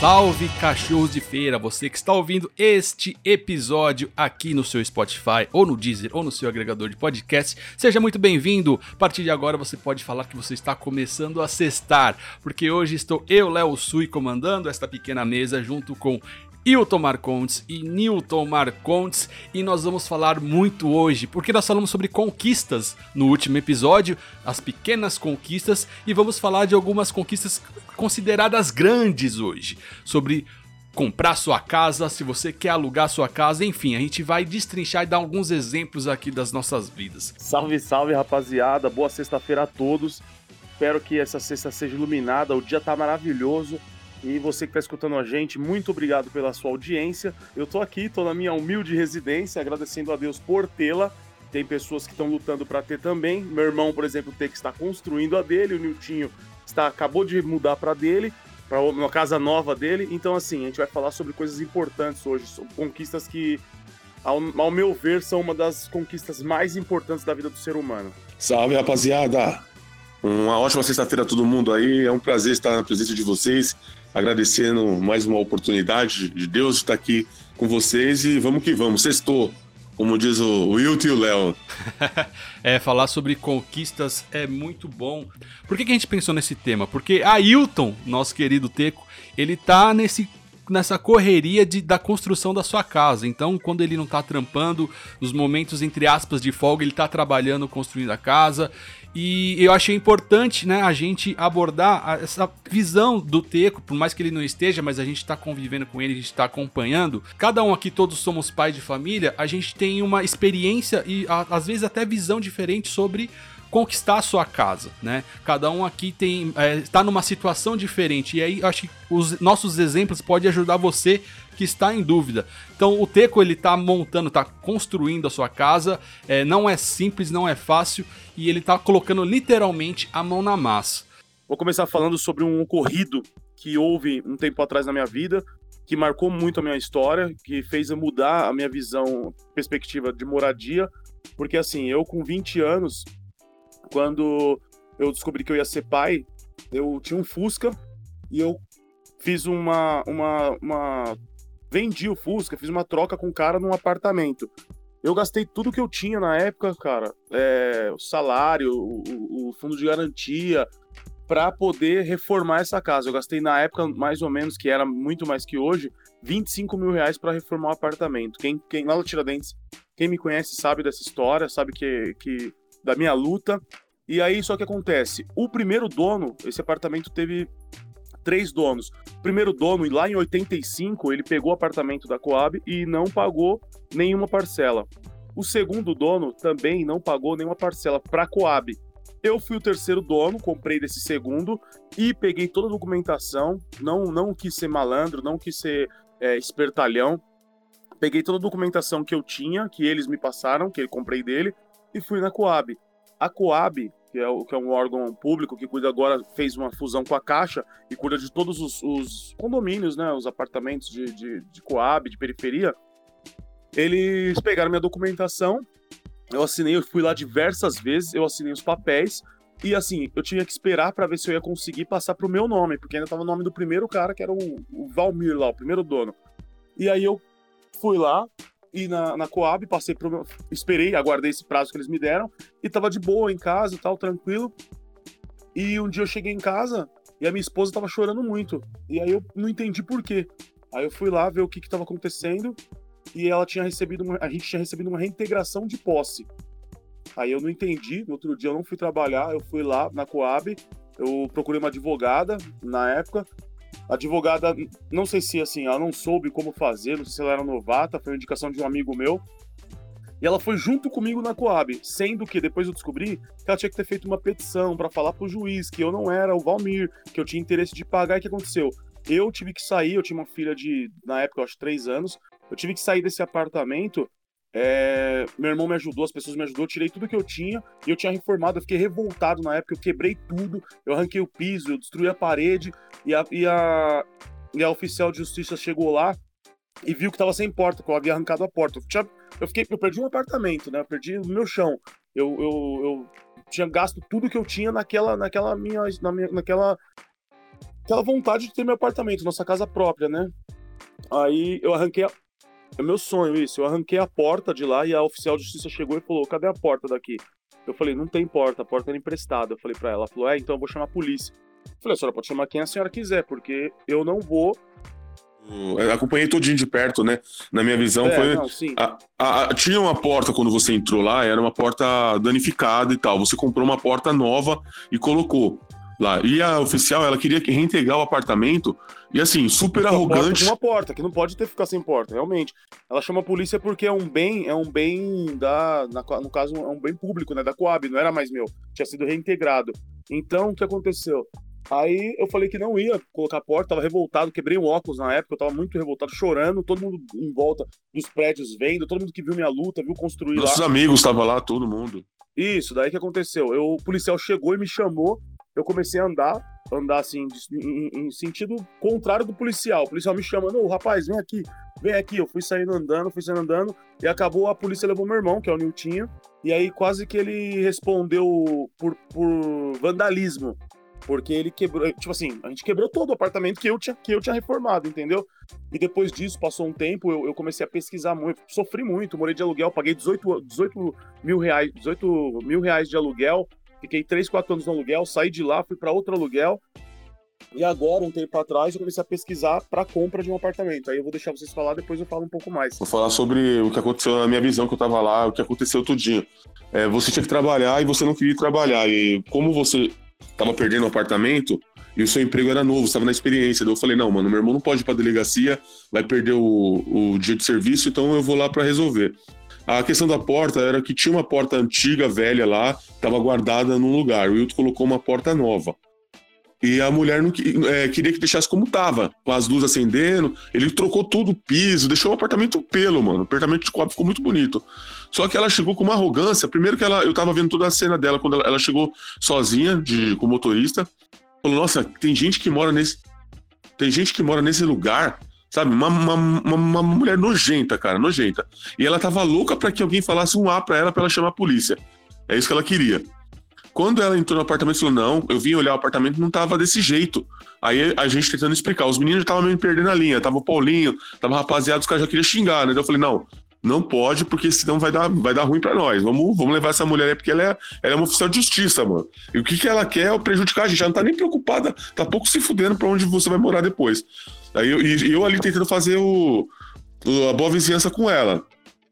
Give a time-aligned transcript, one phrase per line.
[0.00, 5.66] Salve cachorros de feira, você que está ouvindo este episódio aqui no seu Spotify, ou
[5.66, 8.78] no Deezer, ou no seu agregador de podcast, seja muito bem-vindo.
[8.92, 12.94] A partir de agora você pode falar que você está começando a cestar, porque hoje
[12.94, 16.20] estou eu, Léo Sui, comandando esta pequena mesa junto com
[16.64, 22.06] Hilton Marcontes e Newton Marcontes e nós vamos falar muito hoje, porque nós falamos sobre
[22.06, 27.60] conquistas no último episódio, as pequenas conquistas, e vamos falar de algumas conquistas
[27.98, 30.46] consideradas grandes hoje, sobre
[30.94, 35.06] comprar sua casa, se você quer alugar sua casa, enfim, a gente vai destrinchar e
[35.06, 37.34] dar alguns exemplos aqui das nossas vidas.
[37.36, 38.88] Salve, salve, rapaziada.
[38.88, 40.22] Boa sexta-feira a todos.
[40.72, 42.54] Espero que essa sexta seja iluminada.
[42.54, 43.80] O dia tá maravilhoso.
[44.22, 47.34] E você que está escutando a gente, muito obrigado pela sua audiência.
[47.56, 51.12] Eu tô aqui, tô na minha humilde residência, agradecendo a Deus por tê-la.
[51.50, 53.42] Tem pessoas que estão lutando para ter também.
[53.42, 56.30] Meu irmão, por exemplo, tem que está construindo a dele, o Niltinho
[56.68, 58.32] está acabou de mudar para dele,
[58.68, 60.08] para uma casa nova dele.
[60.10, 62.44] Então assim, a gente vai falar sobre coisas importantes hoje,
[62.76, 63.58] conquistas que
[64.22, 68.12] ao, ao meu ver são uma das conquistas mais importantes da vida do ser humano.
[68.38, 69.60] Salve, rapaziada.
[70.22, 72.04] Uma ótima sexta-feira a todo mundo aí.
[72.04, 73.76] É um prazer estar na presença de vocês
[74.12, 79.02] agradecendo mais uma oportunidade de Deus estar aqui com vocês e vamos que vamos.
[79.02, 79.52] Sextou,
[79.98, 81.56] como diz o Wilton e o Léo.
[82.62, 85.26] é, falar sobre conquistas é muito bom.
[85.66, 86.86] Por que, que a gente pensou nesse tema?
[86.86, 89.04] Porque a Hilton, nosso querido Teco,
[89.36, 90.28] ele tá nesse
[90.70, 93.26] nessa correria de, da construção da sua casa.
[93.26, 94.88] Então, quando ele não tá trampando,
[95.20, 98.70] nos momentos entre aspas de folga, ele tá trabalhando, construindo a casa.
[99.20, 104.22] E eu achei importante, né, a gente abordar essa visão do Teco, por mais que
[104.22, 107.20] ele não esteja, mas a gente está convivendo com ele, a gente está acompanhando.
[107.36, 111.66] Cada um aqui, todos somos pais de família, a gente tem uma experiência e às
[111.66, 113.28] vezes até visão diferente sobre
[113.72, 115.24] conquistar a sua casa, né?
[115.44, 119.80] Cada um aqui tem está é, numa situação diferente e aí acho que os nossos
[119.80, 121.20] exemplos podem ajudar você
[121.58, 122.46] que está em dúvida.
[122.76, 125.98] Então o Teco ele está montando, está construindo a sua casa,
[126.28, 128.04] é, não é simples, não é fácil
[128.36, 131.04] e ele está colocando literalmente a mão na massa.
[131.48, 133.24] Vou começar falando sobre um ocorrido
[133.56, 135.44] que houve um tempo atrás na minha vida,
[135.84, 140.24] que marcou muito a minha história, que fez eu mudar a minha visão, perspectiva de
[140.24, 140.88] moradia,
[141.36, 143.04] porque assim, eu com 20 anos,
[143.92, 144.60] quando
[144.96, 146.24] eu descobri que eu ia ser pai,
[146.70, 147.72] eu tinha um Fusca
[148.30, 148.60] e eu
[149.18, 151.18] fiz uma, uma, uma
[151.70, 154.50] vendi o Fusca, fiz uma troca com o cara num apartamento.
[155.02, 159.76] Eu gastei tudo que eu tinha na época, cara, é, o salário, o, o, fundo
[159.76, 160.66] de garantia,
[161.26, 163.08] para poder reformar essa casa.
[163.08, 165.92] Eu gastei na época, mais ou menos, que era muito mais que hoje,
[166.22, 168.38] 25 mil reais para reformar o apartamento.
[168.38, 169.54] Quem, quem lá no Tiradentes,
[169.96, 172.52] quem me conhece sabe dessa história, sabe que, que
[172.82, 173.60] da minha luta.
[174.08, 177.46] E aí, só que acontece, o primeiro dono, esse apartamento teve
[178.28, 178.90] três donos.
[179.16, 183.58] O primeiro dono, lá em 85, ele pegou o apartamento da Coab e não pagou
[183.94, 184.86] nenhuma parcela.
[185.34, 188.76] O segundo dono também não pagou nenhuma parcela para a Coab.
[189.22, 191.58] Eu fui o terceiro dono, comprei desse segundo
[191.96, 193.56] e peguei toda a documentação.
[193.80, 195.88] Não, não quis ser malandro, não quis ser
[196.20, 197.18] é, espertalhão.
[197.98, 201.54] Peguei toda a documentação que eu tinha, que eles me passaram, que eu comprei dele,
[201.94, 202.76] e fui na Coab.
[203.18, 206.70] A Coab que é, o, que é um órgão público que cuida agora, fez uma
[206.72, 211.06] fusão com a Caixa e cuida de todos os, os condomínios, né, os apartamentos de,
[211.12, 212.74] de, de Coab, de periferia.
[213.76, 215.60] Eles pegaram minha documentação,
[216.32, 219.22] eu assinei, eu fui lá diversas vezes, eu assinei os papéis,
[219.62, 222.46] e assim, eu tinha que esperar para ver se eu ia conseguir passar pro meu
[222.46, 224.38] nome, porque ainda tava o nome do primeiro cara, que era o,
[224.72, 226.14] o Valmir lá, o primeiro dono.
[226.76, 227.20] E aí eu
[227.80, 228.26] fui lá,
[228.78, 232.30] e na, na Coab, passei pro esperei, aguardei esse prazo que eles me deram
[232.62, 234.52] e tava de boa em casa e tal, tranquilo.
[235.54, 236.88] E um dia eu cheguei em casa
[237.20, 238.62] e a minha esposa tava chorando muito.
[238.88, 240.28] E aí eu não entendi por quê.
[240.72, 242.54] Aí eu fui lá ver o que que tava acontecendo
[243.14, 246.26] e ela tinha recebido uma, a gente tinha recebido uma reintegração de posse.
[247.16, 250.06] Aí eu não entendi, no outro dia eu não fui trabalhar, eu fui lá na
[250.06, 250.54] Coab,
[250.98, 253.26] eu procurei uma advogada na época,
[253.88, 254.54] a advogada,
[254.90, 257.98] não sei se assim, ela não soube como fazer, não sei se ela era novata,
[257.98, 259.20] foi uma indicação de um amigo meu.
[260.20, 263.70] E ela foi junto comigo na Coab, sendo que depois eu descobri que ela tinha
[263.70, 266.90] que ter feito uma petição para falar pro juiz que eu não era o Valmir,
[267.12, 268.16] que eu tinha interesse de pagar.
[268.16, 268.68] E o que aconteceu?
[269.08, 272.18] Eu tive que sair, eu tinha uma filha de, na época, eu acho, três anos.
[272.50, 274.10] Eu tive que sair desse apartamento
[274.54, 277.62] é, meu irmão me ajudou, as pessoas me ajudou, eu tirei tudo que eu tinha
[277.86, 278.58] e eu tinha reformado.
[278.58, 282.14] Eu fiquei revoltado na época, eu quebrei tudo, eu arranquei o piso, eu destruí a
[282.14, 282.72] parede
[283.04, 284.04] e a, e a,
[284.54, 286.16] e a oficial de justiça chegou lá
[286.84, 288.78] e viu que estava sem porta, que eu havia arrancado a porta.
[288.78, 289.08] Eu, tinha,
[289.40, 290.80] eu, fiquei, eu perdi um apartamento, né?
[290.80, 291.78] Eu perdi o meu chão.
[292.14, 293.10] Eu, eu, eu
[293.50, 296.78] tinha gasto tudo que eu tinha naquela, naquela minha, na minha, naquela
[297.84, 300.28] aquela vontade de ter meu apartamento, nossa casa própria, né?
[301.10, 302.10] Aí eu arranquei a...
[302.78, 303.60] É meu sonho isso.
[303.60, 306.46] Eu arranquei a porta de lá e a oficial de justiça chegou e falou: cadê
[306.46, 307.16] a porta daqui?
[307.66, 309.52] Eu falei, não tem porta, a porta era emprestada.
[309.52, 311.34] Eu falei pra ela, ela falou, é, então eu vou chamar a polícia.
[311.66, 314.56] Eu falei, a senhora pode chamar quem a senhora quiser, porque eu não vou
[315.50, 317.20] eu acompanhei todinho de perto, né?
[317.50, 318.34] Na minha visão, é, foi.
[318.34, 318.46] Não,
[318.76, 322.98] a, a, a, tinha uma porta quando você entrou lá, era uma porta danificada e
[322.98, 323.18] tal.
[323.18, 324.60] Você comprou uma porta nova
[324.92, 325.58] e colocou
[325.98, 326.20] lá.
[326.20, 328.76] E a oficial, ela queria reintegrar o apartamento
[329.12, 330.44] e assim, super arrogante.
[330.44, 332.52] Uma porta, que não pode ter ficar sem porta, realmente.
[332.90, 335.88] Ela chama a polícia porque é um bem, é um bem da.
[335.92, 337.42] Na, no caso, é um bem público, né?
[337.42, 338.44] Da Coab, não era mais meu.
[338.74, 339.72] Tinha sido reintegrado.
[340.10, 341.26] Então, o que aconteceu?
[341.70, 345.12] Aí eu falei que não ia colocar a porta, tava revoltado, quebrei o óculos na
[345.12, 349.12] época, eu tava muito revoltado, chorando, todo mundo em volta dos prédios vendo, todo mundo
[349.12, 350.64] que viu minha luta, viu construir Nossos lá.
[350.64, 352.02] Nossos amigos estavam lá, todo mundo.
[352.34, 353.52] Isso, daí que aconteceu?
[353.52, 355.20] Eu, o policial chegou e me chamou,
[355.58, 359.84] eu comecei a andar, andar assim, em, em sentido contrário do policial.
[359.84, 361.42] O policial me chamando, ô rapaz, vem aqui,
[361.82, 362.18] vem aqui.
[362.18, 365.50] Eu fui saindo andando, fui saindo andando, e acabou a polícia levou meu irmão, que
[365.50, 366.08] é o Niltinho,
[366.44, 370.56] e aí quase que ele respondeu por, por vandalismo.
[371.06, 374.12] Porque ele quebrou, tipo assim, a gente quebrou todo o apartamento que eu tinha, que
[374.12, 375.26] eu tinha reformado, entendeu?
[375.72, 379.34] E depois disso, passou um tempo, eu, eu comecei a pesquisar muito, sofri muito, morei
[379.34, 380.94] de aluguel, paguei 18, 18
[381.24, 383.48] mil reais, 18 mil reais de aluguel,
[383.80, 386.60] fiquei 3, 4 anos no aluguel, saí de lá, fui para outro aluguel,
[387.54, 390.90] e agora, um tempo atrás, eu comecei a pesquisar para compra de um apartamento.
[390.90, 392.78] Aí eu vou deixar vocês falar, depois eu falo um pouco mais.
[392.78, 395.40] Vou falar sobre o que aconteceu na minha visão, que eu tava lá, o que
[395.40, 396.26] aconteceu tudinho.
[396.72, 398.86] É, você tinha que trabalhar e você não queria trabalhar.
[398.88, 399.90] E como você
[400.36, 401.58] tava perdendo o apartamento
[401.96, 403.64] e o seu emprego era novo, estava na experiência.
[403.64, 405.58] Daí eu falei, não, mano, meu irmão não pode ir pra delegacia,
[405.90, 409.14] vai perder o, o dia de serviço, então eu vou lá para resolver.
[409.68, 413.94] A questão da porta era que tinha uma porta antiga, velha lá, estava guardada num
[413.94, 414.30] lugar.
[414.30, 415.76] O Wilton colocou uma porta nova.
[416.62, 417.30] E a mulher não
[417.68, 420.34] é, queria que deixasse como tava, com as luzes acendendo.
[420.54, 423.18] Ele trocou tudo o piso, deixou o apartamento pelo, mano.
[423.18, 424.64] O apartamento de cobre ficou muito bonito.
[425.12, 426.48] Só que ela chegou com uma arrogância.
[426.48, 429.76] Primeiro que ela, eu tava vendo toda a cena dela quando ela, ela chegou sozinha,
[429.76, 430.88] de, com o motorista.
[431.42, 433.00] Falou, nossa, tem gente que mora nesse.
[433.76, 435.20] Tem gente que mora nesse lugar,
[435.50, 435.72] sabe?
[435.72, 438.46] Uma, uma, uma, uma mulher nojenta, cara, nojenta.
[438.78, 441.28] E ela tava louca para que alguém falasse um A pra ela pra ela chamar
[441.28, 441.76] a polícia.
[442.28, 443.02] É isso que ela queria.
[443.72, 446.80] Quando ela entrou no apartamento, falou: Não, eu vim olhar o apartamento não tava desse
[446.80, 447.24] jeito.
[447.62, 448.86] Aí a gente tentando explicar.
[448.86, 450.20] Os meninos estavam meio perdendo a linha.
[450.20, 452.72] Tava o Paulinho, tava rapaziada, os caras já queriam xingar, né?
[452.72, 453.24] Então eu falei: Não,
[453.62, 456.02] não pode, porque senão vai dar, vai dar ruim para nós.
[456.02, 458.84] Vamos, vamos levar essa mulher aí, porque ela é, ela é uma oficial de justiça,
[458.84, 459.06] mano.
[459.34, 460.80] E o que, que ela quer é prejudicar a gente.
[460.80, 464.04] Ela não tá nem preocupada, tá pouco se fudendo pra onde você vai morar depois.
[464.54, 466.48] Aí eu, eu ali tentando fazer o,
[467.28, 468.44] a boa vizinhança com ela.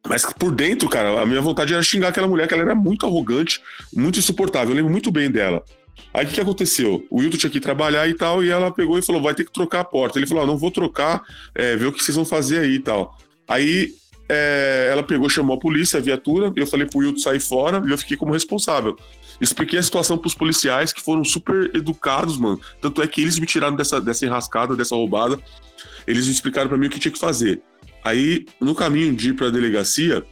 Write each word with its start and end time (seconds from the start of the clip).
Mas 0.09 0.25
por 0.25 0.53
dentro, 0.53 0.89
cara, 0.89 1.21
a 1.21 1.27
minha 1.27 1.41
vontade 1.41 1.73
era 1.73 1.83
xingar 1.83 2.09
aquela 2.09 2.29
mulher, 2.29 2.47
que 2.47 2.55
ela 2.55 2.63
era 2.63 2.75
muito 2.75 3.07
arrogante, 3.07 3.61
muito 3.93 4.19
insuportável. 4.19 4.71
Eu 4.71 4.77
lembro 4.77 4.91
muito 4.91 5.11
bem 5.11 5.31
dela. 5.31 5.63
Aí 6.13 6.25
o 6.25 6.29
que, 6.29 6.41
aconteceu? 6.41 7.07
O 7.11 7.21
Wilton 7.21 7.37
tinha 7.37 7.51
que 7.51 7.61
trabalhar 7.61 8.09
e 8.09 8.15
tal, 8.15 8.43
e 8.43 8.51
ela 8.51 8.71
pegou 8.71 8.99
e 8.99 9.03
falou: 9.03 9.23
vai 9.23 9.35
ter 9.35 9.45
que 9.45 9.53
trocar 9.53 9.81
a 9.81 9.85
porta. 9.85 10.19
Ele 10.19 10.27
falou: 10.27 10.45
ah, 10.45 10.47
não 10.47 10.57
vou 10.57 10.71
trocar, 10.71 11.23
é, 11.55 11.77
ver 11.77 11.87
o 11.87 11.93
que 11.93 12.03
vocês 12.03 12.17
vão 12.17 12.25
fazer 12.25 12.61
aí 12.61 12.75
e 12.75 12.81
tal. 12.81 13.19
Aí 13.49 13.95
é, 14.29 14.89
ela 14.91 15.03
pegou, 15.03 15.29
chamou 15.29 15.57
a 15.57 15.59
polícia, 15.59 15.99
a 15.99 16.03
viatura, 16.03 16.53
eu 16.57 16.67
falei 16.67 16.87
pro 16.87 17.01
Wilton 17.01 17.19
sair 17.19 17.41
fora 17.41 17.83
e 17.87 17.91
eu 17.91 17.99
fiquei 17.99 18.17
como 18.17 18.33
responsável. 18.33 18.97
Expliquei 19.41 19.79
a 19.79 19.83
situação 19.83 20.17
pros 20.17 20.35
policiais 20.35 20.93
que 20.93 21.03
foram 21.03 21.25
super 21.25 21.71
educados, 21.75 22.37
mano. 22.39 22.61
Tanto 22.81 23.03
é 23.03 23.07
que 23.07 23.21
eles 23.21 23.39
me 23.39 23.47
tiraram 23.47 23.77
dessa, 23.77 24.01
dessa 24.01 24.25
enrascada, 24.25 24.75
dessa 24.75 24.95
roubada. 24.95 25.39
Eles 26.07 26.27
me 26.27 26.33
explicaram 26.33 26.69
para 26.69 26.79
mim 26.79 26.87
o 26.87 26.91
que 26.91 26.99
tinha 26.99 27.13
que 27.13 27.19
fazer. 27.19 27.61
Aí, 28.03 28.47
no 28.61 28.75
caminho 28.75 29.15
de 29.15 29.31
ir 29.31 29.33
para 29.35 29.49
a 29.49 29.51
delegacia, 29.51 30.25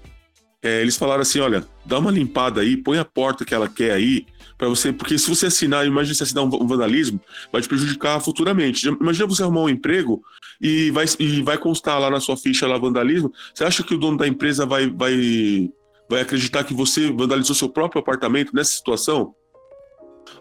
é, 0.64 0.80
eles 0.80 0.96
falaram 0.96 1.20
assim: 1.20 1.40
olha, 1.40 1.64
dá 1.84 1.98
uma 1.98 2.10
limpada 2.10 2.62
aí, 2.62 2.76
põe 2.76 2.98
a 2.98 3.04
porta 3.04 3.44
que 3.44 3.54
ela 3.54 3.68
quer 3.68 3.92
aí, 3.92 4.26
para 4.56 4.66
você, 4.66 4.92
porque 4.92 5.18
se 5.18 5.28
você 5.28 5.46
assinar, 5.46 5.86
imagina 5.86 6.14
se 6.14 6.22
assinar 6.22 6.42
um, 6.44 6.66
vandalismo, 6.66 7.20
vai 7.52 7.60
te 7.60 7.68
prejudicar 7.68 8.18
futuramente. 8.20 8.88
Imagina 8.88 9.26
você 9.26 9.42
arrumar 9.42 9.62
um 9.62 9.68
emprego 9.68 10.22
e 10.60 10.90
vai, 10.90 11.04
e 11.18 11.42
vai 11.42 11.58
constar 11.58 12.00
lá 12.00 12.08
na 12.08 12.18
sua 12.18 12.36
ficha 12.36 12.66
lá 12.66 12.78
vandalismo. 12.78 13.30
Você 13.52 13.62
acha 13.62 13.82
que 13.82 13.94
o 13.94 13.98
dono 13.98 14.16
da 14.16 14.26
empresa 14.26 14.64
vai, 14.64 14.88
vai, 14.88 15.68
vai 16.08 16.22
acreditar 16.22 16.64
que 16.64 16.72
você 16.72 17.10
vandalizou 17.12 17.54
seu 17.54 17.68
próprio 17.68 18.00
apartamento 18.00 18.54
nessa 18.54 18.72
situação? 18.72 19.34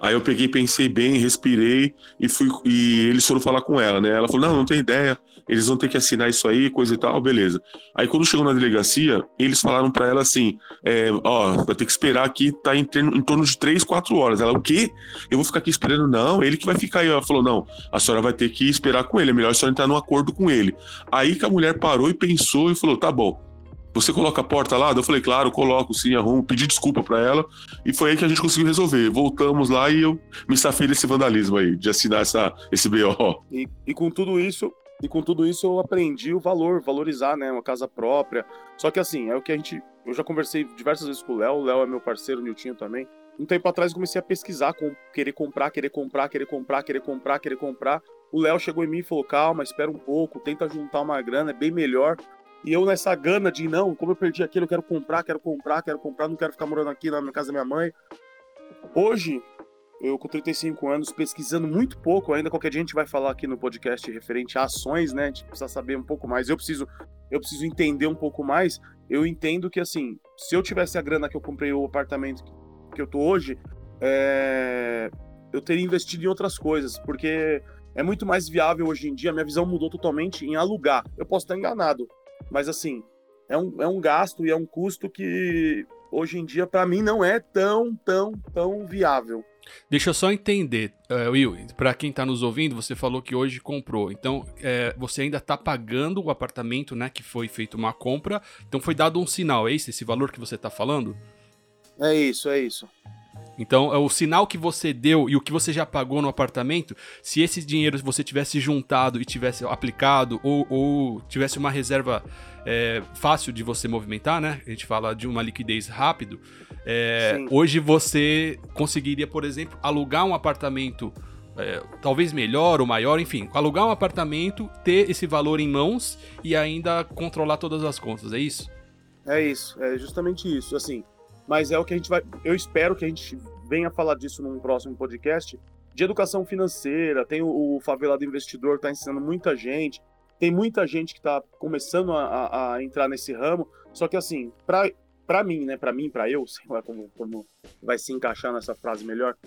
Aí 0.02 0.14
eu 0.14 0.22
peguei, 0.22 0.48
pensei 0.48 0.90
bem, 0.90 1.18
respirei 1.18 1.94
e 2.20 2.28
fui 2.28 2.50
e 2.66 3.08
eles 3.08 3.26
foram 3.26 3.40
falar 3.40 3.62
com 3.62 3.80
ela, 3.80 4.02
né? 4.02 4.10
Ela 4.10 4.28
falou: 4.28 4.48
"Não, 4.48 4.56
não 4.56 4.66
tem 4.66 4.80
ideia. 4.80 5.18
Eles 5.48 5.68
vão 5.68 5.76
ter 5.76 5.90
que 5.90 5.98
assinar 5.98 6.30
isso 6.30 6.48
aí, 6.48 6.70
coisa 6.70 6.94
e 6.94 6.98
tal, 6.98 7.22
beleza". 7.22 7.62
Aí 7.96 8.08
quando 8.08 8.26
chegou 8.26 8.46
na 8.46 8.54
delegacia, 8.54 9.24
eles 9.38 9.62
falaram 9.62 9.92
para 9.92 10.08
ela 10.08 10.22
assim: 10.22 10.58
é, 10.86 11.10
ó, 11.24 11.64
vai 11.64 11.76
ter 11.76 11.86
que 11.86 11.92
esperar 11.92 12.26
aqui, 12.26 12.52
tá 12.64 12.76
em, 12.76 12.88
em 13.14 13.22
torno 13.22 13.46
de 13.46 13.58
três, 13.58 13.84
quatro 13.84 14.16
horas. 14.18 14.42
Ela: 14.42 14.52
"O 14.54 14.62
quê? 14.62 14.90
Eu 15.30 15.38
vou 15.38 15.46
ficar 15.46 15.60
aqui 15.60 15.70
esperando 15.70 16.08
não, 16.08 16.44
ele 16.44 16.58
que 16.58 16.66
vai 16.66 16.76
ficar 16.76 17.02
aí". 17.02 17.08
Ela 17.08 17.22
falou: 17.22 17.44
"Não, 17.44 17.66
a 17.92 18.00
senhora 18.00 18.22
vai 18.22 18.34
ter 18.34 18.50
que 18.50 18.70
esperar 18.70 19.06
com 19.06 19.20
ele, 19.20 19.32
é 19.32 19.34
melhor 19.34 19.52
a 19.52 19.54
senhora 19.54 19.72
entrar 19.72 19.88
num 19.88 19.98
acordo 19.98 20.34
com 20.34 20.50
ele". 20.50 20.76
Aí 21.12 21.36
que 21.36 21.46
a 21.46 21.50
mulher 21.50 21.80
parou 21.80 22.10
e 22.10 22.14
pensou 22.14 22.72
e 22.72 22.76
falou: 22.76 22.98
"Tá 22.98 23.12
bom". 23.12 23.53
Você 23.94 24.12
coloca 24.12 24.42
a 24.42 24.44
porta 24.44 24.76
lá? 24.76 24.92
Eu 24.92 25.04
falei, 25.04 25.22
claro, 25.22 25.52
coloco 25.52 25.94
sim, 25.94 26.16
arrumo, 26.16 26.44
pedi 26.44 26.66
desculpa 26.66 27.04
para 27.04 27.20
ela. 27.20 27.46
E 27.86 27.94
foi 27.94 28.12
aí 28.12 28.18
que 28.18 28.26
a 28.26 28.28
gente 28.28 28.42
conseguiu 28.42 28.68
resolver. 28.68 29.10
Voltamos 29.10 29.70
lá 29.70 29.90
e 29.90 30.02
eu 30.02 30.20
me 30.50 30.58
safei 30.58 30.88
desse 30.88 31.06
vandalismo 31.06 31.58
aí, 31.58 31.76
de 31.76 31.90
assinar 31.90 32.22
essa, 32.22 32.54
esse 32.72 32.90
BO. 32.90 33.44
E, 33.52 33.68
e 33.86 33.94
com 33.94 34.10
tudo 34.10 34.40
isso, 34.40 34.74
e 35.02 35.08
com 35.08 35.22
tudo 35.22 35.46
isso 35.46 35.68
eu 35.68 35.80
aprendi 35.80 36.34
o 36.34 36.40
valor, 36.40 36.82
valorizar, 36.82 37.38
né, 37.38 37.52
uma 37.52 37.62
casa 37.62 37.88
própria. 37.88 38.46
Só 38.78 38.90
que 38.90 39.00
assim, 39.00 39.30
é 39.30 39.36
o 39.36 39.42
que 39.42 39.52
a 39.52 39.56
gente. 39.56 39.82
Eu 40.06 40.14
já 40.14 40.24
conversei 40.24 40.64
diversas 40.64 41.08
vezes 41.08 41.22
com 41.22 41.34
o 41.34 41.38
Léo, 41.38 41.54
o 41.54 41.64
Léo 41.64 41.84
é 41.84 41.86
meu 41.86 42.02
parceiro, 42.02 42.42
o 42.42 42.44
Niltinho 42.44 42.76
também. 42.76 43.08
Um 43.40 43.46
tempo 43.46 43.68
atrás 43.68 43.92
eu 43.92 43.96
comecei 43.96 44.20
a 44.20 44.24
pesquisar, 44.24 44.74
com, 44.74 44.96
querer 45.14 45.34
comprar, 45.34 45.72
querer 45.72 45.90
comprar, 45.90 46.30
querer 46.30 46.46
comprar, 46.46 46.84
querer 46.84 47.02
comprar, 47.02 47.40
querer 47.40 47.58
comprar. 47.58 48.02
O 48.32 48.40
Léo 48.40 48.60
chegou 48.60 48.84
em 48.84 48.88
mim 48.88 49.00
e 49.00 49.04
falou: 49.04 49.24
calma, 49.24 49.62
espera 49.62 49.90
um 49.92 49.98
pouco, 49.98 50.40
tenta 50.40 50.70
juntar 50.70 51.02
uma 51.02 51.22
grana, 51.22 51.52
é 51.52 51.54
bem 51.54 51.72
melhor. 51.72 52.18
E 52.66 52.72
eu 52.72 52.86
nessa 52.86 53.14
gana 53.14 53.52
de 53.52 53.68
não, 53.68 53.94
como 53.94 54.14
eu 54.14 54.16
perdi 54.16 54.42
aquilo, 54.42 54.64
eu 54.64 54.70
quero 54.70 54.84
comprar, 54.84 55.24
quero 55.24 55.40
comprar, 55.40 55.82
quero 55.82 56.00
comprar, 56.00 56.30
não 56.30 56.36
quero 56.36 56.54
ficar 56.54 56.66
morando 56.66 56.90
aqui 56.90 57.12
na 57.12 57.32
casa 57.32 57.48
da 57.48 57.54
minha 57.54 57.66
mãe. 57.66 57.92
Hoje, 58.96 59.42
eu 60.02 60.18
com 60.18 60.28
35 60.28 60.88
anos, 60.90 61.12
pesquisando 61.12 61.68
muito 61.68 61.98
pouco, 61.98 62.34
ainda 62.34 62.50
qualquer 62.50 62.70
dia 62.70 62.80
a 62.80 62.84
gente 62.84 62.94
vai 62.94 63.06
falar 63.06 63.32
aqui 63.32 63.48
no 63.48 63.58
podcast 63.58 64.10
referente 64.12 64.58
a 64.58 64.64
ações, 64.64 65.14
né? 65.14 65.24
A 65.24 65.28
gente 65.28 65.46
precisa 65.46 65.68
saber 65.68 65.98
um 65.98 66.04
pouco 66.04 66.28
mais. 66.28 66.48
Eu 66.48 66.56
preciso, 66.56 66.88
eu 67.30 67.40
preciso 67.40 67.66
entender 67.66 68.08
um 68.08 68.16
pouco 68.16 68.44
mais. 68.44 68.80
Eu 69.10 69.26
entendo 69.26 69.70
que 69.70 69.80
assim, 69.80 70.18
se 70.38 70.56
eu 70.56 70.64
tivesse 70.64 70.98
a 70.98 71.02
grana 71.02 71.28
que 71.28 71.36
eu 71.36 71.42
comprei 71.42 71.74
o 71.74 71.86
apartamento 71.86 72.44
que 72.94 73.02
eu 73.02 73.08
tô 73.08 73.20
hoje, 73.20 73.58
é... 74.00 75.10
eu 75.52 75.62
teria 75.62 75.84
investido 75.84 76.24
em 76.24 76.28
outras 76.28 76.58
coisas, 76.58 76.98
porque 77.00 77.62
é 77.96 78.04
muito 78.04 78.26
mais 78.26 78.48
viável 78.48 78.88
hoje 78.88 79.10
em 79.10 79.16
dia. 79.16 79.34
Minha 79.34 79.46
visão 79.46 79.66
mudou 79.66 79.90
totalmente 79.90 80.46
em 80.46 80.56
alugar. 80.56 81.04
Eu 81.18 81.26
posso 81.26 81.46
estar 81.46 81.58
enganado, 81.58 82.08
mas 82.50 82.68
assim, 82.70 83.04
é 83.50 83.58
um, 83.58 83.82
é 83.82 83.88
um 83.88 84.00
gasto 84.00 84.46
e 84.46 84.50
é 84.50 84.56
um 84.56 84.66
custo 84.66 85.10
que 85.10 85.86
hoje 86.12 86.38
em 86.38 86.46
dia, 86.46 86.68
para 86.68 86.86
mim, 86.86 87.02
não 87.02 87.24
é 87.24 87.40
tão, 87.40 87.96
tão, 88.06 88.34
tão 88.54 88.86
viável. 88.86 89.44
Deixa 89.90 90.10
eu 90.10 90.14
só 90.14 90.32
entender, 90.32 90.94
uh, 91.10 91.32
Will, 91.32 91.56
para 91.76 91.94
quem 91.94 92.10
está 92.10 92.26
nos 92.26 92.44
ouvindo, 92.44 92.76
você 92.76 92.96
falou 92.96 93.22
que 93.22 93.34
hoje 93.34 93.60
comprou. 93.60 94.12
Então, 94.12 94.46
é, 94.62 94.94
você 94.98 95.22
ainda 95.22 95.38
está 95.38 95.58
pagando 95.58 96.22
o 96.22 96.30
apartamento, 96.30 96.96
né? 96.96 97.10
Que 97.10 97.24
foi 97.24 97.48
feito 97.48 97.76
uma 97.76 97.94
compra. 97.94 98.42
Então, 98.68 98.80
foi 98.80 98.94
dado 98.94 99.20
um 99.20 99.26
sinal, 99.26 99.68
é 99.68 99.74
esse, 99.74 99.90
esse 99.90 100.04
valor 100.04 100.32
que 100.32 100.40
você 100.40 100.56
está 100.56 100.70
falando? 100.70 101.16
É 102.00 102.14
isso, 102.14 102.50
é 102.50 102.60
isso. 102.60 102.88
Então, 103.58 103.94
é 103.94 103.98
o 103.98 104.10
sinal 104.10 104.48
que 104.48 104.58
você 104.58 104.94
deu 104.94 105.30
e 105.30 105.36
o 105.36 105.42
que 105.42 105.52
você 105.52 105.72
já 105.72 105.86
pagou 105.86 106.22
no 106.22 106.28
apartamento, 106.28 106.96
se 107.22 107.42
esse 107.42 107.64
dinheiro 107.64 107.98
você 108.00 108.24
tivesse 108.24 108.60
juntado 108.60 109.22
e 109.22 109.26
tivesse 109.26 109.64
aplicado 109.66 110.40
ou, 110.44 110.66
ou 110.70 111.22
tivesse 111.22 111.58
uma 111.58 111.70
reserva 111.70 112.24
é, 112.66 113.02
fácil 113.14 113.54
de 113.54 113.62
você 113.62 113.88
movimentar, 113.88 114.42
né? 114.42 114.62
A 114.66 114.70
gente 114.70 114.86
fala 114.86 115.14
de 115.14 115.28
uma 115.28 115.42
liquidez 115.42 115.88
rápido. 115.88 116.40
É, 116.86 117.38
hoje 117.52 117.80
você 117.80 118.60
conseguiria, 118.74 119.28
por 119.28 119.44
exemplo, 119.44 119.78
alugar 119.82 120.26
um 120.26 120.34
apartamento 120.34 121.14
é, 121.58 121.82
talvez 122.02 122.34
melhor 122.34 122.82
ou 122.82 122.88
maior, 122.88 123.20
enfim, 123.20 123.50
alugar 123.54 123.86
um 123.86 123.92
apartamento, 123.92 124.70
ter 124.84 125.10
esse 125.10 125.28
valor 125.28 125.60
em 125.60 125.68
mãos 125.68 126.18
e 126.44 126.56
ainda 126.56 127.04
controlar 127.04 127.58
todas 127.58 127.84
as 127.84 128.00
contas, 128.00 128.34
é 128.34 128.40
isso? 128.40 128.70
É 129.26 129.42
isso, 129.42 129.82
é 129.82 129.98
justamente 129.98 130.48
isso. 130.48 130.76
Assim, 130.76 131.04
mas 131.54 131.70
é 131.70 131.78
o 131.78 131.86
que 131.86 131.94
a 131.94 131.98
gente 131.98 132.10
vai. 132.10 132.24
Eu 132.44 132.56
espero 132.56 132.96
que 132.96 133.06
a 133.06 133.08
gente 133.08 133.38
venha 133.70 133.92
falar 133.92 134.16
disso 134.16 134.42
num 134.42 134.58
próximo 134.58 134.96
podcast. 134.96 135.60
De 135.94 136.04
educação 136.04 136.44
financeira, 136.44 137.24
tem 137.24 137.44
o, 137.44 137.76
o 137.76 137.80
Favelado 137.80 138.26
Investidor, 138.26 138.78
está 138.78 138.90
ensinando 138.90 139.22
muita 139.22 139.56
gente. 139.56 140.02
Tem 140.40 140.50
muita 140.50 140.88
gente 140.88 141.14
que 141.14 141.20
está 141.20 141.44
começando 141.60 142.12
a, 142.12 142.24
a, 142.24 142.74
a, 142.74 142.84
entrar 142.84 143.08
nesse 143.08 143.34
ramo. 143.34 143.70
Só 143.94 144.08
que, 144.08 144.18
assim, 144.18 144.52
para 144.66 145.44
mim, 145.44 145.64
né? 145.64 145.78
Para 145.78 145.94
mim, 145.94 146.10
para 146.10 146.28
eu, 146.28 146.44
sei 146.50 146.66
lá 146.68 146.82
como, 146.82 147.08
como 147.16 147.46
vai 147.84 148.00
se 148.00 148.12
encaixar 148.12 148.52
nessa 148.52 148.74
frase 148.74 149.06
melhor. 149.06 149.38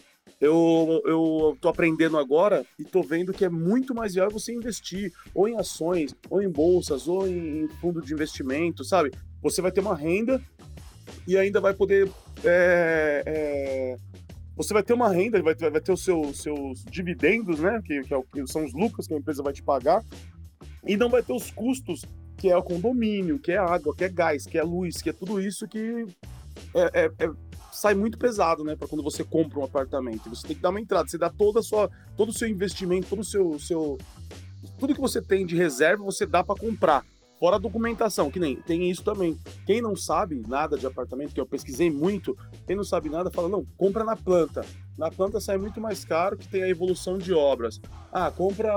Eu, 0.40 1.02
eu 1.06 1.58
tô 1.60 1.68
aprendendo 1.68 2.18
agora 2.18 2.64
e 2.78 2.84
tô 2.84 3.02
vendo 3.02 3.32
que 3.32 3.44
é 3.44 3.48
muito 3.48 3.96
mais 3.96 4.14
viável 4.14 4.38
você 4.38 4.54
investir 4.54 5.10
ou 5.34 5.48
em 5.48 5.58
ações, 5.58 6.14
ou 6.30 6.40
em 6.40 6.48
bolsas, 6.48 7.08
ou 7.08 7.26
em 7.26 7.66
fundo 7.80 8.00
de 8.00 8.14
investimento, 8.14 8.84
sabe? 8.84 9.10
Você 9.42 9.60
vai 9.60 9.72
ter 9.72 9.80
uma 9.80 9.96
renda 9.96 10.40
e 11.26 11.36
ainda 11.36 11.60
vai 11.60 11.75
poder. 11.75 12.10
É, 12.44 13.22
é, 13.26 13.96
você 14.56 14.72
vai 14.72 14.82
ter 14.82 14.94
uma 14.94 15.08
renda, 15.08 15.42
vai 15.42 15.54
ter, 15.54 15.70
vai 15.70 15.80
ter 15.80 15.92
os 15.92 16.02
seus, 16.02 16.84
dividendos, 16.90 17.60
né? 17.60 17.80
Que, 17.84 18.02
que, 18.02 18.14
é 18.14 18.16
o, 18.16 18.22
que 18.22 18.46
são 18.46 18.64
os 18.64 18.72
lucros 18.72 19.06
que 19.06 19.14
a 19.14 19.18
empresa 19.18 19.42
vai 19.42 19.52
te 19.52 19.62
pagar, 19.62 20.02
e 20.86 20.96
não 20.96 21.08
vai 21.08 21.22
ter 21.22 21.32
os 21.32 21.50
custos, 21.50 22.04
que 22.36 22.48
é 22.48 22.56
o 22.56 22.62
condomínio, 22.62 23.38
que 23.38 23.52
é 23.52 23.58
água, 23.58 23.94
que 23.94 24.04
é 24.04 24.08
gás, 24.08 24.46
que 24.46 24.58
é 24.58 24.62
luz, 24.62 25.02
que 25.02 25.10
é 25.10 25.12
tudo 25.12 25.40
isso 25.40 25.66
que 25.66 26.06
é, 26.75 27.04
é, 27.04 27.10
é 27.18 27.30
sai 27.76 27.94
muito 27.94 28.16
pesado, 28.16 28.64
né? 28.64 28.75
Para 28.75 28.88
quando 28.88 29.02
você 29.02 29.22
compra 29.22 29.58
um 29.58 29.64
apartamento. 29.64 30.30
Você 30.30 30.46
tem 30.46 30.56
que 30.56 30.62
dar 30.62 30.70
uma 30.70 30.80
entrada, 30.80 31.08
você 31.08 31.18
dá 31.18 31.28
toda 31.28 31.62
sua, 31.62 31.90
todo 32.16 32.30
o 32.30 32.32
seu 32.32 32.48
investimento, 32.48 33.08
todo 33.08 33.20
o 33.20 33.25
seu, 33.25 33.58
seu 33.58 33.98
tudo 34.78 34.94
que 34.94 35.00
você 35.00 35.20
tem 35.20 35.44
de 35.44 35.54
reserva, 35.54 36.02
você 36.02 36.25
dá 36.25 36.42
para 36.42 36.58
comprar. 36.58 37.04
Fora 37.38 37.56
a 37.56 37.58
documentação, 37.58 38.30
que 38.30 38.40
nem 38.40 38.56
tem 38.56 38.90
isso 38.90 39.04
também. 39.04 39.38
Quem 39.66 39.82
não 39.82 39.94
sabe 39.94 40.42
nada 40.48 40.78
de 40.78 40.86
apartamento, 40.86 41.34
que 41.34 41.40
eu 41.40 41.46
pesquisei 41.46 41.90
muito, 41.90 42.36
quem 42.66 42.74
não 42.74 42.84
sabe 42.84 43.10
nada 43.10 43.30
fala, 43.30 43.48
não, 43.48 43.66
compra 43.76 44.02
na 44.04 44.16
planta. 44.16 44.64
Na 44.96 45.10
planta 45.10 45.38
sai 45.38 45.58
muito 45.58 45.78
mais 45.78 46.04
caro 46.04 46.38
que 46.38 46.48
tem 46.48 46.62
a 46.62 46.68
evolução 46.68 47.18
de 47.18 47.34
obras. 47.34 47.78
Ah, 48.10 48.30
compra, 48.30 48.72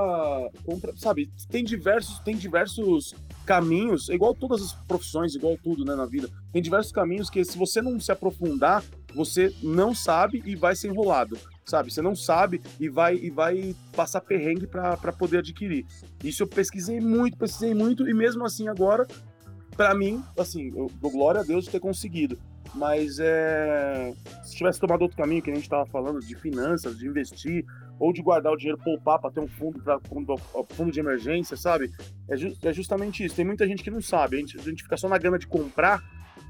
compra, 0.66 0.92
sabe, 0.96 1.30
tem 1.48 1.64
diversos, 1.64 2.18
tem 2.18 2.36
diversos 2.36 3.14
caminhos, 3.46 4.10
igual 4.10 4.34
todas 4.34 4.60
as 4.62 4.72
profissões, 4.74 5.34
igual 5.34 5.56
tudo, 5.62 5.82
né, 5.82 5.94
na 5.94 6.04
vida. 6.04 6.28
Tem 6.52 6.60
diversos 6.60 6.92
caminhos 6.92 7.30
que 7.30 7.42
se 7.42 7.56
você 7.56 7.80
não 7.80 7.98
se 7.98 8.12
aprofundar, 8.12 8.84
você 9.14 9.54
não 9.62 9.94
sabe 9.94 10.42
e 10.44 10.54
vai 10.54 10.76
ser 10.76 10.88
enrolado 10.88 11.38
sabe? 11.70 11.92
Você 11.92 12.02
não 12.02 12.14
sabe 12.14 12.60
e 12.78 12.88
vai 12.88 13.16
e 13.16 13.30
vai 13.30 13.74
passar 13.94 14.20
perrengue 14.20 14.66
para 14.66 15.12
poder 15.12 15.38
adquirir. 15.38 15.86
Isso 16.22 16.42
eu 16.42 16.46
pesquisei 16.46 17.00
muito, 17.00 17.36
pesquisei 17.36 17.74
muito 17.74 18.08
e 18.08 18.12
mesmo 18.12 18.44
assim 18.44 18.68
agora, 18.68 19.06
para 19.76 19.94
mim, 19.94 20.22
assim, 20.38 20.72
eu 20.76 20.90
dou 21.00 21.10
glória 21.10 21.40
a 21.40 21.44
Deus 21.44 21.64
de 21.64 21.70
ter 21.70 21.80
conseguido. 21.80 22.38
Mas 22.74 23.18
é, 23.18 24.12
se 24.44 24.56
tivesse 24.56 24.78
tomado 24.78 25.02
outro 25.02 25.16
caminho 25.16 25.42
que 25.42 25.50
a 25.50 25.54
gente 25.54 25.64
estava 25.64 25.86
falando 25.86 26.20
de 26.20 26.34
finanças, 26.36 26.98
de 26.98 27.06
investir 27.06 27.64
ou 27.98 28.12
de 28.12 28.22
guardar 28.22 28.52
o 28.52 28.56
dinheiro, 28.56 28.78
poupar 28.82 29.18
para 29.18 29.30
ter 29.30 29.40
um 29.40 29.48
fundo 29.48 29.80
para 29.80 29.98
fundo, 30.00 30.36
fundo 30.70 30.92
de 30.92 31.00
emergência, 31.00 31.56
sabe? 31.56 31.90
É, 32.28 32.36
ju 32.36 32.56
é 32.62 32.72
justamente 32.72 33.24
isso. 33.24 33.34
Tem 33.34 33.44
muita 33.44 33.66
gente 33.66 33.82
que 33.82 33.90
não 33.90 34.00
sabe. 34.00 34.36
A 34.36 34.40
gente, 34.40 34.58
a 34.58 34.62
gente 34.62 34.82
fica 34.82 34.96
só 34.96 35.08
na 35.08 35.18
gana 35.18 35.38
de 35.38 35.46
comprar 35.46 36.02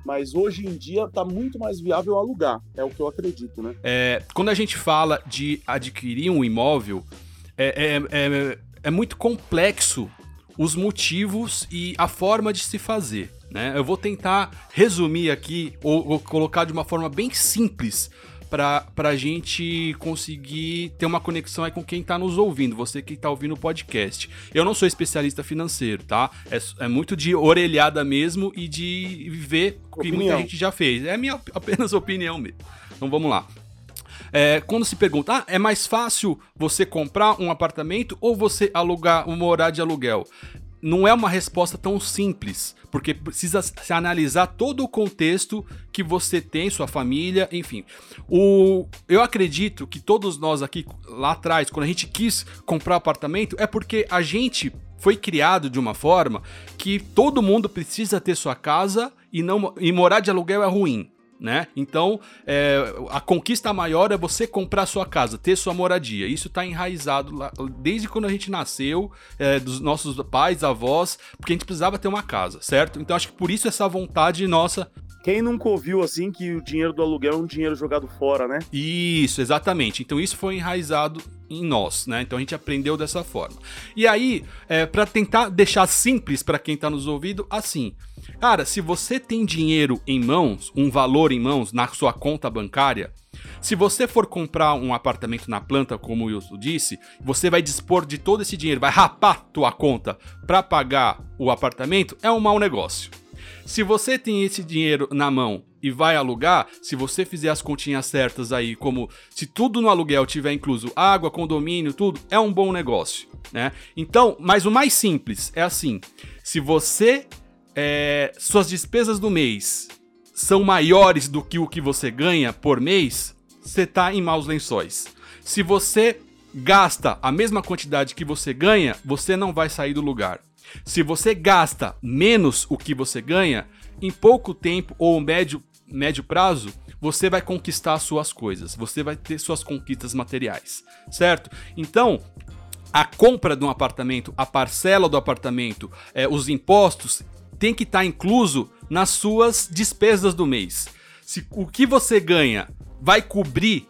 mas 0.04 0.34
hoje 0.34 0.66
em 0.66 0.76
dia 0.76 1.04
está 1.04 1.24
muito 1.24 1.58
mais 1.58 1.80
viável 1.80 2.16
alugar, 2.18 2.60
é 2.76 2.84
o 2.84 2.90
que 2.90 3.00
eu 3.00 3.06
acredito, 3.06 3.62
né? 3.62 3.74
É, 3.82 4.22
quando 4.34 4.48
a 4.48 4.54
gente 4.54 4.76
fala 4.76 5.22
de 5.26 5.60
adquirir 5.66 6.30
um 6.30 6.44
imóvel, 6.44 7.04
é, 7.56 7.96
é, 7.96 8.02
é, 8.10 8.58
é 8.84 8.90
muito 8.90 9.16
complexo 9.16 10.10
os 10.56 10.74
motivos 10.74 11.66
e 11.70 11.94
a 11.96 12.08
forma 12.08 12.52
de 12.52 12.60
se 12.60 12.78
fazer. 12.78 13.30
Né? 13.50 13.72
Eu 13.74 13.82
vou 13.82 13.96
tentar 13.96 14.68
resumir 14.72 15.30
aqui, 15.30 15.74
ou, 15.82 16.06
ou 16.06 16.20
colocar 16.20 16.64
de 16.64 16.72
uma 16.72 16.84
forma 16.84 17.08
bem 17.08 17.30
simples, 17.30 18.10
para 18.50 18.84
a 18.96 19.16
gente 19.16 19.94
conseguir 19.98 20.92
ter 20.98 21.06
uma 21.06 21.20
conexão 21.20 21.62
aí 21.62 21.70
com 21.70 21.84
quem 21.84 22.00
está 22.00 22.18
nos 22.18 22.36
ouvindo, 22.36 22.74
você 22.74 23.00
que 23.00 23.14
está 23.14 23.30
ouvindo 23.30 23.54
o 23.54 23.56
podcast. 23.56 24.28
Eu 24.52 24.64
não 24.64 24.74
sou 24.74 24.88
especialista 24.88 25.44
financeiro, 25.44 26.02
tá? 26.02 26.30
É, 26.50 26.58
é 26.84 26.88
muito 26.88 27.16
de 27.16 27.34
orelhada 27.34 28.04
mesmo 28.04 28.52
e 28.56 28.66
de 28.66 29.30
ver 29.32 29.80
o 29.92 30.00
que 30.00 30.10
muita 30.10 30.36
gente 30.38 30.56
já 30.56 30.72
fez. 30.72 31.04
É 31.04 31.16
minha 31.16 31.40
apenas 31.54 31.92
opinião 31.92 32.36
mesmo. 32.36 32.58
Então 32.96 33.08
vamos 33.08 33.30
lá. 33.30 33.46
É, 34.32 34.60
quando 34.60 34.84
se 34.84 34.94
pergunta, 34.94 35.38
ah, 35.38 35.44
é 35.46 35.58
mais 35.58 35.86
fácil 35.86 36.38
você 36.54 36.86
comprar 36.86 37.40
um 37.40 37.50
apartamento 37.50 38.16
ou 38.20 38.36
você 38.36 38.70
alugar, 38.72 39.28
morar 39.28 39.70
de 39.70 39.80
aluguel? 39.80 40.26
Não 40.82 41.06
é 41.06 41.12
uma 41.12 41.28
resposta 41.28 41.76
tão 41.76 42.00
simples, 42.00 42.74
porque 42.90 43.14
precisa 43.14 43.62
se 43.62 43.92
analisar 43.92 44.46
todo 44.46 44.82
o 44.82 44.88
contexto 44.88 45.64
que 45.92 46.02
você 46.02 46.40
tem, 46.40 46.70
sua 46.70 46.86
família, 46.86 47.48
enfim. 47.52 47.84
O, 48.28 48.86
eu 49.08 49.22
acredito 49.22 49.86
que 49.86 50.00
todos 50.00 50.38
nós 50.38 50.62
aqui, 50.62 50.86
lá 51.06 51.32
atrás, 51.32 51.70
quando 51.70 51.84
a 51.84 51.88
gente 51.88 52.06
quis 52.06 52.44
comprar 52.64 52.96
apartamento, 52.96 53.56
é 53.58 53.66
porque 53.66 54.06
a 54.10 54.22
gente 54.22 54.72
foi 54.98 55.16
criado 55.16 55.70
de 55.70 55.78
uma 55.78 55.94
forma 55.94 56.42
que 56.76 56.98
todo 56.98 57.42
mundo 57.42 57.68
precisa 57.68 58.20
ter 58.20 58.34
sua 58.34 58.54
casa 58.54 59.12
e 59.32 59.42
não 59.42 59.74
e 59.78 59.90
morar 59.92 60.20
de 60.20 60.30
aluguel 60.30 60.62
é 60.62 60.66
ruim 60.66 61.10
né? 61.40 61.66
Então, 61.74 62.20
é, 62.46 62.84
a 63.08 63.20
conquista 63.20 63.72
maior 63.72 64.12
é 64.12 64.16
você 64.16 64.46
comprar 64.46 64.86
sua 64.86 65.06
casa, 65.06 65.38
ter 65.38 65.56
sua 65.56 65.72
moradia. 65.72 66.26
Isso 66.26 66.48
está 66.48 66.64
enraizado 66.64 67.34
lá, 67.34 67.50
desde 67.78 68.08
quando 68.08 68.26
a 68.26 68.30
gente 68.30 68.50
nasceu, 68.50 69.10
é, 69.38 69.58
dos 69.58 69.80
nossos 69.80 70.16
pais, 70.24 70.62
avós, 70.62 71.18
porque 71.38 71.52
a 71.52 71.54
gente 71.54 71.64
precisava 71.64 71.98
ter 71.98 72.08
uma 72.08 72.22
casa, 72.22 72.58
certo? 72.60 73.00
Então, 73.00 73.16
acho 73.16 73.28
que 73.28 73.34
por 73.34 73.50
isso 73.50 73.66
essa 73.66 73.88
vontade 73.88 74.46
nossa 74.46 74.90
quem 75.22 75.42
nunca 75.42 75.68
ouviu 75.68 76.02
assim 76.02 76.32
que 76.32 76.54
o 76.54 76.62
dinheiro 76.62 76.92
do 76.92 77.02
aluguel 77.02 77.34
é 77.34 77.36
um 77.36 77.46
dinheiro 77.46 77.74
jogado 77.74 78.08
fora, 78.18 78.48
né? 78.48 78.58
Isso, 78.72 79.40
exatamente. 79.40 80.02
Então 80.02 80.18
isso 80.18 80.36
foi 80.36 80.56
enraizado 80.56 81.20
em 81.48 81.62
nós, 81.64 82.06
né? 82.06 82.22
Então 82.22 82.38
a 82.38 82.40
gente 82.40 82.54
aprendeu 82.54 82.96
dessa 82.96 83.22
forma. 83.22 83.56
E 83.94 84.06
aí, 84.06 84.44
é, 84.68 84.86
para 84.86 85.04
tentar 85.04 85.50
deixar 85.50 85.86
simples 85.86 86.42
para 86.42 86.58
quem 86.58 86.76
tá 86.76 86.88
nos 86.88 87.06
ouvindo, 87.06 87.46
assim, 87.50 87.94
cara, 88.40 88.64
se 88.64 88.80
você 88.80 89.20
tem 89.20 89.44
dinheiro 89.44 90.00
em 90.06 90.18
mãos, 90.18 90.72
um 90.74 90.90
valor 90.90 91.30
em 91.30 91.38
mãos 91.38 91.72
na 91.72 91.86
sua 91.88 92.10
conta 92.10 92.48
bancária, 92.48 93.12
se 93.60 93.74
você 93.74 94.08
for 94.08 94.26
comprar 94.26 94.74
um 94.74 94.94
apartamento 94.94 95.48
na 95.50 95.60
planta, 95.60 95.98
como 95.98 96.24
o 96.24 96.28
Wilson 96.28 96.58
disse, 96.58 96.98
você 97.20 97.50
vai 97.50 97.60
dispor 97.60 98.06
de 98.06 98.16
todo 98.16 98.40
esse 98.40 98.56
dinheiro, 98.56 98.80
vai 98.80 98.90
rapar 98.90 99.44
tua 99.52 99.70
conta 99.70 100.18
para 100.46 100.62
pagar 100.62 101.22
o 101.38 101.50
apartamento, 101.50 102.16
é 102.22 102.30
um 102.30 102.40
mau 102.40 102.58
negócio. 102.58 103.10
Se 103.66 103.82
você 103.82 104.18
tem 104.18 104.42
esse 104.42 104.64
dinheiro 104.64 105.06
na 105.12 105.30
mão 105.30 105.62
e 105.82 105.90
vai 105.90 106.16
alugar, 106.16 106.66
se 106.82 106.96
você 106.96 107.26
fizer 107.26 107.50
as 107.50 107.60
continhas 107.60 108.06
certas 108.06 108.52
aí, 108.52 108.74
como 108.74 109.08
se 109.28 109.46
tudo 109.46 109.82
no 109.82 109.90
aluguel 109.90 110.24
tiver 110.24 110.52
incluso 110.52 110.90
água, 110.96 111.30
condomínio, 111.30 111.92
tudo, 111.92 112.18
é 112.30 112.38
um 112.40 112.52
bom 112.52 112.72
negócio, 112.72 113.28
né? 113.52 113.70
Então, 113.96 114.36
mas 114.40 114.64
o 114.64 114.70
mais 114.70 114.94
simples 114.94 115.52
é 115.54 115.62
assim: 115.62 116.00
se 116.42 116.58
você 116.58 117.26
é, 117.74 118.32
suas 118.38 118.68
despesas 118.68 119.18
do 119.18 119.30
mês 119.30 119.88
são 120.34 120.64
maiores 120.64 121.28
do 121.28 121.42
que 121.42 121.58
o 121.58 121.66
que 121.66 121.80
você 121.80 122.10
ganha 122.10 122.52
por 122.52 122.80
mês, 122.80 123.34
você 123.62 123.86
tá 123.86 124.12
em 124.12 124.22
maus 124.22 124.46
lençóis. 124.46 125.06
Se 125.44 125.62
você 125.62 126.20
gasta 126.54 127.18
a 127.22 127.30
mesma 127.30 127.62
quantidade 127.62 128.14
que 128.14 128.24
você 128.24 128.52
ganha, 128.52 128.96
você 129.04 129.36
não 129.36 129.52
vai 129.52 129.68
sair 129.68 129.94
do 129.94 130.00
lugar. 130.00 130.40
Se 130.84 131.02
você 131.02 131.34
gasta 131.34 131.96
menos 132.02 132.66
o 132.68 132.76
que 132.76 132.94
você 132.94 133.20
ganha, 133.20 133.66
em 134.00 134.10
pouco 134.10 134.54
tempo 134.54 134.94
ou 134.98 135.20
médio, 135.20 135.62
médio 135.86 136.24
prazo, 136.24 136.72
você 137.00 137.30
vai 137.30 137.40
conquistar 137.40 137.98
suas 137.98 138.32
coisas, 138.32 138.74
você 138.74 139.02
vai 139.02 139.16
ter 139.16 139.38
suas 139.38 139.64
conquistas 139.64 140.14
materiais, 140.14 140.84
certo? 141.10 141.50
Então, 141.76 142.20
a 142.92 143.04
compra 143.04 143.56
de 143.56 143.64
um 143.64 143.70
apartamento, 143.70 144.34
a 144.36 144.44
parcela 144.44 145.08
do 145.08 145.16
apartamento, 145.16 145.90
é, 146.12 146.28
os 146.28 146.48
impostos, 146.48 147.22
tem 147.60 147.74
que 147.74 147.84
estar 147.84 148.00
tá 148.00 148.04
incluso 148.04 148.70
nas 148.88 149.10
suas 149.10 149.68
despesas 149.70 150.34
do 150.34 150.46
mês. 150.46 150.88
Se 151.22 151.46
o 151.50 151.66
que 151.66 151.86
você 151.86 152.18
ganha 152.18 152.66
vai 153.00 153.22
cobrir 153.22 153.86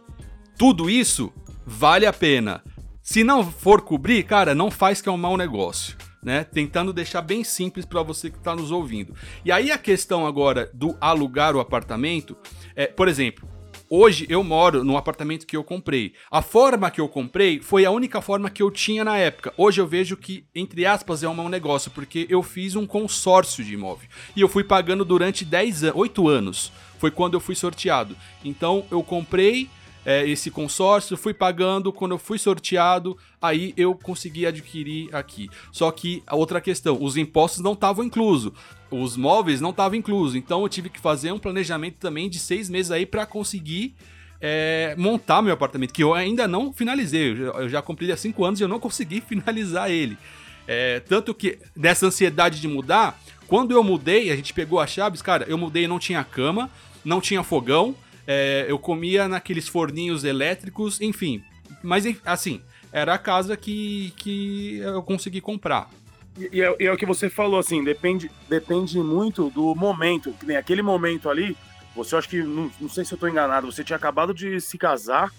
tudo 0.58 0.90
isso, 0.90 1.32
vale 1.64 2.04
a 2.04 2.12
pena. 2.12 2.62
Se 3.00 3.24
não 3.24 3.50
for 3.50 3.80
cobrir, 3.80 4.24
cara, 4.24 4.54
não 4.54 4.70
faz 4.70 5.00
que 5.00 5.08
é 5.08 5.12
um 5.12 5.16
mau 5.16 5.36
negócio. 5.36 5.96
Né? 6.22 6.44
Tentando 6.44 6.92
deixar 6.92 7.22
bem 7.22 7.42
simples 7.42 7.86
para 7.86 8.02
você 8.02 8.28
que 8.28 8.36
está 8.36 8.54
nos 8.54 8.70
ouvindo. 8.70 9.14
E 9.42 9.50
aí 9.50 9.72
a 9.72 9.78
questão 9.78 10.26
agora 10.26 10.70
do 10.74 10.94
alugar 11.00 11.56
o 11.56 11.60
apartamento, 11.60 12.36
é, 12.76 12.86
por 12.86 13.08
exemplo, 13.08 13.48
Hoje 13.92 14.25
eu 14.28 14.44
moro 14.44 14.85
no 14.85 14.97
apartamento 14.97 15.44
que 15.44 15.56
eu 15.56 15.64
comprei. 15.64 16.12
A 16.30 16.40
forma 16.40 16.92
que 16.92 17.00
eu 17.00 17.09
comprei 17.09 17.59
foi 17.59 17.85
a 17.85 17.90
única 17.90 18.20
forma 18.20 18.49
que 18.49 18.62
eu 18.62 18.70
tinha 18.70 19.02
na 19.02 19.18
época. 19.18 19.52
Hoje 19.56 19.80
eu 19.80 19.87
vejo 19.88 20.16
que, 20.16 20.44
entre 20.54 20.87
aspas, 20.87 21.25
é 21.25 21.28
um 21.28 21.35
mau 21.35 21.49
negócio, 21.49 21.90
porque 21.90 22.25
eu 22.30 22.40
fiz 22.40 22.76
um 22.76 22.87
consórcio 22.87 23.64
de 23.64 23.75
imóvel. 23.75 24.09
E 24.37 24.42
eu 24.42 24.49
fui 24.49 24.62
pagando 24.62 25.04
durante 25.04 25.44
10 25.44 25.82
anos, 25.82 25.97
8 25.97 26.28
anos. 26.28 26.73
Foi 27.00 27.11
quando 27.11 27.35
eu 27.35 27.40
fui 27.40 27.56
sorteado. 27.56 28.16
Então 28.44 28.85
eu 28.92 29.02
comprei 29.02 29.68
é, 30.04 30.26
esse 30.28 30.50
consórcio, 30.50 31.16
fui 31.16 31.35
pagando, 31.35 31.92
quando 31.92 32.12
eu 32.12 32.19
fui 32.19 32.38
sorteado, 32.38 33.16
aí 33.40 33.75
eu 33.76 33.95
consegui 33.95 34.47
adquirir 34.47 35.14
aqui. 35.14 35.49
Só 35.71 35.90
que 35.90 36.23
a 36.26 36.37
outra 36.37 36.61
questão, 36.61 36.99
os 37.00 37.16
impostos 37.16 37.62
não 37.62 37.73
estavam 37.73 38.04
inclusos, 38.04 38.52
os 38.90 39.16
móveis 39.16 39.61
não 39.61 39.71
estavam 39.71 39.99
inclusos, 39.99 40.35
então 40.35 40.62
eu 40.62 40.69
tive 40.69 40.88
que 40.88 41.00
fazer 41.00 41.33
um 41.33 41.38
planejamento 41.38 41.97
também 41.97 42.28
de 42.28 42.38
seis 42.38 42.69
meses 42.69 42.90
aí 42.90 43.04
para 43.04 43.26
conseguir 43.26 43.95
é, 44.40 44.95
montar 44.97 45.42
meu 45.42 45.52
apartamento, 45.52 45.92
que 45.92 46.02
eu 46.02 46.14
ainda 46.14 46.49
não 46.49 46.73
finalizei, 46.73 47.33
eu 47.33 47.37
já, 47.37 47.45
eu 47.45 47.69
já 47.69 47.83
comprei 47.83 48.11
há 48.11 48.16
cinco 48.16 48.45
anos 48.45 48.59
e 48.59 48.64
eu 48.64 48.69
não 48.69 48.80
consegui 48.80 49.21
finalizar 49.26 49.90
ele. 49.90 50.16
É, 50.66 51.00
tanto 51.00 51.35
que 51.35 51.59
dessa 51.76 52.07
ansiedade 52.07 52.61
de 52.61 52.69
mudar, 52.69 53.21
quando 53.47 53.73
eu 53.73 53.83
mudei, 53.83 54.30
a 54.30 54.37
gente 54.37 54.54
pegou 54.54 54.78
as 54.78 54.90
chaves, 54.90 55.21
cara, 55.21 55.45
eu 55.49 55.59
mudei 55.59 55.85
e 55.85 55.88
não 55.88 55.99
tinha 55.99 56.23
cama, 56.23 56.71
não 57.04 57.21
tinha 57.21 57.42
fogão, 57.42 57.95
é, 58.26 58.66
eu 58.68 58.78
comia 58.78 59.28
naqueles 59.28 59.68
forninhos 59.68 60.24
elétricos, 60.24 61.00
enfim. 61.00 61.42
Mas 61.82 62.04
assim, 62.24 62.60
era 62.92 63.14
a 63.14 63.18
casa 63.18 63.56
que, 63.56 64.12
que 64.16 64.78
eu 64.78 65.02
consegui 65.02 65.40
comprar. 65.40 65.88
E, 66.38 66.62
é, 66.62 66.76
e 66.78 66.86
é, 66.86 66.92
o 66.92 66.96
que 66.96 67.06
você 67.06 67.28
falou, 67.28 67.58
assim, 67.58 67.82
depende, 67.82 68.30
depende 68.48 68.98
muito 68.98 69.50
do 69.50 69.74
momento. 69.74 70.32
Que 70.38 70.46
nem 70.46 70.56
aquele 70.56 70.82
momento 70.82 71.28
ali, 71.28 71.56
você 71.94 72.16
acha 72.16 72.28
que, 72.28 72.42
não, 72.42 72.70
não 72.80 72.88
sei 72.88 73.04
se 73.04 73.12
eu 73.12 73.18
tô 73.18 73.28
enganado, 73.28 73.70
você 73.70 73.84
tinha 73.84 73.96
acabado 73.96 74.32
de 74.32 74.60
se 74.60 74.78
casar 74.78 75.30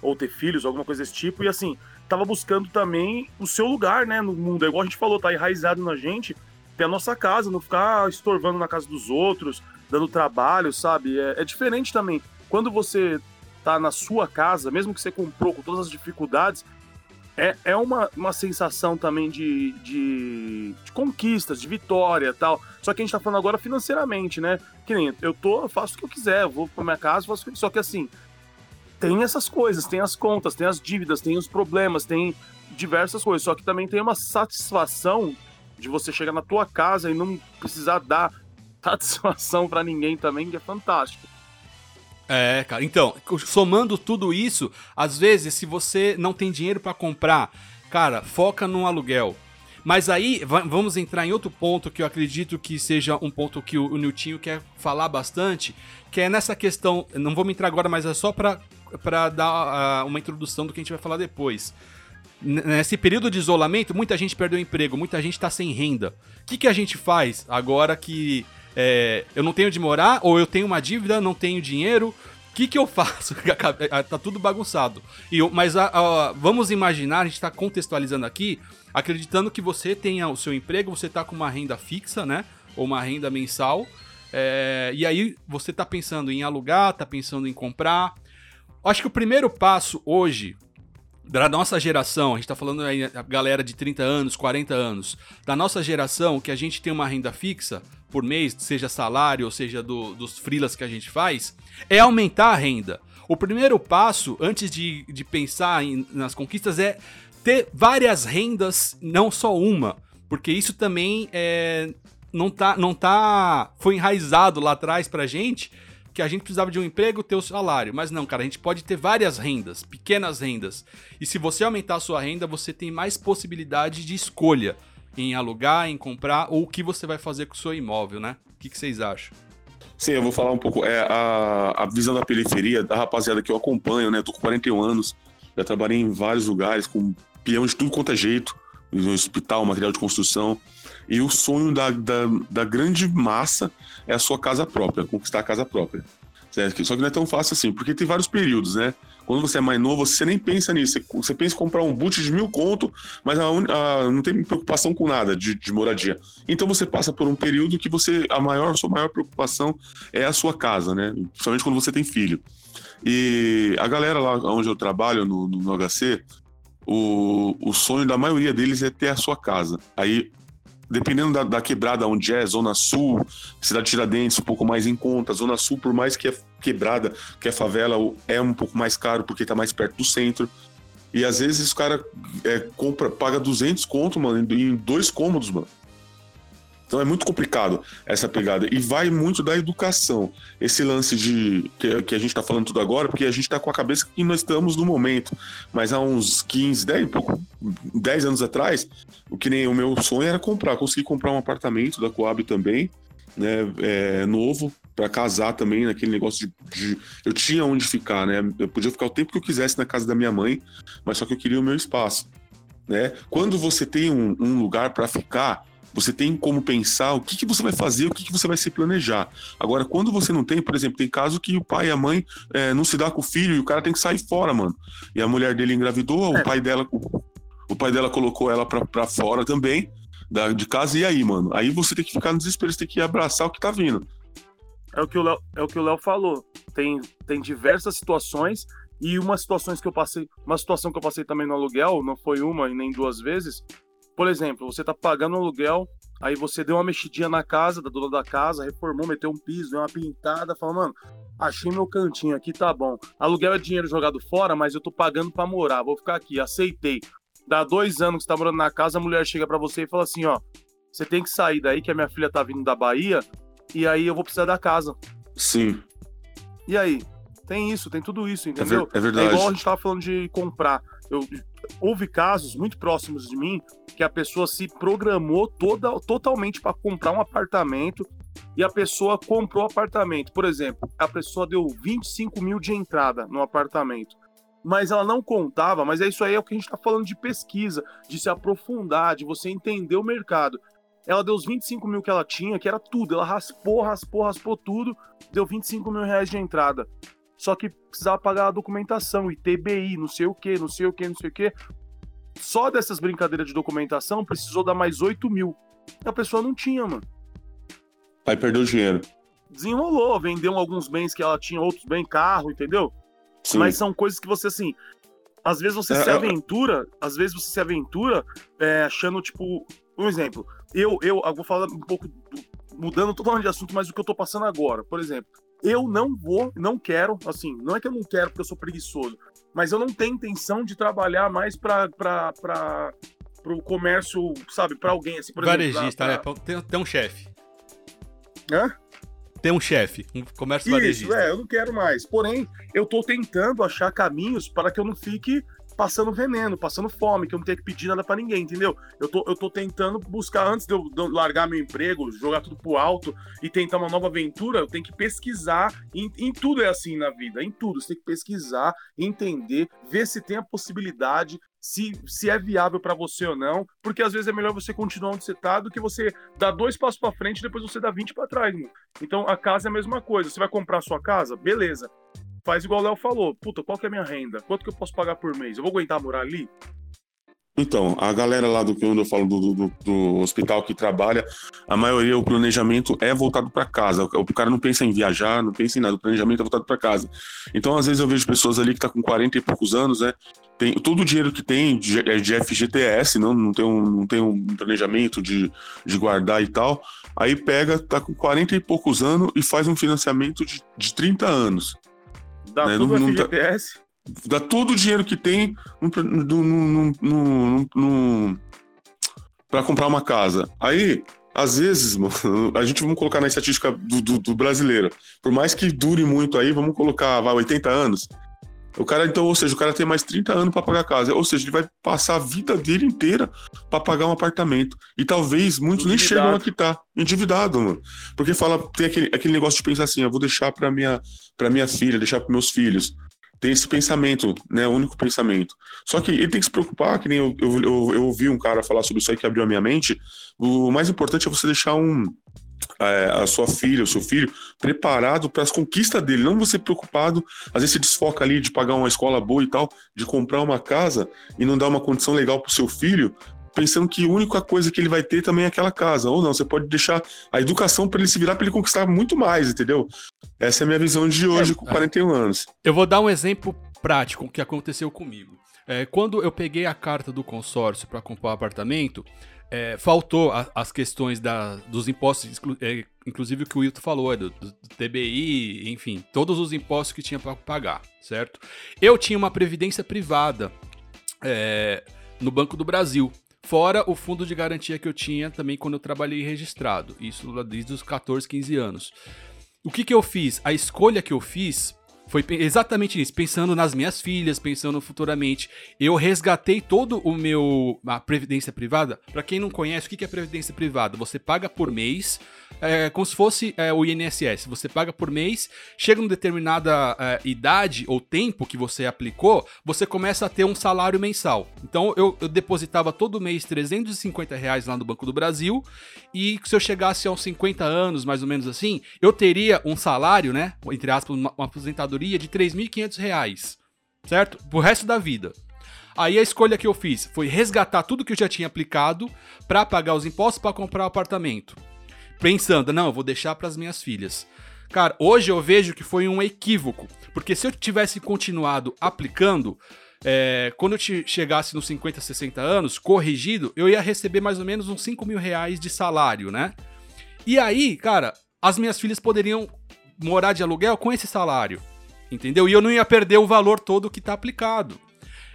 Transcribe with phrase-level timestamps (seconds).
[0.00, 4.04] ou ter filhos, alguma coisa desse tipo, e assim, tava buscando também o seu lugar,
[4.06, 4.64] né, no mundo.
[4.64, 6.36] É igual a gente falou, tá enraizado na gente
[6.76, 9.62] ter a nossa casa, não ficar estorvando na casa dos outros,
[9.92, 11.20] dando trabalho, sabe?
[11.20, 12.20] É, é diferente também.
[12.48, 13.20] Quando você
[13.62, 16.64] tá na sua casa, mesmo que você comprou com todas as dificuldades,
[17.36, 22.60] é, é uma, uma sensação também de, de, de conquistas, de vitória tal.
[22.80, 24.58] Só que a gente tá falando agora financeiramente, né?
[24.86, 27.48] Que nem eu tô, eu faço o que eu quiser, vou pra minha casa, faço
[27.48, 28.08] o que Só que assim,
[28.98, 32.34] tem essas coisas, tem as contas, tem as dívidas, tem os problemas, tem
[32.70, 33.42] diversas coisas.
[33.42, 35.36] Só que também tem uma satisfação
[35.78, 38.32] de você chegar na tua casa e não precisar dar
[38.82, 41.26] satisfação para ninguém também, que é fantástico.
[42.28, 42.84] É, cara.
[42.84, 43.14] Então,
[43.44, 47.50] somando tudo isso, às vezes, se você não tem dinheiro para comprar,
[47.90, 49.36] cara, foca no aluguel.
[49.84, 53.76] Mas aí, vamos entrar em outro ponto que eu acredito que seja um ponto que
[53.76, 55.74] o, Niltinho quer falar bastante,
[56.10, 60.20] que é nessa questão, não vou entrar agora, mas é só para dar uh, uma
[60.20, 61.74] introdução do que a gente vai falar depois
[62.44, 66.14] nesse período de isolamento, muita gente perdeu o emprego, muita gente está sem renda.
[66.42, 68.44] O que, que a gente faz agora que
[68.76, 72.14] é, eu não tenho de morar, ou eu tenho uma dívida, não tenho dinheiro?
[72.50, 73.34] O que, que eu faço?
[74.08, 75.02] tá tudo bagunçado.
[75.30, 78.60] E, mas a, a, vamos imaginar, a gente está contextualizando aqui,
[78.92, 82.44] acreditando que você tenha o seu emprego, você está com uma renda fixa, né?
[82.76, 83.86] Ou uma renda mensal.
[84.32, 88.14] É, e aí você está pensando em alugar, está pensando em comprar.
[88.84, 90.56] Acho que o primeiro passo hoje
[91.24, 95.16] da nossa geração, a gente tá falando aí, a galera de 30 anos, 40 anos,
[95.46, 99.50] da nossa geração, que a gente tem uma renda fixa por mês, seja salário ou
[99.50, 101.56] seja do, dos freelas que a gente faz,
[101.88, 103.00] é aumentar a renda.
[103.28, 106.98] O primeiro passo, antes de, de pensar em, nas conquistas, é
[107.42, 109.96] ter várias rendas, não só uma.
[110.28, 111.94] Porque isso também é,
[112.32, 112.76] não tá.
[112.76, 113.72] Não tá.
[113.78, 115.70] Foi enraizado lá atrás pra gente
[116.12, 117.94] que a gente precisava de um emprego, ter o salário.
[117.94, 120.84] Mas não, cara, a gente pode ter várias rendas, pequenas rendas.
[121.20, 124.76] E se você aumentar a sua renda, você tem mais possibilidade de escolha
[125.16, 128.36] em alugar, em comprar ou o que você vai fazer com o seu imóvel, né?
[128.54, 129.36] O que, que vocês acham?
[129.96, 130.84] Sim, eu vou falar um pouco.
[130.84, 134.18] É, a, a visão da periferia, da rapaziada que eu acompanho, né?
[134.18, 135.14] Eu tô com 41 anos,
[135.56, 138.54] já trabalhei em vários lugares, com peão de tudo quanto é jeito,
[139.12, 140.58] hospital, material de construção.
[141.12, 143.70] E o sonho da, da, da grande massa
[144.06, 146.02] é a sua casa própria, conquistar a casa própria.
[146.50, 146.82] Certo?
[146.86, 148.94] Só que não é tão fácil assim, porque tem vários períodos, né?
[149.26, 150.98] Quando você é mais novo, você nem pensa nisso.
[151.12, 152.90] Você pensa em comprar um boot de mil conto,
[153.22, 156.18] mas a, a, não tem preocupação com nada de, de, moradia.
[156.48, 159.78] Então você passa por um período que você a maior a sua maior preocupação
[160.14, 161.12] é a sua casa, né?
[161.12, 162.40] Principalmente quando você tem filho.
[163.04, 166.22] E a galera lá onde eu trabalho no, no, HC,
[166.86, 169.78] o, o sonho da maioria deles é ter a sua casa.
[169.94, 170.30] Aí
[170.92, 173.26] dependendo da, da, quebrada onde é, Zona Sul,
[173.60, 175.32] Cidade Tiradentes, um pouco mais em conta.
[175.32, 177.96] Zona Sul, por mais que é quebrada, que é favela,
[178.28, 180.48] é um pouco mais caro porque tá mais perto do centro.
[181.14, 182.04] E às vezes o cara
[182.44, 185.66] é, compra, paga 200 conto, mano, em dois cômodos, mano.
[186.92, 188.68] Então é muito complicado essa pegada.
[188.70, 190.30] E vai muito da educação.
[190.60, 193.58] Esse lance de que, que a gente está falando tudo agora, porque a gente está
[193.58, 195.34] com a cabeça que nós estamos no momento.
[195.72, 197.42] Mas há uns 15, 10, pouco,
[197.94, 198.86] 10 anos atrás,
[199.30, 200.76] o que nem o meu sonho era comprar.
[200.76, 202.90] Consegui comprar um apartamento da Coab também,
[203.34, 203.72] né?
[203.78, 208.46] É, novo, para casar também, naquele negócio de, de, Eu tinha onde ficar, né?
[208.58, 210.60] Eu podia ficar o tempo que eu quisesse na casa da minha mãe,
[211.06, 212.28] mas só que eu queria o meu espaço.
[212.86, 213.14] né?
[213.30, 217.46] Quando você tem um, um lugar para ficar, você tem como pensar o que, que
[217.46, 219.28] você vai fazer, o que, que você vai se planejar.
[219.58, 222.24] Agora, quando você não tem, por exemplo, tem caso que o pai e a mãe
[222.52, 224.74] é, não se dá com o filho e o cara tem que sair fora, mano.
[225.14, 226.40] E a mulher dele engravidou, é.
[226.40, 226.86] o pai dela.
[226.90, 227.22] O,
[227.68, 229.90] o pai dela colocou ela pra, pra fora também,
[230.30, 231.50] da, de casa, e aí, mano?
[231.54, 234.06] Aí você tem que ficar no desespero, você tem que abraçar o que tá vindo.
[234.94, 236.44] É o que o Léo, é o que o Léo falou.
[236.74, 238.66] Tem, tem diversas situações
[239.00, 242.16] e uma situações que eu passei, uma situação que eu passei também no aluguel, não
[242.16, 243.64] foi uma e nem duas vezes,
[244.16, 245.86] por exemplo, você tá pagando aluguel,
[246.20, 249.70] aí você deu uma mexidinha na casa, da dona da casa, reformou, meteu um piso,
[249.70, 250.94] deu uma pintada, falou, mano,
[251.38, 252.96] achei meu cantinho aqui, tá bom.
[253.18, 257.00] Aluguel é dinheiro jogado fora, mas eu tô pagando para morar, vou ficar aqui, aceitei.
[257.46, 259.88] Dá dois anos que você tá morando na casa, a mulher chega para você e
[259.88, 260.38] fala assim, ó,
[260.92, 263.20] você tem que sair daí, que a minha filha tá vindo da Bahia,
[263.74, 264.94] e aí eu vou precisar da casa.
[265.34, 265.82] Sim.
[266.68, 267.02] E aí?
[267.46, 268.82] Tem isso, tem tudo isso, entendeu?
[268.82, 269.26] É, ver, é verdade.
[269.26, 270.82] É igual a gente tava falando de comprar.
[271.10, 271.20] Eu,
[271.80, 273.60] houve casos muito próximos de mim
[273.96, 278.06] que a pessoa se programou toda, totalmente para comprar um apartamento
[278.56, 280.32] e a pessoa comprou o apartamento.
[280.32, 284.16] Por exemplo, a pessoa deu 25 mil de entrada no apartamento.
[284.64, 287.04] Mas ela não contava, mas é isso aí é o que a gente está falando
[287.04, 290.60] de pesquisa, de se aprofundar, de você entender o mercado.
[291.04, 293.14] Ela deu os 25 mil que ela tinha, que era tudo.
[293.14, 294.96] Ela raspou, raspou, raspou tudo,
[295.32, 296.86] deu 25 mil reais de entrada
[297.36, 301.08] só que precisava pagar a documentação, ITBI, não sei o que, não sei o que,
[301.08, 301.52] não sei o que.
[302.38, 305.56] Só dessas brincadeiras de documentação precisou dar mais 8 mil.
[306.04, 307.02] E a pessoa não tinha, mano.
[308.26, 309.00] Aí perdeu dinheiro.
[309.50, 312.92] Desenrolou, vendeu alguns bens que ela tinha, outros bens, carro, entendeu?
[313.44, 313.58] Sim.
[313.58, 314.72] Mas são coisas que você, assim,
[315.44, 316.12] às vezes você é, se é.
[316.12, 318.24] aventura, às vezes você se aventura
[318.58, 319.66] é, achando, tipo,
[319.98, 320.46] um exemplo.
[320.72, 322.06] Eu, eu, eu vou falar um pouco,
[322.74, 324.84] mudando totalmente de assunto, mas o que eu tô passando agora.
[324.84, 325.30] Por exemplo,
[325.62, 328.56] eu não vou, não quero, assim, não é que eu não quero porque eu sou
[328.56, 329.16] preguiçoso,
[329.54, 332.32] mas eu não tenho intenção de trabalhar mais para
[333.44, 336.34] o comércio, sabe, para alguém assim, por varejista, exemplo, pra...
[336.34, 336.40] né?
[336.44, 337.28] Tem, tem um chefe.
[338.50, 338.74] Hã?
[339.40, 341.14] Tem um chefe, um comércio Isso, varejista.
[341.14, 342.06] Isso, é, eu não quero mais.
[342.06, 345.44] Porém, eu tô tentando achar caminhos para que eu não fique
[345.76, 348.76] passando veneno, passando fome, que eu não tenho que pedir nada para ninguém, entendeu?
[349.00, 352.76] Eu tô, eu tô tentando buscar, antes de eu, largar meu emprego, jogar tudo pro
[352.76, 355.72] alto e tentar uma nova aventura, eu tenho que pesquisar.
[355.94, 357.80] Em, em tudo é assim na vida, em tudo.
[357.80, 362.94] Você tem que pesquisar, entender, ver se tem a possibilidade, se, se é viável para
[362.94, 365.80] você ou não, porque às vezes é melhor você continuar onde você tá do que
[365.80, 368.52] você dar dois passos para frente e depois você dar 20 para trás.
[368.52, 368.70] Mano.
[369.00, 370.28] Então a casa é a mesma coisa.
[370.28, 371.36] Você vai comprar sua casa?
[371.36, 371.88] Beleza
[372.44, 373.34] faz igual o Léo falou.
[373.34, 374.40] Puta, qual que é a minha renda?
[374.40, 375.58] Quanto que eu posso pagar por mês?
[375.58, 376.48] Eu vou aguentar morar ali?
[377.56, 381.22] Então, a galera lá do que eu falo do, do, do, hospital que trabalha,
[381.68, 384.04] a maioria, o planejamento é voltado para casa.
[384.04, 385.94] O cara não pensa em viajar, não pensa em nada.
[385.94, 387.10] O planejamento é voltado para casa.
[387.52, 390.14] Então, às vezes, eu vejo pessoas ali que tá com 40 e poucos anos, né?
[390.56, 394.20] Tem, todo o dinheiro que tem é de FGTS, não, não, tem um, não tem
[394.20, 395.52] um planejamento de,
[395.84, 396.82] de guardar e tal.
[397.14, 401.26] Aí pega, tá com 40 e poucos anos e faz um financiamento de, de 30
[401.26, 401.76] anos.
[402.54, 402.78] Dá né?
[402.78, 403.80] tudo não, FGTS?
[404.26, 405.54] Dá, dá todo o dinheiro que tem
[409.50, 410.48] para comprar uma casa.
[410.58, 414.90] Aí, às vezes, mano, a gente vamos colocar na estatística do, do, do, brasileiro.
[415.22, 418.08] Por mais que dure muito aí, vamos colocar vai, 80 anos.
[418.78, 421.14] O cara, então, ou seja, o cara tem mais 30 anos para pagar a casa.
[421.14, 423.30] Ou seja, ele vai passar a vida dele inteira
[423.68, 424.76] para pagar um apartamento.
[424.96, 426.78] E talvez muitos nem chegam a quitar.
[426.96, 427.80] Endividado, mano.
[428.16, 431.00] Porque fala, tem aquele, aquele negócio de pensar assim, eu vou deixar para minha,
[431.36, 432.94] pra minha filha, deixar para meus filhos.
[433.38, 434.66] Tem esse pensamento, né?
[434.68, 435.54] O único pensamento.
[435.86, 438.38] Só que ele tem que se preocupar, que nem eu, eu, eu, eu ouvi um
[438.38, 439.98] cara falar sobre isso aí que abriu a minha mente.
[440.38, 442.04] O mais importante é você deixar um,
[442.78, 447.62] a sua filha, o seu filho, preparado para as conquistas dele, não você preocupado, às
[447.62, 451.08] vezes se desfoca ali de pagar uma escola boa e tal, de comprar uma casa
[451.38, 453.14] e não dar uma condição legal para o seu filho,
[453.54, 456.10] pensando que a única coisa que ele vai ter também é aquela casa.
[456.10, 459.16] Ou não, você pode deixar a educação para ele se virar para ele conquistar muito
[459.16, 459.86] mais, entendeu?
[460.38, 462.46] Essa é a minha visão de hoje, é, com 41 anos.
[462.64, 465.40] Eu vou dar um exemplo prático que aconteceu comigo.
[465.66, 469.04] É, quando eu peguei a carta do consórcio para comprar o um apartamento,
[469.52, 473.82] é, faltou a, as questões da, dos impostos, exclu, é, inclusive o que o Wilton
[473.82, 478.40] falou, é do, do, TBI, enfim, todos os impostos que tinha para pagar, certo?
[478.80, 480.50] Eu tinha uma previdência privada
[481.22, 481.84] é,
[482.18, 483.12] no Banco do Brasil,
[483.44, 487.74] fora o fundo de garantia que eu tinha também quando eu trabalhei registrado, isso desde
[487.74, 488.90] os 14, 15 anos.
[489.62, 490.40] O que, que eu fiz?
[490.44, 491.74] A escolha que eu fiz
[492.12, 495.48] Foi exatamente isso, pensando nas minhas filhas, pensando futuramente.
[495.80, 499.00] Eu resgatei todo o meu a previdência privada.
[499.10, 500.94] Para quem não conhece, o que é previdência privada?
[500.98, 502.20] Você paga por mês,
[502.60, 504.44] é, como se fosse é, o INSS.
[504.46, 505.48] Você paga por mês,
[505.78, 510.54] chega numa determinada é, idade ou tempo que você aplicou, você começa a ter um
[510.54, 511.48] salário mensal.
[511.64, 515.64] Então eu, eu depositava todo mês 350 reais lá no Banco do Brasil
[516.12, 520.30] e se eu chegasse aos 50 anos, mais ou menos assim, eu teria um salário,
[520.30, 520.52] né?
[520.70, 523.58] Entre aspas, uma, uma aposentadoria de 3.500 reais,
[524.04, 524.38] certo?
[524.48, 525.32] Pro resto da vida.
[525.96, 529.10] Aí a escolha que eu fiz foi resgatar tudo que eu já tinha aplicado
[529.46, 531.54] para pagar os impostos para comprar o um apartamento
[532.22, 534.26] pensando, não, eu vou deixar para as minhas filhas.
[534.70, 539.58] Cara, hoje eu vejo que foi um equívoco, porque se eu tivesse continuado aplicando,
[540.04, 544.68] é, quando eu chegasse nos 50, 60 anos, corrigido, eu ia receber mais ou menos
[544.68, 546.54] uns 5 mil reais de salário, né?
[547.26, 549.48] E aí, cara, as minhas filhas poderiam
[550.02, 551.60] morar de aluguel com esse salário,
[552.14, 552.48] entendeu?
[552.48, 554.78] E eu não ia perder o valor todo que tá aplicado.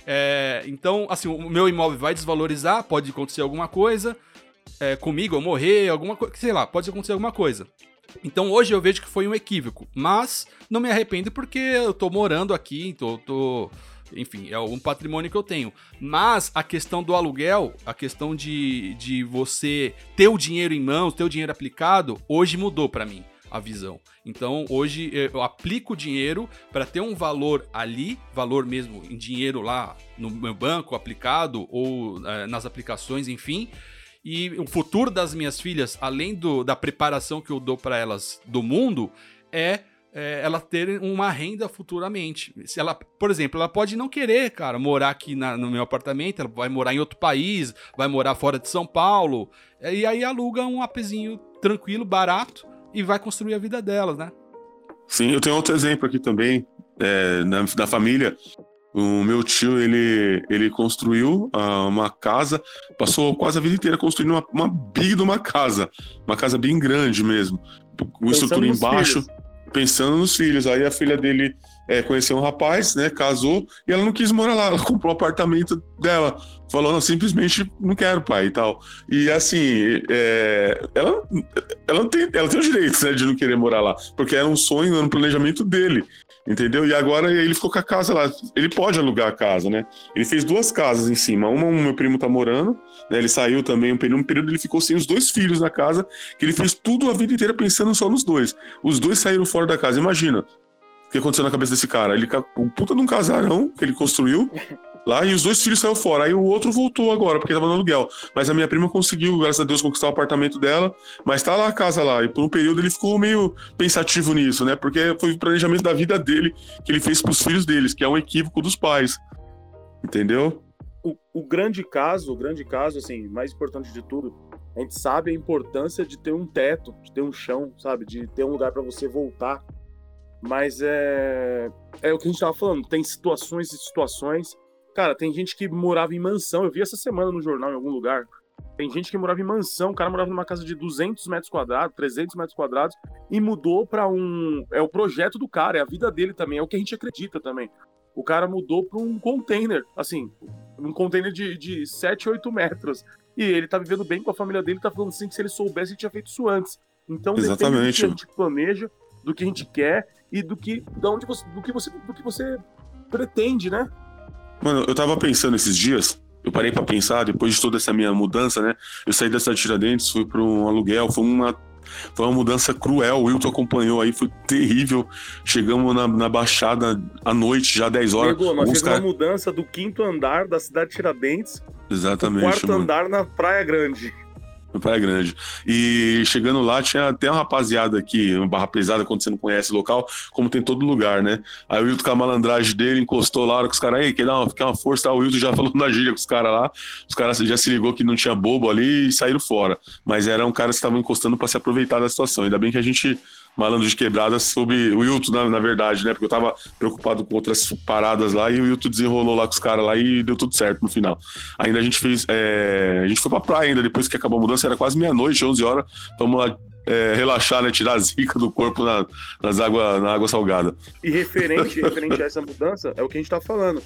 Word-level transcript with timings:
É, 0.05 0.63
então, 0.67 1.07
assim, 1.09 1.27
o 1.27 1.49
meu 1.49 1.67
imóvel 1.67 1.97
vai 1.97 2.13
desvalorizar, 2.13 2.83
pode 2.83 3.09
acontecer 3.09 3.41
alguma 3.41 3.67
coisa, 3.67 4.15
é, 4.79 4.95
comigo, 4.95 5.35
eu 5.35 5.41
morrer, 5.41 5.89
alguma 5.89 6.15
coisa, 6.15 6.33
sei 6.37 6.53
lá, 6.53 6.65
pode 6.65 6.89
acontecer 6.89 7.11
alguma 7.11 7.31
coisa. 7.31 7.67
Então 8.23 8.49
hoje 8.51 8.73
eu 8.73 8.79
vejo 8.79 9.01
que 9.01 9.07
foi 9.07 9.27
um 9.27 9.35
equívoco, 9.35 9.85
mas 9.93 10.47
não 10.69 10.79
me 10.79 10.89
arrependo 10.89 11.29
porque 11.29 11.59
eu 11.59 11.93
tô 11.93 12.09
morando 12.09 12.53
aqui, 12.53 12.95
tô, 12.97 13.17
tô 13.17 13.69
enfim, 14.13 14.47
é 14.49 14.57
um 14.57 14.79
patrimônio 14.79 15.29
que 15.29 15.35
eu 15.35 15.43
tenho. 15.43 15.73
Mas 15.99 16.49
a 16.55 16.63
questão 16.63 17.03
do 17.03 17.13
aluguel, 17.13 17.73
a 17.85 17.93
questão 17.93 18.33
de, 18.33 18.93
de 18.93 19.25
você 19.25 19.93
ter 20.15 20.29
o 20.29 20.37
dinheiro 20.37 20.73
em 20.73 20.79
mãos, 20.79 21.13
ter 21.13 21.25
o 21.25 21.29
dinheiro 21.29 21.51
aplicado, 21.51 22.17
hoje 22.29 22.55
mudou 22.55 22.87
para 22.87 23.05
mim 23.05 23.25
a 23.57 23.59
visão. 23.59 23.99
Então 24.25 24.65
hoje 24.69 25.11
eu 25.13 25.41
aplico 25.41 25.95
dinheiro 25.95 26.49
para 26.71 26.85
ter 26.85 27.01
um 27.01 27.13
valor 27.13 27.67
ali, 27.73 28.17
valor 28.33 28.65
mesmo 28.65 29.03
em 29.09 29.17
dinheiro 29.17 29.61
lá 29.61 29.97
no 30.17 30.29
meu 30.29 30.53
banco 30.53 30.95
aplicado 30.95 31.67
ou 31.69 32.25
é, 32.25 32.47
nas 32.47 32.65
aplicações, 32.65 33.27
enfim 33.27 33.69
e 34.29 34.49
o 34.59 34.67
futuro 34.67 35.09
das 35.09 35.33
minhas 35.33 35.57
filhas, 35.57 35.97
além 36.01 36.35
do, 36.35 36.61
da 36.61 36.75
preparação 36.75 37.39
que 37.39 37.49
eu 37.49 37.61
dou 37.61 37.77
para 37.77 37.97
elas 37.97 38.41
do 38.45 38.61
mundo, 38.61 39.09
é, 39.53 39.79
é 40.13 40.41
ela 40.43 40.59
ter 40.59 41.01
uma 41.01 41.31
renda 41.31 41.69
futuramente. 41.69 42.53
Se 42.65 42.77
ela, 42.77 42.93
por 42.93 43.31
exemplo, 43.31 43.57
ela 43.57 43.69
pode 43.69 43.95
não 43.95 44.09
querer, 44.09 44.51
cara, 44.51 44.77
morar 44.77 45.11
aqui 45.11 45.33
na, 45.33 45.55
no 45.55 45.71
meu 45.71 45.81
apartamento, 45.81 46.41
ela 46.41 46.51
vai 46.53 46.67
morar 46.67 46.93
em 46.93 46.99
outro 46.99 47.17
país, 47.17 47.73
vai 47.95 48.09
morar 48.09 48.35
fora 48.35 48.59
de 48.59 48.67
São 48.67 48.85
Paulo, 48.85 49.49
e 49.81 50.05
aí 50.05 50.25
aluga 50.25 50.67
um 50.67 50.81
apezinho 50.81 51.37
tranquilo, 51.61 52.03
barato, 52.03 52.67
e 52.97 53.03
vai 53.03 53.19
construir 53.19 53.53
a 53.53 53.59
vida 53.59 53.79
delas, 53.79 54.17
né? 54.17 54.31
Sim, 55.07 55.31
eu 55.31 55.39
tenho 55.39 55.55
outro 55.55 55.75
exemplo 55.75 56.07
aqui 56.07 56.17
também, 56.17 56.65
é, 56.99 57.43
na, 57.43 57.61
da 57.75 57.85
família. 57.85 58.35
O 58.91 59.23
meu 59.23 59.43
tio, 59.43 59.77
ele, 59.77 60.43
ele 60.49 60.71
construiu 60.71 61.51
uh, 61.55 61.87
uma 61.87 62.09
casa, 62.09 62.59
passou 62.97 63.35
quase 63.35 63.59
a 63.59 63.61
vida 63.61 63.75
inteira 63.75 63.99
construindo 63.99 64.31
uma, 64.31 64.43
uma 64.51 64.67
big 64.67 65.13
de 65.13 65.21
uma 65.21 65.37
casa, 65.37 65.87
uma 66.25 66.35
casa 66.35 66.57
bem 66.57 66.79
grande 66.79 67.23
mesmo, 67.23 67.61
com 68.13 68.31
estrutura 68.31 68.65
embaixo, 68.65 69.21
filhos. 69.21 69.37
Pensando 69.71 70.17
nos 70.17 70.35
filhos. 70.35 70.67
Aí 70.67 70.85
a 70.85 70.91
filha 70.91 71.17
dele 71.17 71.55
é, 71.87 72.01
conheceu 72.01 72.37
um 72.37 72.41
rapaz, 72.41 72.95
né, 72.95 73.09
casou, 73.09 73.65
e 73.87 73.93
ela 73.93 74.03
não 74.03 74.11
quis 74.11 74.31
morar 74.31 74.53
lá, 74.53 74.67
ela 74.67 74.79
comprou 74.79 75.13
um 75.13 75.15
apartamento 75.15 75.81
dela, 75.99 76.37
falou, 76.69 76.91
não, 76.91 76.99
simplesmente 76.99 77.71
não 77.79 77.95
quero, 77.95 78.21
pai, 78.21 78.47
e 78.47 78.51
tal. 78.51 78.81
E 79.09 79.31
assim, 79.31 80.01
é, 80.09 80.81
ela, 80.93 81.23
ela, 81.87 82.09
tem, 82.09 82.29
ela 82.33 82.49
tem 82.49 82.59
os 82.59 82.65
direitos, 82.65 83.01
né, 83.01 83.13
de 83.13 83.25
não 83.25 83.35
querer 83.35 83.55
morar 83.55 83.81
lá, 83.81 83.95
porque 84.15 84.35
era 84.35 84.47
um 84.47 84.55
sonho, 84.55 84.95
era 84.95 85.05
um 85.05 85.09
planejamento 85.09 85.63
dele. 85.63 86.03
Entendeu? 86.47 86.87
E 86.87 86.93
agora 86.95 87.29
ele 87.29 87.53
ficou 87.53 87.69
com 87.69 87.77
a 87.77 87.83
casa 87.83 88.13
lá. 88.13 88.31
Ele 88.55 88.69
pode 88.69 88.97
alugar 88.97 89.27
a 89.27 89.31
casa, 89.33 89.69
né? 89.69 89.85
Ele 90.15 90.23
fez 90.23 90.45
duas 90.45 90.71
casas 90.71 91.09
em 91.09 91.15
cima. 91.15 91.49
Uma, 91.49 91.65
o 91.65 91.73
meu 91.73 91.93
primo 91.93 92.17
tá 92.17 92.29
morando, 92.29 92.79
né? 93.11 93.17
Ele 93.17 93.27
saiu 93.27 93.61
também 93.61 93.91
um 93.91 93.97
período, 93.97 94.21
um 94.21 94.23
período 94.23 94.49
ele 94.49 94.57
ficou 94.57 94.79
sem 94.79 94.95
os 94.95 95.05
dois 95.05 95.29
filhos 95.29 95.59
na 95.59 95.69
casa, 95.69 96.07
que 96.39 96.45
ele 96.45 96.53
fez 96.53 96.73
tudo 96.73 97.09
a 97.09 97.13
vida 97.13 97.33
inteira 97.33 97.53
pensando 97.53 97.93
só 97.93 98.09
nos 98.09 98.23
dois. 98.23 98.55
Os 98.81 98.97
dois 98.97 99.19
saíram 99.19 99.45
fora 99.45 99.65
da 99.65 99.77
casa. 99.77 99.99
Imagina 99.99 100.39
o 100.39 101.11
que 101.11 101.17
aconteceu 101.17 101.43
na 101.43 101.51
cabeça 101.51 101.73
desse 101.73 101.87
cara. 101.87 102.15
Ele, 102.15 102.29
um 102.57 102.69
puta 102.69 102.95
de 102.95 103.01
um 103.01 103.05
casarão 103.05 103.69
que 103.69 103.83
ele 103.83 103.93
construiu, 103.93 104.49
lá 105.07 105.25
e 105.25 105.33
os 105.33 105.43
dois 105.43 105.63
filhos 105.63 105.79
saíram 105.79 105.95
fora. 105.95 106.25
Aí 106.25 106.33
o 106.33 106.43
outro 106.43 106.71
voltou 106.71 107.11
agora, 107.11 107.39
porque 107.39 107.53
tava 107.53 107.65
no 107.65 107.73
aluguel. 107.73 108.09
Mas 108.35 108.49
a 108.49 108.53
minha 108.53 108.67
prima 108.67 108.89
conseguiu, 108.89 109.39
graças 109.39 109.61
a 109.61 109.63
Deus, 109.63 109.81
conquistar 109.81 110.07
o 110.07 110.09
apartamento 110.09 110.59
dela, 110.59 110.93
mas 111.25 111.41
tá 111.41 111.55
lá 111.55 111.67
a 111.67 111.71
casa 111.71 112.03
lá. 112.03 112.23
E 112.23 112.29
por 112.29 112.43
um 112.43 112.49
período 112.49 112.81
ele 112.81 112.89
ficou 112.89 113.17
meio 113.17 113.55
pensativo 113.77 114.33
nisso, 114.33 114.65
né? 114.65 114.75
Porque 114.75 115.15
foi 115.19 115.31
o 115.31 115.39
planejamento 115.39 115.81
da 115.81 115.93
vida 115.93 116.19
dele 116.19 116.53
que 116.83 116.91
ele 116.91 116.99
fez 116.99 117.21
pros 117.21 117.41
filhos 117.41 117.65
deles, 117.65 117.93
que 117.93 118.03
é 118.03 118.07
um 118.07 118.17
equívoco 118.17 118.61
dos 118.61 118.75
pais. 118.75 119.17
Entendeu? 120.03 120.61
O, 121.03 121.15
o 121.33 121.47
grande 121.47 121.83
caso, 121.83 122.33
o 122.33 122.35
grande 122.35 122.65
caso, 122.65 122.97
assim, 122.97 123.27
mais 123.29 123.53
importante 123.53 123.93
de 123.93 124.01
tudo, 124.01 124.35
a 124.75 124.81
gente 124.81 124.99
sabe 124.99 125.31
a 125.31 125.33
importância 125.33 126.05
de 126.05 126.19
ter 126.19 126.33
um 126.33 126.45
teto, 126.45 126.93
de 127.01 127.13
ter 127.13 127.21
um 127.21 127.31
chão, 127.31 127.71
sabe? 127.77 128.05
De 128.05 128.27
ter 128.27 128.43
um 128.43 128.49
lugar 128.49 128.73
para 128.73 128.81
você 128.81 129.07
voltar. 129.07 129.63
Mas 130.41 130.81
é, 130.81 131.71
é 132.01 132.13
o 132.13 132.17
que 132.17 132.27
a 132.27 132.31
gente 132.31 132.39
tava 132.39 132.53
falando, 132.53 132.87
tem 132.87 133.03
situações 133.03 133.71
e 133.73 133.77
situações 133.77 134.55
Cara, 134.97 135.13
tem 135.13 135.31
gente 135.31 135.55
que 135.55 135.69
morava 135.69 136.15
em 136.15 136.19
mansão. 136.19 136.63
Eu 136.63 136.71
vi 136.71 136.81
essa 136.81 136.97
semana 136.97 137.31
no 137.31 137.39
jornal 137.39 137.69
em 137.69 137.75
algum 137.75 137.91
lugar. 137.91 138.27
Tem 138.75 138.89
gente 138.89 139.11
que 139.11 139.17
morava 139.17 139.39
em 139.39 139.43
mansão. 139.43 139.91
O 139.91 139.93
cara 139.93 140.09
morava 140.09 140.27
numa 140.27 140.43
casa 140.43 140.65
de 140.65 140.73
200 140.73 141.27
metros 141.27 141.51
quadrados, 141.51 141.95
300 141.95 142.35
metros 142.35 142.55
quadrados 142.55 142.95
e 143.29 143.39
mudou 143.39 143.85
para 143.85 144.07
um. 144.07 144.65
É 144.71 144.81
o 144.81 144.89
projeto 144.89 145.37
do 145.37 145.47
cara, 145.47 145.77
é 145.77 145.81
a 145.81 145.85
vida 145.85 146.09
dele 146.09 146.33
também, 146.33 146.57
é 146.57 146.63
o 146.63 146.67
que 146.67 146.75
a 146.75 146.79
gente 146.79 146.95
acredita 146.95 147.39
também. 147.39 147.69
O 148.15 148.23
cara 148.23 148.47
mudou 148.47 148.83
para 148.83 148.97
um 148.97 149.19
container, 149.19 149.83
assim, 149.95 150.31
um 150.79 150.91
container 150.91 151.31
de, 151.31 151.55
de 151.59 151.85
7, 151.85 152.27
8 152.29 152.51
metros. 152.51 153.05
E 153.37 153.43
ele 153.43 153.67
tá 153.67 153.77
vivendo 153.77 154.03
bem 154.03 154.23
com 154.23 154.31
a 154.31 154.33
família 154.33 154.63
dele, 154.63 154.79
tá 154.79 154.89
falando 154.89 155.09
assim 155.09 155.27
que 155.27 155.35
se 155.35 155.41
ele 155.43 155.49
soubesse, 155.49 155.91
ele 155.91 155.99
tinha 155.99 156.09
feito 156.09 156.25
isso 156.25 156.49
antes. 156.49 156.79
Então, 157.07 157.35
Exatamente. 157.37 157.61
depende 157.61 157.91
do 157.91 157.93
que 157.93 158.03
a 158.03 158.09
gente 158.09 158.27
planeja, 158.35 158.91
do 159.23 159.35
que 159.35 159.43
a 159.43 159.47
gente 159.47 159.63
quer 159.63 160.07
e 160.31 160.41
do 160.41 160.57
que, 160.57 160.81
da 160.99 161.11
onde 161.11 161.27
você, 161.27 161.47
do 161.49 161.61
que 161.61 161.71
você, 161.71 161.91
do 161.91 162.15
que 162.15 162.23
você 162.23 162.57
pretende, 163.11 163.69
né? 163.69 163.87
Mano, 164.61 164.85
eu 164.87 164.95
tava 164.95 165.15
pensando 165.17 165.55
esses 165.55 165.77
dias, 165.77 166.19
eu 166.43 166.51
parei 166.51 166.71
para 166.71 166.83
pensar, 166.83 167.25
depois 167.25 167.55
de 167.55 167.61
toda 167.61 167.77
essa 167.77 167.93
minha 167.93 168.13
mudança, 168.13 168.61
né? 168.61 168.75
Eu 169.05 169.13
saí 169.13 169.29
da 169.29 169.39
cidade 169.39 169.57
de 169.57 169.61
Tiradentes, 169.63 170.09
fui 170.09 170.25
para 170.25 170.41
um 170.41 170.67
aluguel, 170.67 171.11
foi 171.11 171.23
uma 171.23 171.55
foi 172.13 172.25
uma 172.25 172.33
mudança 172.33 172.73
cruel. 172.73 173.17
O 173.17 173.23
Wilton 173.23 173.47
acompanhou 173.47 174.01
aí, 174.01 174.11
foi 174.11 174.29
terrível. 174.45 175.07
Chegamos 175.45 175.95
na, 175.95 176.07
na 176.07 176.27
Baixada 176.27 177.01
à 177.23 177.33
noite, 177.33 177.77
já 177.77 177.87
10 177.87 178.13
horas. 178.13 178.37
Pegou, 178.37 178.53
nós 178.53 178.81
cara... 178.81 178.97
uma 178.97 179.07
mudança 179.07 179.53
do 179.53 179.63
quinto 179.63 180.03
andar 180.03 180.47
da 180.47 180.59
cidade 180.59 180.89
de 180.89 180.97
Tiradentes. 180.97 181.63
Exatamente. 181.89 182.43
quarto 182.43 182.67
mano. 182.67 182.83
andar 182.83 183.07
na 183.07 183.23
Praia 183.23 183.63
Grande 183.63 184.13
no 184.73 184.79
Praia 184.79 184.99
Grande. 184.99 185.35
E 185.65 186.23
chegando 186.25 186.61
lá, 186.61 186.81
tinha 186.81 187.09
até 187.09 187.29
uma 187.29 187.37
rapaziada 187.37 187.97
aqui, 187.97 188.35
uma 188.35 188.47
barra 188.47 188.67
pesada, 188.67 189.05
quando 189.05 189.23
você 189.23 189.29
não 189.29 189.37
conhece 189.37 189.71
o 189.71 189.75
local, 189.75 190.07
como 190.31 190.49
tem 190.49 190.61
todo 190.61 190.85
lugar, 190.85 191.23
né? 191.23 191.39
Aí 191.67 191.81
o 191.81 191.85
Wilton 191.85 192.03
com 192.03 192.11
a 192.11 192.15
malandragem 192.15 192.75
dele 192.75 193.01
encostou 193.01 193.45
lá 193.45 193.63
com 193.63 193.71
os 193.71 193.79
caras, 193.79 194.01
aí, 194.01 194.13
quer 194.13 194.25
dar 194.25 194.39
uma, 194.39 194.49
quer 194.51 194.65
uma 194.65 194.75
força, 194.75 195.11
o 195.11 195.17
Wilton 195.17 195.37
já 195.37 195.53
falou 195.55 195.71
na 195.75 195.89
gíria 195.89 196.11
com 196.11 196.17
os 196.17 196.25
caras 196.25 196.51
lá, 196.51 196.71
os 197.07 197.15
caras 197.15 197.37
já 197.37 197.57
se 197.57 197.69
ligou 197.69 197.93
que 197.93 198.03
não 198.03 198.15
tinha 198.15 198.35
bobo 198.35 198.69
ali 198.69 199.07
e 199.07 199.11
saíram 199.11 199.39
fora. 199.39 199.77
Mas 200.05 200.27
eram 200.27 200.51
caras 200.51 200.75
que 200.75 200.79
estavam 200.79 200.99
encostando 200.99 201.37
para 201.37 201.47
se 201.47 201.57
aproveitar 201.57 201.99
da 201.99 202.09
situação. 202.09 202.43
Ainda 202.43 202.57
bem 202.57 202.71
que 202.71 202.77
a 202.77 202.81
gente 202.81 203.17
malandro 203.57 203.87
de 203.87 203.95
quebrada 203.95 204.39
sobre 204.39 204.91
o 204.91 204.99
Wilton, 204.99 205.31
na, 205.31 205.49
na, 205.49 205.59
verdade, 205.59 206.05
né? 206.05 206.13
Porque 206.13 206.25
eu 206.25 206.29
tava 206.29 206.53
preocupado 206.77 207.25
com 207.25 207.35
outras 207.35 207.73
paradas 207.85 208.33
lá 208.33 208.51
e 208.51 208.61
o 208.61 208.63
Wilton 208.63 208.89
desenrolou 208.89 209.35
lá 209.35 209.47
com 209.47 209.53
os 209.53 209.59
caras 209.59 209.83
lá 209.83 209.95
e 209.95 210.21
deu 210.21 210.35
tudo 210.35 210.55
certo 210.55 210.81
no 210.81 210.87
final. 210.87 211.19
Ainda 211.57 211.79
a 211.79 211.81
gente 211.81 211.97
fez. 211.97 212.25
É... 212.29 213.01
A 213.03 213.07
gente 213.07 213.19
foi 213.19 213.29
pra 213.29 213.39
praia 213.39 213.69
ainda, 213.69 213.81
depois 213.81 214.07
que 214.07 214.15
acabou 214.15 214.37
a 214.37 214.41
mudança, 214.41 214.67
era 214.67 214.77
quase 214.77 214.97
meia-noite, 214.97 215.43
11 215.43 215.63
horas. 215.63 215.85
Vamos 216.19 216.39
lá 216.39 216.55
é, 216.87 217.13
relaxar, 217.15 217.61
né? 217.61 217.69
Tirar 217.69 217.93
a 217.93 217.99
zica 217.99 218.39
do 218.39 218.49
corpo 218.49 218.83
na, 218.83 219.05
nas 219.41 219.59
água, 219.59 219.99
na 219.99 220.13
água 220.13 220.27
salgada. 220.27 220.75
E 221.03 221.09
referente, 221.09 221.81
referente 221.81 222.21
a 222.21 222.25
essa 222.25 222.41
mudança, 222.41 222.93
é 222.95 223.03
o 223.03 223.09
que 223.09 223.17
a 223.17 223.21
gente 223.21 223.29
tá 223.29 223.41
falando. 223.41 223.81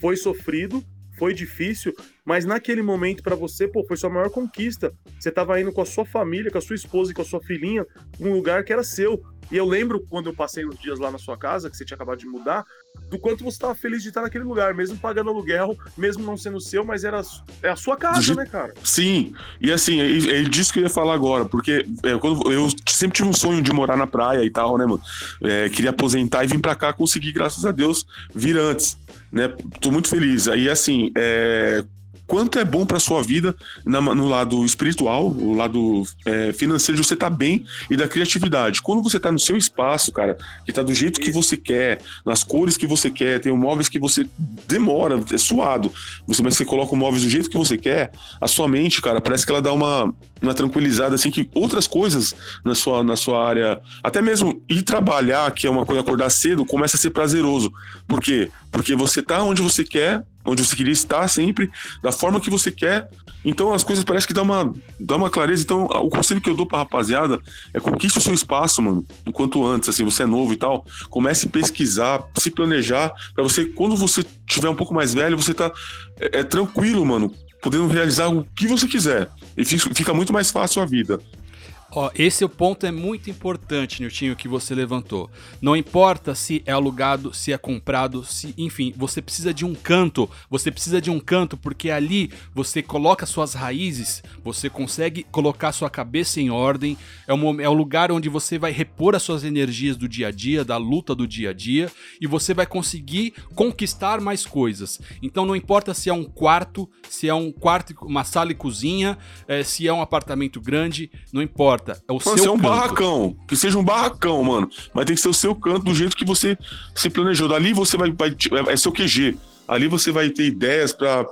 Foi 0.00 0.16
sofrido, 0.16 0.84
foi 1.22 1.32
difícil, 1.32 1.94
mas 2.24 2.44
naquele 2.44 2.82
momento 2.82 3.22
para 3.22 3.36
você, 3.36 3.68
pô, 3.68 3.84
foi 3.86 3.96
sua 3.96 4.10
maior 4.10 4.28
conquista. 4.28 4.92
Você 5.20 5.30
tava 5.30 5.60
indo 5.60 5.70
com 5.70 5.80
a 5.80 5.86
sua 5.86 6.04
família, 6.04 6.50
com 6.50 6.58
a 6.58 6.60
sua 6.60 6.74
esposa 6.74 7.12
e 7.12 7.14
com 7.14 7.22
a 7.22 7.24
sua 7.24 7.40
filhinha, 7.40 7.86
um 8.18 8.32
lugar 8.32 8.64
que 8.64 8.72
era 8.72 8.82
seu. 8.82 9.22
E 9.48 9.56
eu 9.56 9.64
lembro 9.64 10.00
quando 10.10 10.30
eu 10.30 10.34
passei 10.34 10.66
uns 10.66 10.76
dias 10.80 10.98
lá 10.98 11.12
na 11.12 11.18
sua 11.18 11.36
casa, 11.38 11.70
que 11.70 11.76
você 11.76 11.84
tinha 11.84 11.94
acabado 11.94 12.18
de 12.18 12.26
mudar, 12.26 12.64
do 13.08 13.18
quanto 13.18 13.44
você 13.44 13.56
estava 13.56 13.74
feliz 13.74 14.02
de 14.02 14.08
estar 14.08 14.22
naquele 14.22 14.42
lugar, 14.44 14.72
mesmo 14.74 14.96
pagando 14.96 15.28
aluguel, 15.28 15.76
mesmo 15.96 16.24
não 16.24 16.36
sendo 16.36 16.58
seu, 16.58 16.82
mas 16.84 17.04
era 17.04 17.20
é 17.62 17.68
a 17.68 17.76
sua 17.76 17.94
casa, 17.96 18.22
Je- 18.22 18.34
né, 18.34 18.46
cara? 18.46 18.72
Sim, 18.82 19.34
e 19.60 19.70
assim, 19.70 20.00
é, 20.00 20.40
é 20.40 20.42
disso 20.44 20.72
que 20.72 20.78
eu 20.78 20.84
ia 20.84 20.88
falar 20.88 21.12
agora, 21.12 21.44
porque 21.44 21.84
é, 22.02 22.16
quando 22.18 22.50
eu 22.50 22.68
sempre 22.88 23.16
tive 23.18 23.28
um 23.28 23.32
sonho 23.34 23.60
de 23.60 23.70
morar 23.72 23.96
na 23.98 24.06
praia 24.06 24.42
e 24.42 24.50
tal, 24.50 24.78
né, 24.78 24.86
mano? 24.86 25.02
É, 25.42 25.68
queria 25.68 25.90
aposentar 25.90 26.42
e 26.44 26.46
vir 26.46 26.58
pra 26.60 26.74
cá, 26.74 26.90
consegui, 26.92 27.30
graças 27.32 27.66
a 27.66 27.70
Deus, 27.70 28.06
vir 28.34 28.56
antes, 28.56 28.96
né? 29.32 29.48
Tô 29.80 29.90
muito 29.90 30.08
feliz. 30.08 30.46
Aí, 30.46 30.68
assim, 30.68 31.10
é, 31.16 31.82
quanto 32.26 32.58
é 32.58 32.64
bom 32.64 32.86
pra 32.86 32.98
sua 32.98 33.22
vida 33.22 33.54
na- 33.84 34.00
no 34.00 34.28
lado 34.28 34.64
espiritual, 34.64 35.26
o 35.28 35.54
lado 35.54 36.02
é, 36.24 36.52
financeiro 36.52 37.00
de 37.00 37.06
você 37.06 37.14
estar 37.14 37.30
bem 37.30 37.64
e 37.90 37.96
da 37.96 38.08
criatividade. 38.08 38.80
Quando 38.80 39.02
você 39.02 39.18
tá 39.20 39.30
no 39.30 39.38
seu 39.38 39.56
espaço, 39.56 40.12
cara, 40.12 40.36
que 40.64 40.72
tá 40.72 40.82
do 40.82 40.94
jeito 40.94 41.20
que 41.20 41.30
você 41.30 41.56
quer, 41.56 42.00
nas 42.24 42.42
cores 42.42 42.76
que 42.76 42.86
você 42.86 43.10
quer, 43.10 43.40
tem 43.40 43.52
móveis 43.56 43.88
que 43.88 43.98
você 43.98 44.26
demora, 44.66 45.22
é 45.32 45.38
suado. 45.38 45.92
Você, 46.26 46.42
mas 46.42 46.56
você 46.56 46.64
coloca 46.64 46.94
o 46.94 46.96
móveis 46.96 47.22
do 47.22 47.30
jeito 47.30 47.50
que 47.50 47.58
você 47.58 47.76
quer, 47.76 48.12
a 48.40 48.48
sua 48.48 48.66
mente, 48.68 49.02
cara, 49.02 49.20
parece 49.20 49.44
que 49.44 49.52
ela 49.52 49.60
dá 49.62 49.72
uma, 49.72 50.12
uma 50.40 50.54
tranquilizada, 50.54 51.14
assim, 51.14 51.30
que 51.30 51.48
outras 51.54 51.86
coisas 51.86 52.34
na 52.64 52.74
sua, 52.74 53.02
na 53.02 53.16
sua 53.16 53.46
área, 53.46 53.80
até 54.02 54.22
mesmo 54.22 54.62
ir 54.68 54.82
trabalhar, 54.82 55.50
que 55.52 55.66
é 55.66 55.70
uma 55.70 55.84
coisa 55.84 56.00
acordar 56.00 56.30
cedo, 56.30 56.64
começa 56.64 56.96
a 56.96 56.98
ser 57.00 57.10
prazeroso. 57.10 57.72
Por 58.06 58.20
quê? 58.20 58.50
Porque 58.70 58.94
você 58.96 59.22
tá 59.22 59.42
onde 59.42 59.60
você 59.60 59.84
quer, 59.84 60.24
onde 60.44 60.64
você 60.64 60.74
queria 60.74 60.92
estar 60.92 61.26
sempre, 61.28 61.70
da 62.02 62.12
forma 62.12 62.40
que 62.40 62.50
você 62.50 62.70
quer. 62.70 63.08
Então 63.44 63.72
as 63.72 63.82
coisas 63.82 64.04
parecem 64.04 64.28
que 64.28 64.34
dá 64.34 64.42
uma, 64.42 64.72
dá 64.98 65.16
uma 65.16 65.30
clareza. 65.30 65.62
Então, 65.62 65.84
o 65.84 66.08
conselho 66.08 66.40
que 66.40 66.48
eu 66.48 66.56
dou 66.56 66.66
pra 66.66 66.78
rapaziada 66.78 67.40
é 67.72 67.80
conquiste 67.80 68.18
o 68.18 68.22
seu 68.22 68.34
espaço, 68.34 68.80
mano, 68.80 69.04
o 69.26 69.32
quanto 69.32 69.64
antes, 69.66 69.88
assim, 69.88 70.04
você 70.04 70.22
é 70.22 70.26
novo 70.26 70.52
e 70.52 70.56
tal. 70.56 70.84
Comece 71.10 71.46
a 71.46 71.50
pesquisar, 71.50 72.22
se 72.36 72.50
planejar, 72.50 73.12
pra 73.34 73.42
você, 73.42 73.66
quando 73.66 73.96
você 73.96 74.24
tiver 74.46 74.68
um 74.68 74.76
pouco 74.76 74.94
mais 74.94 75.14
velho, 75.14 75.36
você 75.36 75.54
tá 75.54 75.72
é, 76.20 76.40
é 76.40 76.44
tranquilo, 76.44 77.04
mano, 77.04 77.32
podendo 77.60 77.86
realizar 77.88 78.28
o 78.28 78.44
que 78.44 78.66
você 78.66 78.86
quiser. 78.86 79.28
E 79.56 79.64
fica 79.64 80.14
muito 80.14 80.32
mais 80.32 80.50
fácil 80.50 80.82
a 80.82 80.86
vida. 80.86 81.20
Ó, 81.94 82.10
esse 82.14 82.48
ponto 82.48 82.86
é 82.86 82.90
muito 82.90 83.28
importante, 83.28 84.00
Niltinho, 84.00 84.34
que 84.34 84.48
você 84.48 84.74
levantou. 84.74 85.30
Não 85.60 85.76
importa 85.76 86.34
se 86.34 86.62
é 86.64 86.72
alugado, 86.72 87.34
se 87.34 87.52
é 87.52 87.58
comprado, 87.58 88.24
se, 88.24 88.54
enfim, 88.56 88.94
você 88.96 89.20
precisa 89.20 89.52
de 89.52 89.66
um 89.66 89.74
canto. 89.74 90.28
Você 90.48 90.70
precisa 90.70 91.02
de 91.02 91.10
um 91.10 91.20
canto 91.20 91.54
porque 91.54 91.90
ali 91.90 92.32
você 92.54 92.80
coloca 92.82 93.26
suas 93.26 93.52
raízes, 93.52 94.22
você 94.42 94.70
consegue 94.70 95.22
colocar 95.24 95.70
sua 95.72 95.90
cabeça 95.90 96.40
em 96.40 96.48
ordem. 96.48 96.96
É 97.26 97.34
o, 97.34 97.36
mo- 97.36 97.60
é 97.60 97.68
o 97.68 97.74
lugar 97.74 98.10
onde 98.10 98.30
você 98.30 98.58
vai 98.58 98.72
repor 98.72 99.14
as 99.14 99.22
suas 99.22 99.44
energias 99.44 99.94
do 99.94 100.08
dia 100.08 100.28
a 100.28 100.30
dia, 100.30 100.64
da 100.64 100.78
luta 100.78 101.14
do 101.14 101.26
dia 101.28 101.50
a 101.50 101.52
dia, 101.52 101.92
e 102.18 102.26
você 102.26 102.54
vai 102.54 102.64
conseguir 102.64 103.34
conquistar 103.54 104.18
mais 104.18 104.46
coisas. 104.46 104.98
Então 105.22 105.44
não 105.44 105.54
importa 105.54 105.92
se 105.92 106.08
é 106.08 106.12
um 106.14 106.24
quarto, 106.24 106.88
se 107.10 107.28
é 107.28 107.34
um 107.34 107.52
quarto, 107.52 107.94
uma 108.00 108.24
sala 108.24 108.50
e 108.50 108.54
cozinha, 108.54 109.18
eh, 109.46 109.62
se 109.62 109.86
é 109.86 109.92
um 109.92 110.00
apartamento 110.00 110.58
grande, 110.58 111.10
não 111.30 111.42
importa. 111.42 111.81
É 111.90 112.12
o 112.12 112.18
Pode 112.18 112.22
seu 112.22 112.38
ser 112.38 112.48
um 112.50 112.56
canto. 112.56 112.62
barracão, 112.68 113.36
que 113.48 113.56
seja 113.56 113.78
um 113.78 113.84
barracão, 113.84 114.42
mano. 114.42 114.70
Mas 114.94 115.04
tem 115.06 115.14
que 115.14 115.20
ser 115.20 115.28
o 115.28 115.34
seu 115.34 115.54
canto 115.54 115.84
do 115.84 115.94
jeito 115.94 116.16
que 116.16 116.24
você 116.24 116.56
se 116.94 117.10
planejou. 117.10 117.48
Dali 117.48 117.72
você 117.72 117.96
vai. 117.96 118.10
vai 118.12 118.34
é 118.68 118.76
seu 118.76 118.92
QG. 118.92 119.36
Ali 119.68 119.86
você 119.86 120.10
vai 120.10 120.28
ter 120.28 120.44
ideias 120.44 120.92
pra 120.92 121.22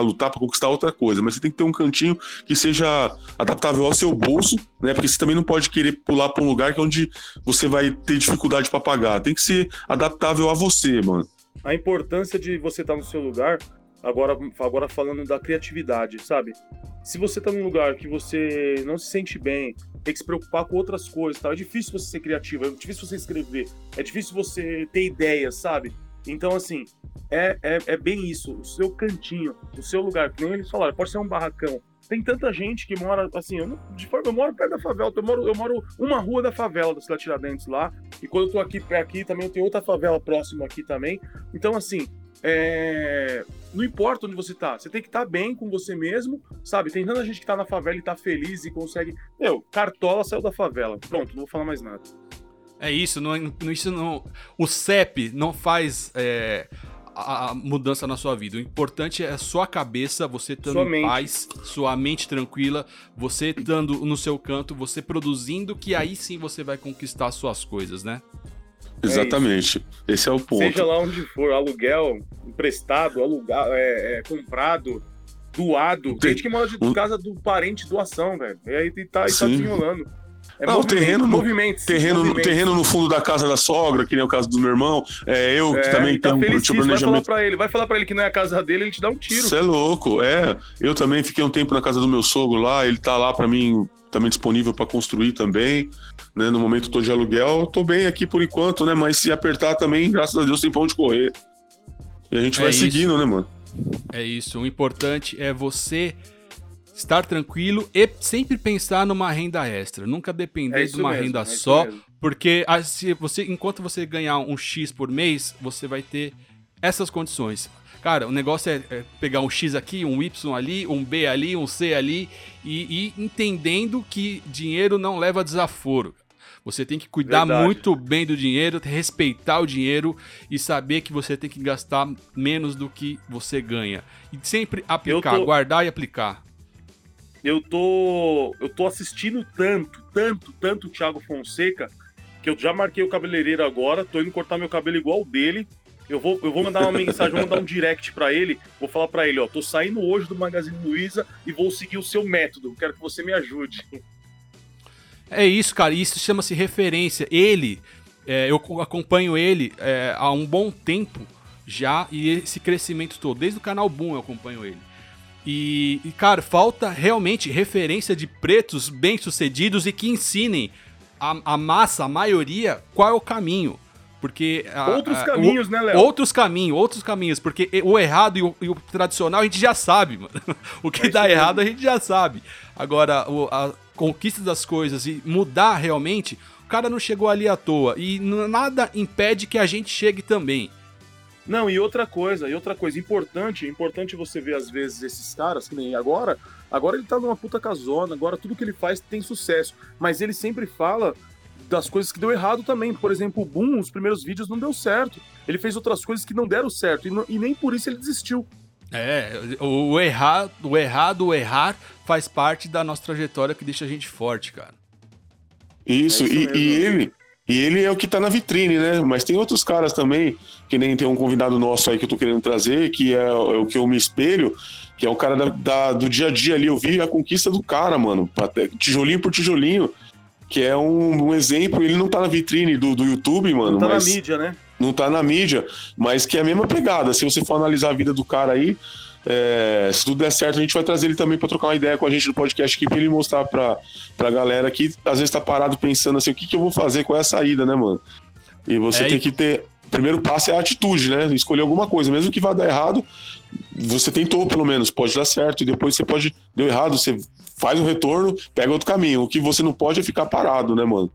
lutar, 0.00 0.30
pra 0.30 0.38
conquistar 0.38 0.68
outra 0.68 0.92
coisa. 0.92 1.22
Mas 1.22 1.34
você 1.34 1.40
tem 1.40 1.50
que 1.50 1.56
ter 1.56 1.64
um 1.64 1.72
cantinho 1.72 2.16
que 2.46 2.54
seja 2.54 3.10
adaptável 3.38 3.84
ao 3.84 3.94
seu 3.94 4.12
bolso, 4.14 4.56
né? 4.80 4.92
Porque 4.92 5.08
você 5.08 5.18
também 5.18 5.34
não 5.34 5.42
pode 5.42 5.70
querer 5.70 5.92
pular 6.04 6.28
pra 6.28 6.44
um 6.44 6.46
lugar 6.46 6.74
que 6.74 6.80
é 6.80 6.82
onde 6.82 7.10
você 7.44 7.66
vai 7.66 7.90
ter 7.90 8.18
dificuldade 8.18 8.70
pra 8.70 8.78
pagar. 8.78 9.20
Tem 9.20 9.34
que 9.34 9.40
ser 9.40 9.68
adaptável 9.88 10.50
a 10.50 10.54
você, 10.54 11.00
mano. 11.00 11.26
A 11.64 11.74
importância 11.74 12.38
de 12.38 12.58
você 12.58 12.82
estar 12.82 12.94
no 12.94 13.02
seu 13.02 13.20
lugar, 13.20 13.58
agora, 14.02 14.38
agora 14.60 14.88
falando 14.88 15.24
da 15.24 15.40
criatividade, 15.40 16.18
sabe? 16.22 16.52
Se 17.02 17.18
você 17.18 17.40
tá 17.40 17.50
num 17.50 17.64
lugar 17.64 17.96
que 17.96 18.06
você 18.06 18.84
não 18.86 18.98
se 18.98 19.10
sente 19.10 19.38
bem, 19.38 19.74
tem 20.02 20.12
que 20.12 20.18
se 20.18 20.24
preocupar 20.24 20.64
com 20.64 20.76
outras 20.76 21.08
coisas, 21.08 21.40
tá? 21.40 21.52
É 21.52 21.54
difícil 21.54 21.92
você 21.92 22.06
ser 22.06 22.20
criativo, 22.20 22.64
é 22.64 22.70
difícil 22.70 23.06
você 23.06 23.16
escrever, 23.16 23.68
é 23.96 24.02
difícil 24.02 24.34
você 24.34 24.88
ter 24.92 25.04
ideias, 25.04 25.56
sabe? 25.56 25.92
Então, 26.26 26.54
assim, 26.54 26.84
é, 27.30 27.58
é, 27.62 27.78
é 27.86 27.96
bem 27.96 28.26
isso, 28.26 28.54
o 28.54 28.64
seu 28.64 28.90
cantinho, 28.90 29.54
o 29.76 29.82
seu 29.82 30.00
lugar, 30.00 30.32
que 30.32 30.44
nem 30.44 30.54
eles 30.54 30.70
falaram, 30.70 30.94
pode 30.94 31.10
ser 31.10 31.18
um 31.18 31.26
barracão. 31.26 31.80
Tem 32.08 32.22
tanta 32.22 32.52
gente 32.52 32.86
que 32.86 32.98
mora, 32.98 33.28
assim, 33.34 33.58
eu, 33.58 33.68
não, 33.68 33.78
de 33.94 34.06
forma, 34.06 34.28
eu 34.28 34.32
moro 34.32 34.54
perto 34.54 34.70
da 34.70 34.78
favela, 34.80 35.12
eu 35.14 35.22
moro, 35.22 35.48
eu 35.48 35.54
moro 35.54 35.84
uma 35.98 36.18
rua 36.18 36.42
da 36.42 36.50
favela 36.50 36.94
da 36.94 37.00
cidade 37.00 37.22
Tiradentes 37.22 37.66
lá, 37.66 37.92
e 38.20 38.26
quando 38.26 38.48
eu 38.48 38.52
tô 38.52 38.58
aqui, 38.58 38.82
aqui 38.94 39.24
também, 39.24 39.46
eu 39.46 39.52
tenho 39.52 39.64
outra 39.64 39.80
favela 39.80 40.20
próxima 40.20 40.64
aqui 40.64 40.82
também. 40.82 41.20
Então, 41.54 41.76
assim, 41.76 42.08
é, 42.42 43.44
não 43.74 43.84
importa 43.84 44.26
onde 44.26 44.34
você 44.34 44.54
tá, 44.54 44.78
você 44.78 44.88
tem 44.90 45.00
que 45.00 45.08
estar 45.08 45.24
bem 45.24 45.54
com 45.54 45.70
você 45.70 45.94
mesmo, 45.94 46.42
sabe? 46.64 46.90
Tem 46.90 47.04
tanta 47.04 47.24
gente 47.24 47.40
que 47.40 47.46
tá 47.46 47.56
na 47.56 47.64
favela 47.64 47.96
e 47.96 48.02
tá 48.02 48.16
feliz 48.16 48.64
e 48.64 48.70
consegue. 48.70 49.14
Meu, 49.38 49.62
Cartola 49.70 50.24
saiu 50.24 50.42
da 50.42 50.52
favela. 50.52 50.98
Pronto, 50.98 51.28
não 51.30 51.40
vou 51.40 51.46
falar 51.46 51.64
mais 51.64 51.80
nada. 51.80 52.00
É 52.78 52.90
isso, 52.90 53.20
não, 53.20 53.36
não- 53.36 53.70
isso 53.72 53.90
não. 53.90 54.24
O 54.58 54.66
CEP 54.66 55.30
não 55.34 55.52
faz 55.52 56.10
é, 56.14 56.68
a, 57.14 57.50
a 57.50 57.54
mudança 57.54 58.06
na 58.06 58.16
sua 58.16 58.34
vida. 58.34 58.56
O 58.56 58.60
importante 58.60 59.22
é 59.22 59.30
a 59.30 59.38
sua 59.38 59.66
cabeça, 59.66 60.26
você 60.26 60.54
estando 60.54 60.78
em 60.78 61.02
paz, 61.02 61.46
sua 61.62 61.94
mente 61.96 62.26
tranquila, 62.26 62.86
você 63.16 63.50
estando 63.50 64.04
no 64.06 64.16
seu 64.16 64.38
canto, 64.38 64.74
você 64.74 65.02
produzindo, 65.02 65.76
que 65.76 65.94
aí 65.94 66.16
sim 66.16 66.38
você 66.38 66.64
vai 66.64 66.78
conquistar 66.78 67.26
as 67.26 67.34
suas 67.34 67.64
coisas, 67.64 68.02
né? 68.02 68.22
Exatamente. 69.02 69.84
Esse 70.06 70.28
é 70.28 70.32
o 70.32 70.38
ponto. 70.40 70.62
Seja 70.62 70.84
lá 70.84 70.98
onde 70.98 71.22
for, 71.28 71.52
aluguel, 71.52 72.18
emprestado, 72.46 73.22
alugado, 73.22 73.70
é, 73.72 74.18
é, 74.18 74.22
comprado, 74.28 75.02
doado. 75.56 76.16
Tem 76.18 76.30
gente 76.30 76.42
que 76.42 76.48
mora 76.48 76.66
de 76.68 76.76
um- 76.80 76.92
casa 76.92 77.16
do 77.18 77.34
parente, 77.34 77.88
doação, 77.88 78.36
velho. 78.38 78.58
E 78.66 78.70
aí 78.74 78.90
tá, 79.06 79.26
e 79.26 79.32
tá 79.32 79.46
desenrolando. 79.46 80.06
É 80.58 80.66
Não, 80.66 80.82
terreno 80.82 81.24
no- 81.26 81.28
movimentos, 81.38 81.86
Terreno, 81.86 82.16
movimentos. 82.18 82.42
terreno 82.42 82.74
no 82.74 82.84
fundo 82.84 83.08
da 83.08 83.20
casa 83.20 83.48
da 83.48 83.56
sogra, 83.56 84.04
que 84.04 84.14
nem 84.14 84.22
o 84.24 84.28
caso 84.28 84.46
do 84.48 84.58
meu 84.58 84.68
irmão. 84.70 85.02
É, 85.26 85.58
eu 85.58 85.72
que 85.72 85.78
É, 85.78 85.90
também 85.90 86.18
tá 86.20 86.28
tenho 86.30 86.36
um 86.36 86.40
felicíssimo, 86.44 86.78
vai 86.80 86.86
falar 86.86 86.98
planejamento. 86.98 87.24
pra 87.26 87.44
ele, 87.46 87.56
vai 87.56 87.68
falar 87.68 87.86
pra 87.86 87.96
ele 87.96 88.04
que 88.04 88.12
não 88.12 88.22
é 88.22 88.26
a 88.26 88.30
casa 88.30 88.62
dele, 88.62 88.84
ele 88.84 88.90
te 88.90 89.00
dá 89.00 89.08
um 89.08 89.14
tiro. 89.16 89.40
Você 89.42 89.56
é 89.56 89.60
louco, 89.62 90.20
é. 90.22 90.56
Eu 90.78 90.94
também 90.94 91.22
fiquei 91.22 91.42
um 91.42 91.48
tempo 91.48 91.72
na 91.72 91.80
casa 91.80 91.98
do 91.98 92.06
meu 92.06 92.22
sogro 92.22 92.60
lá, 92.60 92.86
ele 92.86 92.98
tá 92.98 93.16
lá 93.16 93.32
pra 93.32 93.48
mim 93.48 93.88
também 94.10 94.28
disponível 94.28 94.74
pra 94.74 94.86
construir 94.86 95.32
também. 95.32 95.88
Né? 96.34 96.50
No 96.50 96.58
momento 96.58 96.90
tô 96.90 97.00
de 97.00 97.10
aluguel, 97.10 97.66
tô 97.66 97.84
bem 97.84 98.06
aqui 98.06 98.26
por 98.26 98.42
enquanto, 98.42 98.84
né? 98.84 98.94
Mas 98.94 99.18
se 99.18 99.30
apertar 99.32 99.74
também, 99.76 100.10
graças 100.10 100.36
a 100.36 100.44
Deus, 100.44 100.60
tem 100.60 100.70
pra 100.70 100.80
onde 100.82 100.94
correr. 100.94 101.32
E 102.30 102.38
a 102.38 102.40
gente 102.40 102.58
É 102.60 102.62
vai 102.62 102.70
isso. 102.70 102.80
seguindo, 102.80 103.16
né, 103.18 103.24
mano? 103.24 103.46
É 104.12 104.22
isso. 104.22 104.60
O 104.60 104.66
importante 104.66 105.40
é 105.40 105.52
você 105.52 106.14
estar 106.94 107.24
tranquilo 107.24 107.88
e 107.94 108.08
sempre 108.20 108.58
pensar 108.58 109.06
numa 109.06 109.30
renda 109.30 109.66
extra. 109.66 110.06
Nunca 110.06 110.32
depender 110.32 110.82
É 110.82 110.84
de 110.86 111.00
uma 111.00 111.10
mesmo, 111.10 111.24
renda 111.24 111.40
é 111.40 111.44
só. 111.44 111.86
Porque 112.20 112.66
se 112.84 113.14
você, 113.14 113.44
enquanto 113.44 113.82
você 113.82 114.04
ganhar 114.04 114.38
um 114.38 114.56
X 114.56 114.92
por 114.92 115.10
mês, 115.10 115.54
você 115.60 115.86
vai 115.86 116.02
ter 116.02 116.34
essas 116.82 117.08
condições. 117.08 117.70
Cara, 118.02 118.26
o 118.26 118.32
negócio 118.32 118.70
é, 118.70 118.82
é 118.90 119.04
pegar 119.20 119.40
um 119.40 119.50
X 119.50 119.74
aqui, 119.74 120.04
um 120.04 120.22
Y 120.22 120.54
ali, 120.54 120.86
um 120.86 121.04
B 121.04 121.26
ali, 121.26 121.54
um 121.56 121.66
C 121.66 121.92
ali, 121.94 122.28
e, 122.64 123.12
e 123.16 123.22
entendendo 123.22 124.04
que 124.08 124.42
dinheiro 124.46 124.98
não 124.98 125.18
leva 125.18 125.44
desaforo. 125.44 126.14
Você 126.64 126.84
tem 126.84 126.98
que 126.98 127.08
cuidar 127.08 127.44
Verdade. 127.44 127.64
muito 127.64 127.96
bem 127.96 128.26
do 128.26 128.36
dinheiro, 128.36 128.80
respeitar 128.82 129.60
o 129.60 129.66
dinheiro 129.66 130.16
e 130.50 130.58
saber 130.58 131.00
que 131.00 131.12
você 131.12 131.36
tem 131.36 131.48
que 131.48 131.60
gastar 131.60 132.08
menos 132.36 132.74
do 132.74 132.88
que 132.88 133.18
você 133.28 133.60
ganha. 133.62 134.04
E 134.32 134.38
sempre 134.42 134.84
aplicar, 134.86 135.36
tô- 135.36 135.44
guardar 135.44 135.84
e 135.84 135.88
aplicar. 135.88 136.42
eu 137.42 137.60
tô 137.62 138.54
eu 138.60 138.68
tô 138.68 138.86
assistindo 138.86 139.44
tanto, 139.56 140.02
tanto, 140.12 140.52
tanto 140.52 140.86
o 140.86 140.90
Thiago 140.90 141.20
Fonseca 141.20 141.88
que 142.42 142.48
eu 142.48 142.58
já 142.58 142.72
marquei 142.72 143.02
o 143.04 143.08
cabeleireiro 143.08 143.64
agora, 143.64 144.04
tô 144.04 144.20
indo 144.20 144.30
cortar 144.30 144.56
meu 144.56 144.68
cabelo 144.68 144.96
igual 144.96 145.22
o 145.22 145.24
dele. 145.26 145.66
Eu 146.10 146.18
vou, 146.18 146.40
eu 146.42 146.52
vou 146.52 146.64
mandar 146.64 146.80
uma 146.80 146.98
mensagem, 146.98 147.30
vou 147.30 147.42
mandar 147.42 147.60
um 147.60 147.64
direct 147.64 148.12
pra 148.12 148.32
ele, 148.32 148.58
vou 148.80 148.88
falar 148.88 149.06
pra 149.06 149.28
ele, 149.28 149.38
ó, 149.38 149.46
tô 149.46 149.62
saindo 149.62 150.00
hoje 150.00 150.26
do 150.26 150.34
Magazine 150.34 150.76
Luiza 150.82 151.24
e 151.46 151.52
vou 151.52 151.70
seguir 151.70 151.98
o 151.98 152.02
seu 152.02 152.24
método, 152.24 152.74
quero 152.76 152.94
que 152.94 153.00
você 153.00 153.22
me 153.22 153.32
ajude. 153.32 153.86
É 155.30 155.46
isso, 155.46 155.72
cara. 155.72 155.94
Isso 155.94 156.18
chama-se 156.18 156.52
referência. 156.52 157.28
Ele, 157.30 157.80
é, 158.26 158.50
eu 158.50 158.56
acompanho 158.80 159.38
ele 159.38 159.72
é, 159.78 160.12
há 160.18 160.32
um 160.32 160.44
bom 160.44 160.72
tempo 160.72 161.20
já 161.64 162.08
e 162.10 162.30
esse 162.30 162.58
crescimento 162.58 163.20
todo, 163.20 163.38
desde 163.38 163.58
o 163.58 163.62
canal 163.62 163.88
Boom 163.88 164.14
eu 164.14 164.18
acompanho 164.18 164.64
ele. 164.64 164.78
E, 165.46 166.00
e, 166.04 166.10
cara, 166.10 166.42
falta 166.42 166.90
realmente 166.90 167.50
referência 167.50 168.14
de 168.16 168.26
pretos 168.26 168.88
bem-sucedidos 168.88 169.86
e 169.86 169.92
que 169.92 170.08
ensinem 170.08 170.70
a, 171.18 171.36
a 171.44 171.56
massa, 171.56 172.04
a 172.04 172.08
maioria, 172.08 172.82
qual 172.94 173.08
é 173.08 173.12
o 173.12 173.20
caminho. 173.20 173.78
Porque. 174.20 174.66
a- 174.74 174.90
Outros 174.90 175.16
a- 175.18 175.24
caminhos, 175.24 175.68
o- 175.68 175.70
né, 175.70 175.80
Léo? 175.80 175.98
Outros 175.98 176.30
caminhos, 176.32 176.76
outros 176.76 177.02
caminhos. 177.02 177.38
Porque 177.38 177.68
o 177.84 177.98
errado 177.98 178.38
e 178.38 178.42
o, 178.42 178.54
e 178.60 178.68
o 178.68 178.74
tradicional 178.74 179.40
a 179.40 179.44
gente 179.44 179.58
já 179.58 179.74
sabe, 179.74 180.18
mano. 180.18 180.30
O 180.82 180.90
que 180.90 181.06
É 181.06 181.10
dá 181.10 181.28
errado 181.30 181.60
a 181.60 181.64
gente 181.64 181.82
já 181.82 181.98
sabe. 182.00 182.42
Agora, 182.76 183.28
o- 183.30 183.48
a 183.50 183.72
conquista 183.96 184.40
das 184.42 184.64
coisas 184.64 185.06
e 185.06 185.22
mudar 185.26 185.76
realmente, 185.76 186.38
cara 186.68 186.88
não 186.88 187.00
chegou 187.00 187.28
ali 187.28 187.48
à 187.48 187.56
toa. 187.56 187.94
E 187.98 188.20
nada 188.20 188.88
impede 188.94 189.46
que 189.46 189.58
a 189.58 189.66
gente 189.66 189.90
chegue 189.90 190.22
também. 190.22 190.70
Não, 191.46 191.68
e 191.68 191.80
outra 191.80 192.06
coisa, 192.06 192.48
e 192.48 192.54
outra 192.54 192.76
coisa 192.76 192.96
importante, 192.98 193.66
importante 193.66 194.14
você 194.14 194.40
ver 194.40 194.54
às 194.54 194.70
vezes 194.70 195.02
esses 195.02 195.34
caras, 195.34 195.68
que 195.68 195.74
nem 195.74 195.96
agora, 195.96 196.38
agora 196.70 196.96
ele 196.96 197.06
tá 197.06 197.18
numa 197.18 197.34
puta 197.34 197.58
casona, 197.58 198.14
agora 198.14 198.36
tudo 198.36 198.54
que 198.54 198.62
ele 198.62 198.72
faz 198.72 199.00
tem 199.00 199.20
sucesso, 199.20 199.74
mas 199.98 200.20
ele 200.20 200.32
sempre 200.32 200.64
fala 200.64 201.12
das 201.70 201.88
coisas 201.88 202.12
que 202.12 202.18
deu 202.18 202.30
errado 202.30 202.62
também. 202.62 202.92
Por 202.92 203.10
exemplo, 203.10 203.42
o 203.42 203.46
Boom, 203.46 203.78
os 203.78 203.90
primeiros 203.90 204.22
vídeos 204.22 204.48
não 204.48 204.58
deu 204.58 204.72
certo. 204.72 205.20
Ele 205.48 205.56
fez 205.56 205.76
outras 205.76 206.04
coisas 206.04 206.26
que 206.26 206.34
não 206.34 206.46
deram 206.46 206.68
certo 206.68 207.08
e, 207.08 207.10
não, 207.10 207.24
e 207.28 207.38
nem 207.38 207.54
por 207.54 207.74
isso 207.74 207.88
ele 207.88 207.96
desistiu. 207.96 208.46
É, 208.92 209.40
o, 209.60 209.92
o, 209.92 210.00
errar, 210.00 210.50
o 210.62 210.76
errado, 210.76 211.26
o 211.26 211.34
errar 211.34 211.76
faz 212.04 212.26
parte 212.26 212.68
da 212.68 212.82
nossa 212.82 213.02
trajetória 213.04 213.54
que 213.54 213.64
deixa 213.64 213.84
a 213.84 213.88
gente 213.88 214.08
forte, 214.08 214.52
cara. 214.52 214.74
Isso, 215.86 216.24
é 216.24 216.26
isso 216.26 216.50
e, 216.52 216.58
e, 216.58 216.84
ele, 216.84 217.12
e 217.48 217.58
ele 217.58 217.82
é 217.84 217.90
o 217.90 217.96
que 217.96 218.08
tá 218.08 218.18
na 218.18 218.28
vitrine, 218.28 218.78
né? 218.78 219.00
Mas 219.00 219.22
tem 219.22 219.36
outros 219.36 219.62
caras 219.62 219.92
também, 219.92 220.36
que 220.68 220.76
nem 220.76 220.96
tem 220.96 221.06
um 221.06 221.14
convidado 221.14 221.56
nosso 221.56 221.88
aí 221.88 221.98
que 221.98 222.04
eu 222.04 222.08
tô 222.08 222.16
querendo 222.16 222.40
trazer, 222.40 222.90
que 222.90 223.14
é, 223.14 223.28
é 223.28 223.32
o 223.32 223.64
que 223.64 223.78
eu 223.78 223.86
me 223.86 223.96
espelho, 223.96 224.56
que 224.98 225.06
é 225.06 225.10
o 225.10 225.16
cara 225.16 225.36
da, 225.36 225.44
da, 225.44 225.92
do 225.92 226.08
dia 226.08 226.26
a 226.26 226.30
dia 226.30 226.56
ali. 226.56 226.66
Eu 226.66 226.76
vi 226.76 227.00
a 227.00 227.06
conquista 227.06 227.48
do 227.48 227.62
cara, 227.62 227.96
mano, 227.96 228.28
tijolinho 228.76 229.20
por 229.20 229.30
tijolinho 229.30 229.88
que 230.50 230.64
é 230.64 230.76
um, 230.76 231.28
um, 231.28 231.34
exemplo, 231.34 231.80
ele 231.80 231.96
não 231.96 232.08
tá 232.08 232.20
na 232.20 232.26
vitrine 232.26 232.76
do, 232.76 232.96
do 232.96 233.04
YouTube, 233.04 233.54
mano. 233.54 233.72
Não 233.72 233.78
tá 233.78 233.88
mas, 233.88 234.04
na 234.04 234.14
mídia, 234.14 234.36
né? 234.36 234.56
Não 234.80 234.92
tá 234.92 235.08
na 235.08 235.22
mídia, 235.22 235.64
mas 235.96 236.26
que 236.26 236.36
é 236.36 236.40
a 236.40 236.44
mesma 236.44 236.66
pegada. 236.66 237.14
Se 237.14 237.24
você 237.24 237.44
for 237.44 237.54
analisar 237.54 237.90
a 237.90 237.92
vida 237.92 238.12
do 238.12 238.24
cara 238.24 238.52
aí, 238.52 238.76
é, 239.24 239.90
se 239.92 240.04
tudo 240.04 240.18
der 240.18 240.32
certo, 240.32 240.58
a 240.58 240.60
gente 240.60 240.74
vai 240.74 240.82
trazer 240.82 241.06
ele 241.06 241.14
também 241.14 241.38
para 241.38 241.48
trocar 241.48 241.68
uma 241.68 241.76
ideia 241.76 241.96
com 241.96 242.04
a 242.04 242.10
gente 242.10 242.26
no 242.26 242.34
podcast 242.34 242.76
aqui, 242.76 242.84
pra 242.84 242.98
ele 242.98 243.08
mostrar 243.08 243.44
pra, 243.44 243.78
pra 244.16 244.28
galera 244.28 244.68
que 244.72 244.92
às 245.04 245.20
vezes 245.20 245.30
tá 245.30 245.40
parado 245.40 245.78
pensando 245.78 246.18
assim, 246.18 246.32
o 246.32 246.34
que, 246.34 246.48
que 246.48 246.56
eu 246.56 246.60
vou 246.60 246.72
fazer, 246.72 247.04
qual 247.04 247.16
é 247.16 247.20
a 247.20 247.24
saída, 247.24 247.64
né, 247.64 247.76
mano? 247.76 248.00
E 248.66 248.76
você 248.76 249.04
é, 249.04 249.06
tem 249.06 249.20
que 249.20 249.30
ter. 249.30 249.64
O 249.86 249.90
primeiro 249.90 250.20
passo 250.20 250.50
é 250.50 250.56
a 250.56 250.60
atitude, 250.60 251.10
né? 251.10 251.26
Escolher 251.32 251.60
alguma 251.62 251.86
coisa, 251.86 252.10
mesmo 252.10 252.32
que 252.32 252.40
vá 252.40 252.52
dar 252.52 252.66
errado, 252.66 253.04
você 253.72 254.10
tentou 254.10 254.46
pelo 254.46 254.64
menos, 254.64 254.90
pode 254.90 255.14
dar 255.14 255.24
certo, 255.24 255.62
e 255.62 255.64
depois 255.66 255.94
você 255.94 256.04
pode. 256.04 256.34
Deu 256.56 256.66
errado, 256.66 256.98
você 256.98 257.16
faz 257.60 257.78
o 257.78 257.84
retorno, 257.84 258.34
pega 258.54 258.72
outro 258.72 258.86
caminho. 258.86 259.22
O 259.22 259.28
que 259.28 259.38
você 259.38 259.62
não 259.62 259.72
pode 259.72 260.00
é 260.00 260.02
ficar 260.02 260.24
parado, 260.24 260.74
né, 260.74 260.82
mano? 260.82 261.12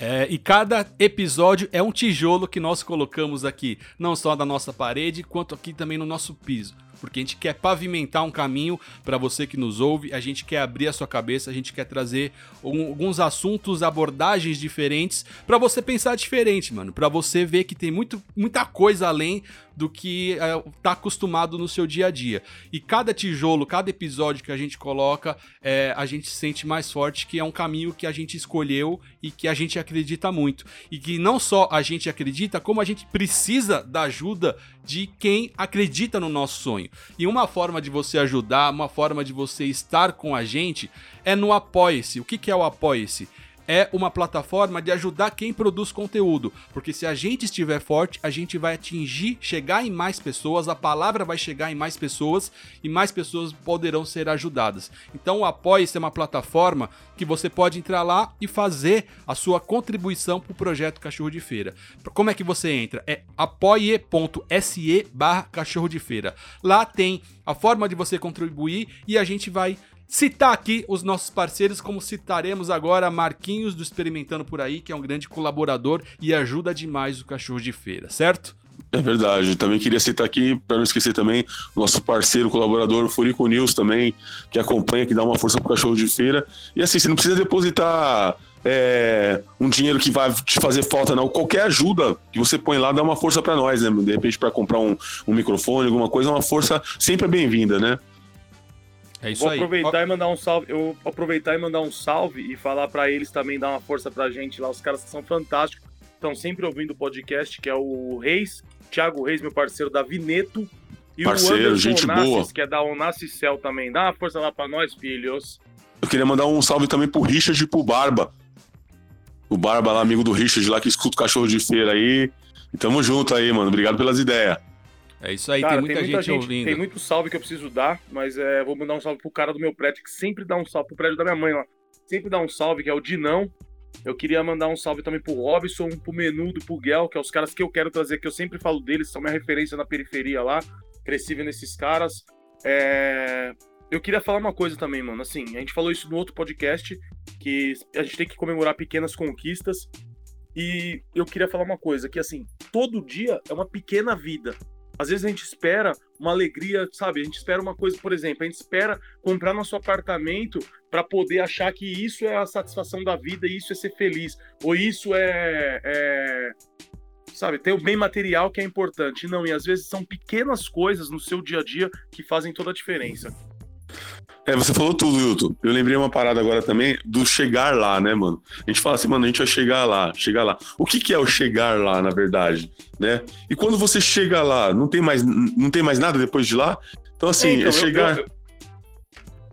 É, 0.00 0.28
e 0.30 0.38
cada 0.38 0.86
episódio 0.96 1.68
é 1.72 1.82
um 1.82 1.90
tijolo 1.90 2.46
que 2.46 2.60
nós 2.60 2.84
colocamos 2.84 3.44
aqui, 3.44 3.76
não 3.98 4.14
só 4.14 4.36
da 4.36 4.44
nossa 4.44 4.72
parede, 4.72 5.24
quanto 5.24 5.56
aqui 5.56 5.72
também 5.72 5.98
no 5.98 6.06
nosso 6.06 6.32
piso 6.34 6.76
porque 6.98 7.20
a 7.20 7.22
gente 7.22 7.36
quer 7.36 7.54
pavimentar 7.54 8.24
um 8.24 8.30
caminho 8.30 8.78
para 9.04 9.16
você 9.16 9.46
que 9.46 9.56
nos 9.56 9.80
ouve, 9.80 10.12
a 10.12 10.20
gente 10.20 10.44
quer 10.44 10.60
abrir 10.60 10.88
a 10.88 10.92
sua 10.92 11.06
cabeça, 11.06 11.50
a 11.50 11.54
gente 11.54 11.72
quer 11.72 11.84
trazer 11.84 12.32
um, 12.62 12.88
alguns 12.88 13.20
assuntos, 13.20 13.82
abordagens 13.82 14.58
diferentes 14.58 15.24
para 15.46 15.58
você 15.58 15.80
pensar 15.80 16.16
diferente, 16.16 16.74
mano, 16.74 16.92
para 16.92 17.08
você 17.08 17.44
ver 17.44 17.64
que 17.64 17.74
tem 17.74 17.90
muito, 17.90 18.22
muita 18.36 18.64
coisa 18.64 19.08
além 19.08 19.42
do 19.78 19.88
que 19.88 20.36
é, 20.40 20.60
tá 20.82 20.90
acostumado 20.90 21.56
no 21.56 21.68
seu 21.68 21.86
dia 21.86 22.08
a 22.08 22.10
dia. 22.10 22.42
E 22.72 22.80
cada 22.80 23.14
tijolo, 23.14 23.64
cada 23.64 23.88
episódio 23.88 24.42
que 24.42 24.50
a 24.50 24.56
gente 24.56 24.76
coloca, 24.76 25.36
é, 25.62 25.94
a 25.96 26.04
gente 26.04 26.28
sente 26.28 26.66
mais 26.66 26.90
forte 26.90 27.28
que 27.28 27.38
é 27.38 27.44
um 27.44 27.52
caminho 27.52 27.94
que 27.94 28.04
a 28.04 28.10
gente 28.10 28.36
escolheu 28.36 29.00
e 29.22 29.30
que 29.30 29.46
a 29.46 29.54
gente 29.54 29.78
acredita 29.78 30.32
muito. 30.32 30.64
E 30.90 30.98
que 30.98 31.16
não 31.16 31.38
só 31.38 31.68
a 31.70 31.80
gente 31.80 32.10
acredita, 32.10 32.58
como 32.58 32.80
a 32.80 32.84
gente 32.84 33.06
precisa 33.06 33.80
da 33.80 34.02
ajuda 34.02 34.56
de 34.84 35.06
quem 35.06 35.52
acredita 35.56 36.18
no 36.18 36.28
nosso 36.28 36.60
sonho. 36.60 36.90
E 37.16 37.24
uma 37.24 37.46
forma 37.46 37.80
de 37.80 37.88
você 37.88 38.18
ajudar, 38.18 38.72
uma 38.72 38.88
forma 38.88 39.24
de 39.24 39.32
você 39.32 39.64
estar 39.64 40.14
com 40.14 40.34
a 40.34 40.44
gente 40.44 40.90
é 41.24 41.36
no 41.36 41.52
Apoie-se. 41.52 42.18
O 42.18 42.24
que, 42.24 42.36
que 42.36 42.50
é 42.50 42.56
o 42.56 42.64
Apoie-se? 42.64 43.28
É 43.68 43.86
uma 43.92 44.10
plataforma 44.10 44.80
de 44.80 44.90
ajudar 44.90 45.30
quem 45.32 45.52
produz 45.52 45.92
conteúdo, 45.92 46.50
porque 46.72 46.92
se 46.94 47.04
a 47.04 47.14
gente 47.14 47.44
estiver 47.44 47.80
forte, 47.80 48.18
a 48.22 48.30
gente 48.30 48.56
vai 48.56 48.74
atingir, 48.74 49.36
chegar 49.42 49.84
em 49.84 49.90
mais 49.90 50.18
pessoas, 50.18 50.68
a 50.68 50.74
palavra 50.74 51.22
vai 51.22 51.36
chegar 51.36 51.70
em 51.70 51.74
mais 51.74 51.94
pessoas 51.94 52.50
e 52.82 52.88
mais 52.88 53.12
pessoas 53.12 53.52
poderão 53.52 54.06
ser 54.06 54.26
ajudadas. 54.28 54.90
Então 55.14 55.40
o 55.40 55.44
Apoie-se 55.44 55.96
é 55.96 56.00
uma 56.00 56.10
plataforma 56.10 56.88
que 57.16 57.26
você 57.26 57.50
pode 57.50 57.78
entrar 57.78 58.02
lá 58.02 58.32
e 58.40 58.48
fazer 58.48 59.06
a 59.26 59.34
sua 59.34 59.60
contribuição 59.60 60.40
para 60.40 60.52
o 60.52 60.54
projeto 60.54 61.00
Cachorro 61.00 61.30
de 61.30 61.40
Feira. 61.40 61.74
Como 62.14 62.30
é 62.30 62.34
que 62.34 62.44
você 62.44 62.70
entra? 62.70 63.04
É 63.06 63.20
apoie.se 63.36 65.06
barra 65.12 65.42
Cachorro 65.42 65.88
de 65.88 65.98
Feira. 65.98 66.34
Lá 66.62 66.86
tem 66.86 67.20
a 67.44 67.54
forma 67.54 67.88
de 67.88 67.94
você 67.94 68.18
contribuir 68.18 68.88
e 69.06 69.18
a 69.18 69.24
gente 69.24 69.50
vai 69.50 69.76
citar 70.08 70.54
aqui 70.54 70.84
os 70.88 71.02
nossos 71.02 71.28
parceiros, 71.28 71.80
como 71.80 72.00
citaremos 72.00 72.70
agora 72.70 73.10
Marquinhos 73.10 73.74
do 73.74 73.82
Experimentando 73.82 74.44
Por 74.44 74.60
Aí, 74.60 74.80
que 74.80 74.90
é 74.90 74.96
um 74.96 75.00
grande 75.02 75.28
colaborador 75.28 76.02
e 76.20 76.34
ajuda 76.34 76.74
demais 76.74 77.20
o 77.20 77.26
cachorro 77.26 77.60
de 77.60 77.72
feira, 77.72 78.08
certo? 78.08 78.56
É 78.90 79.02
verdade. 79.02 79.54
Também 79.56 79.78
queria 79.78 80.00
citar 80.00 80.24
aqui, 80.24 80.58
para 80.66 80.78
não 80.78 80.84
esquecer 80.84 81.12
também, 81.12 81.44
nosso 81.76 82.00
parceiro, 82.00 82.48
colaborador, 82.48 83.08
Furico 83.08 83.46
News 83.46 83.74
também, 83.74 84.14
que 84.50 84.58
acompanha, 84.58 85.04
que 85.04 85.14
dá 85.14 85.22
uma 85.22 85.38
força 85.38 85.60
pro 85.60 85.68
cachorro 85.68 85.94
de 85.94 86.06
feira. 86.06 86.46
E 86.74 86.82
assim, 86.82 86.98
você 86.98 87.08
não 87.08 87.14
precisa 87.14 87.36
depositar 87.36 88.36
é, 88.64 89.42
um 89.60 89.68
dinheiro 89.68 89.98
que 89.98 90.10
vai 90.10 90.32
te 90.32 90.58
fazer 90.58 90.82
falta, 90.84 91.14
não. 91.14 91.28
Qualquer 91.28 91.62
ajuda 91.62 92.16
que 92.32 92.38
você 92.38 92.56
põe 92.56 92.78
lá 92.78 92.92
dá 92.92 93.02
uma 93.02 93.16
força 93.16 93.42
para 93.42 93.56
nós, 93.56 93.82
né? 93.82 93.90
De 93.90 94.12
repente, 94.12 94.38
para 94.38 94.50
comprar 94.50 94.78
um, 94.78 94.96
um 95.26 95.34
microfone, 95.34 95.88
alguma 95.88 96.08
coisa, 96.08 96.30
uma 96.30 96.42
força 96.42 96.80
sempre 96.98 97.26
é 97.26 97.28
bem-vinda, 97.28 97.78
né? 97.78 97.98
É 99.22 99.30
isso 99.32 99.42
Vou 99.42 99.50
aí. 99.50 99.58
aproveitar 99.58 100.02
e 100.02 100.06
mandar 100.06 100.28
um 100.28 100.36
salve. 100.36 100.66
Eu 100.70 100.96
aproveitar 101.04 101.54
e 101.54 101.58
mandar 101.58 101.80
um 101.80 101.90
salve 101.90 102.52
e 102.52 102.56
falar 102.56 102.88
para 102.88 103.10
eles 103.10 103.30
também 103.30 103.58
dar 103.58 103.70
uma 103.70 103.80
força 103.80 104.10
pra 104.10 104.30
gente 104.30 104.60
lá. 104.60 104.70
Os 104.70 104.80
caras 104.80 105.00
são 105.00 105.22
fantásticos. 105.22 105.86
Estão 106.14 106.34
sempre 106.34 106.66
ouvindo 106.66 106.90
o 106.92 106.94
podcast, 106.96 107.60
que 107.60 107.68
é 107.68 107.74
o 107.74 108.18
Reis, 108.18 108.62
Thiago 108.90 109.24
Reis, 109.24 109.40
meu 109.40 109.52
parceiro 109.52 109.90
da 109.90 110.02
Vineto. 110.02 110.68
E 111.16 111.24
parceiro, 111.24 111.54
o 111.54 111.66
Anderson 111.68 111.76
gente 111.90 112.04
Onassis, 112.04 112.28
boa. 112.28 112.46
que 112.52 112.60
é 112.60 112.66
da 112.66 112.82
Onassis 112.82 113.40
também. 113.60 113.90
Dá 113.90 114.02
uma 114.04 114.12
força 114.12 114.38
lá 114.38 114.52
pra 114.52 114.68
nós, 114.68 114.94
filhos. 114.94 115.60
Eu 116.00 116.08
queria 116.08 116.24
mandar 116.24 116.46
um 116.46 116.62
salve 116.62 116.86
também 116.86 117.08
pro 117.08 117.20
Richard 117.22 117.60
e 117.62 117.66
pro 117.66 117.82
Barba. 117.82 118.32
O 119.48 119.56
Barba 119.56 119.92
lá, 119.92 120.00
amigo 120.00 120.22
do 120.22 120.30
Richard 120.30 120.68
lá, 120.68 120.80
que 120.80 120.88
escuta 120.88 121.16
o 121.16 121.18
cachorro 121.18 121.48
de 121.48 121.58
feira 121.58 121.92
aí. 121.92 122.30
E 122.72 122.76
tamo 122.76 123.02
junto 123.02 123.34
aí, 123.34 123.52
mano. 123.52 123.68
Obrigado 123.68 123.96
pelas 123.96 124.18
ideias. 124.18 124.58
É 125.20 125.32
isso 125.32 125.50
aí, 125.50 125.60
Cara, 125.60 125.74
tem, 125.74 125.80
muita 125.80 125.94
tem, 125.94 126.02
muita 126.04 126.22
gente, 126.22 126.32
gente, 126.32 126.42
ouvindo. 126.44 126.66
Tem 126.66 126.76
muito 126.76 126.98
salve 126.98 127.28
que 127.28 127.36
eu 127.36 127.40
preciso 127.40 127.68
dar, 127.68 128.00
mas 128.10 128.38
é, 128.38 128.62
vou 128.62 128.76
mandar 128.76 128.94
um 128.94 129.00
salve 129.00 129.20
pro 129.20 129.30
cara 129.30 129.52
do 129.52 129.58
meu 129.58 129.74
prédio, 129.74 130.02
que 130.02 130.10
sempre 130.10 130.44
dá 130.44 130.56
um 130.56 130.64
salve 130.64 130.88
pro 130.88 130.96
prédio 130.96 131.16
da 131.16 131.24
minha 131.24 131.36
mãe 131.36 131.52
lá. 131.52 131.64
Sempre 132.06 132.30
dá 132.30 132.40
um 132.40 132.48
salve, 132.48 132.84
que 132.84 132.90
é 132.90 132.94
o 132.94 133.00
Dinão. 133.00 133.52
Eu 134.04 134.14
queria 134.14 134.42
mandar 134.44 134.68
um 134.68 134.76
salve 134.76 135.02
também 135.02 135.20
pro 135.20 135.34
Robson, 135.34 135.88
pro 135.88 136.12
Menudo, 136.12 136.64
pro 136.64 136.78
Guel, 136.78 137.08
que 137.08 137.18
é 137.18 137.20
os 137.20 137.30
caras 137.30 137.52
que 137.52 137.62
eu 137.62 137.70
quero 137.70 137.90
trazer, 137.90 138.18
que 138.18 138.26
eu 138.26 138.32
sempre 138.32 138.58
falo 138.58 138.80
deles, 138.80 139.10
são 139.10 139.20
minha 139.20 139.32
referência 139.32 139.76
na 139.76 139.84
periferia 139.84 140.42
lá. 140.42 140.60
Cresci 141.04 141.34
vendo 141.34 141.50
esses 141.50 141.74
caras. 141.74 142.24
É... 142.64 143.52
Eu 143.90 144.00
queria 144.00 144.20
falar 144.20 144.38
uma 144.38 144.52
coisa 144.52 144.76
também, 144.76 145.02
mano. 145.02 145.22
Assim, 145.22 145.44
a 145.56 145.60
gente 145.60 145.72
falou 145.72 145.90
isso 145.90 146.08
no 146.08 146.16
outro 146.16 146.34
podcast, 146.34 146.96
que 147.40 147.72
a 147.96 148.02
gente 148.02 148.16
tem 148.16 148.28
que 148.28 148.36
comemorar 148.36 148.74
pequenas 148.74 149.16
conquistas. 149.16 149.88
E 150.54 151.02
eu 151.14 151.24
queria 151.24 151.48
falar 151.48 151.64
uma 151.64 151.78
coisa, 151.78 152.08
que 152.08 152.18
assim, 152.18 152.46
todo 152.72 153.04
dia 153.04 153.40
é 153.48 153.52
uma 153.52 153.66
pequena 153.66 154.14
vida. 154.14 154.54
Às 154.98 155.08
vezes 155.08 155.24
a 155.24 155.28
gente 155.28 155.44
espera 155.44 155.92
uma 156.18 156.32
alegria, 156.32 156.88
sabe? 156.92 157.20
A 157.20 157.24
gente 157.24 157.36
espera 157.36 157.62
uma 157.62 157.74
coisa, 157.74 157.96
por 157.98 158.12
exemplo, 158.12 158.42
a 158.42 158.46
gente 158.46 158.56
espera 158.56 158.98
comprar 159.22 159.54
nosso 159.54 159.76
apartamento 159.76 160.58
para 160.90 161.04
poder 161.04 161.40
achar 161.40 161.72
que 161.72 161.86
isso 161.86 162.24
é 162.24 162.36
a 162.36 162.46
satisfação 162.46 163.04
da 163.04 163.14
vida, 163.14 163.46
isso 163.46 163.72
é 163.72 163.76
ser 163.76 163.94
feliz, 163.94 164.36
ou 164.62 164.74
isso 164.74 165.14
é, 165.14 165.80
é 165.84 166.50
sabe, 167.32 167.58
ter 167.58 167.72
o 167.72 167.80
bem 167.80 167.96
material 167.96 168.50
que 168.50 168.60
é 168.60 168.64
importante. 168.64 169.28
Não, 169.28 169.46
e 169.46 169.52
às 169.52 169.64
vezes 169.64 169.86
são 169.86 170.04
pequenas 170.04 170.68
coisas 170.68 171.08
no 171.10 171.20
seu 171.20 171.40
dia 171.40 171.60
a 171.60 171.64
dia 171.64 171.88
que 172.10 172.22
fazem 172.22 172.52
toda 172.52 172.70
a 172.70 172.74
diferença. 172.74 173.32
É, 174.48 174.56
você 174.56 174.72
falou 174.72 174.94
tudo, 174.94 175.18
Wilton. 175.18 175.54
Eu 175.62 175.70
lembrei 175.70 175.94
uma 175.94 176.08
parada 176.08 176.40
agora 176.40 176.62
também 176.62 176.98
do 177.04 177.26
chegar 177.26 177.76
lá, 177.76 178.00
né, 178.00 178.14
mano? 178.14 178.42
A 178.66 178.70
gente 178.70 178.80
fala 178.80 178.94
assim, 178.94 179.06
mano, 179.06 179.24
a 179.24 179.26
gente 179.26 179.36
vai 179.36 179.46
chegar 179.46 179.84
lá, 179.84 180.10
chegar 180.14 180.42
lá. 180.42 180.56
O 180.78 180.86
que, 180.86 180.98
que 180.98 181.12
é 181.12 181.18
o 181.18 181.26
chegar 181.26 181.78
lá, 181.78 182.00
na 182.00 182.08
verdade, 182.08 182.72
né? 182.98 183.20
E 183.50 183.54
quando 183.54 183.76
você 183.76 184.00
chega 184.00 184.42
lá, 184.42 184.72
não 184.72 184.88
tem 184.88 185.02
mais, 185.02 185.22
não 185.22 185.70
tem 185.70 185.82
mais 185.82 185.98
nada 185.98 186.18
depois 186.18 186.46
de 186.46 186.56
lá? 186.56 186.78
Então, 187.14 187.28
assim, 187.28 187.48
é, 187.48 187.54
então, 187.56 187.68
é 187.68 187.72
chegar. 187.72 188.16
Eu, 188.16 188.24
eu, 188.24 188.30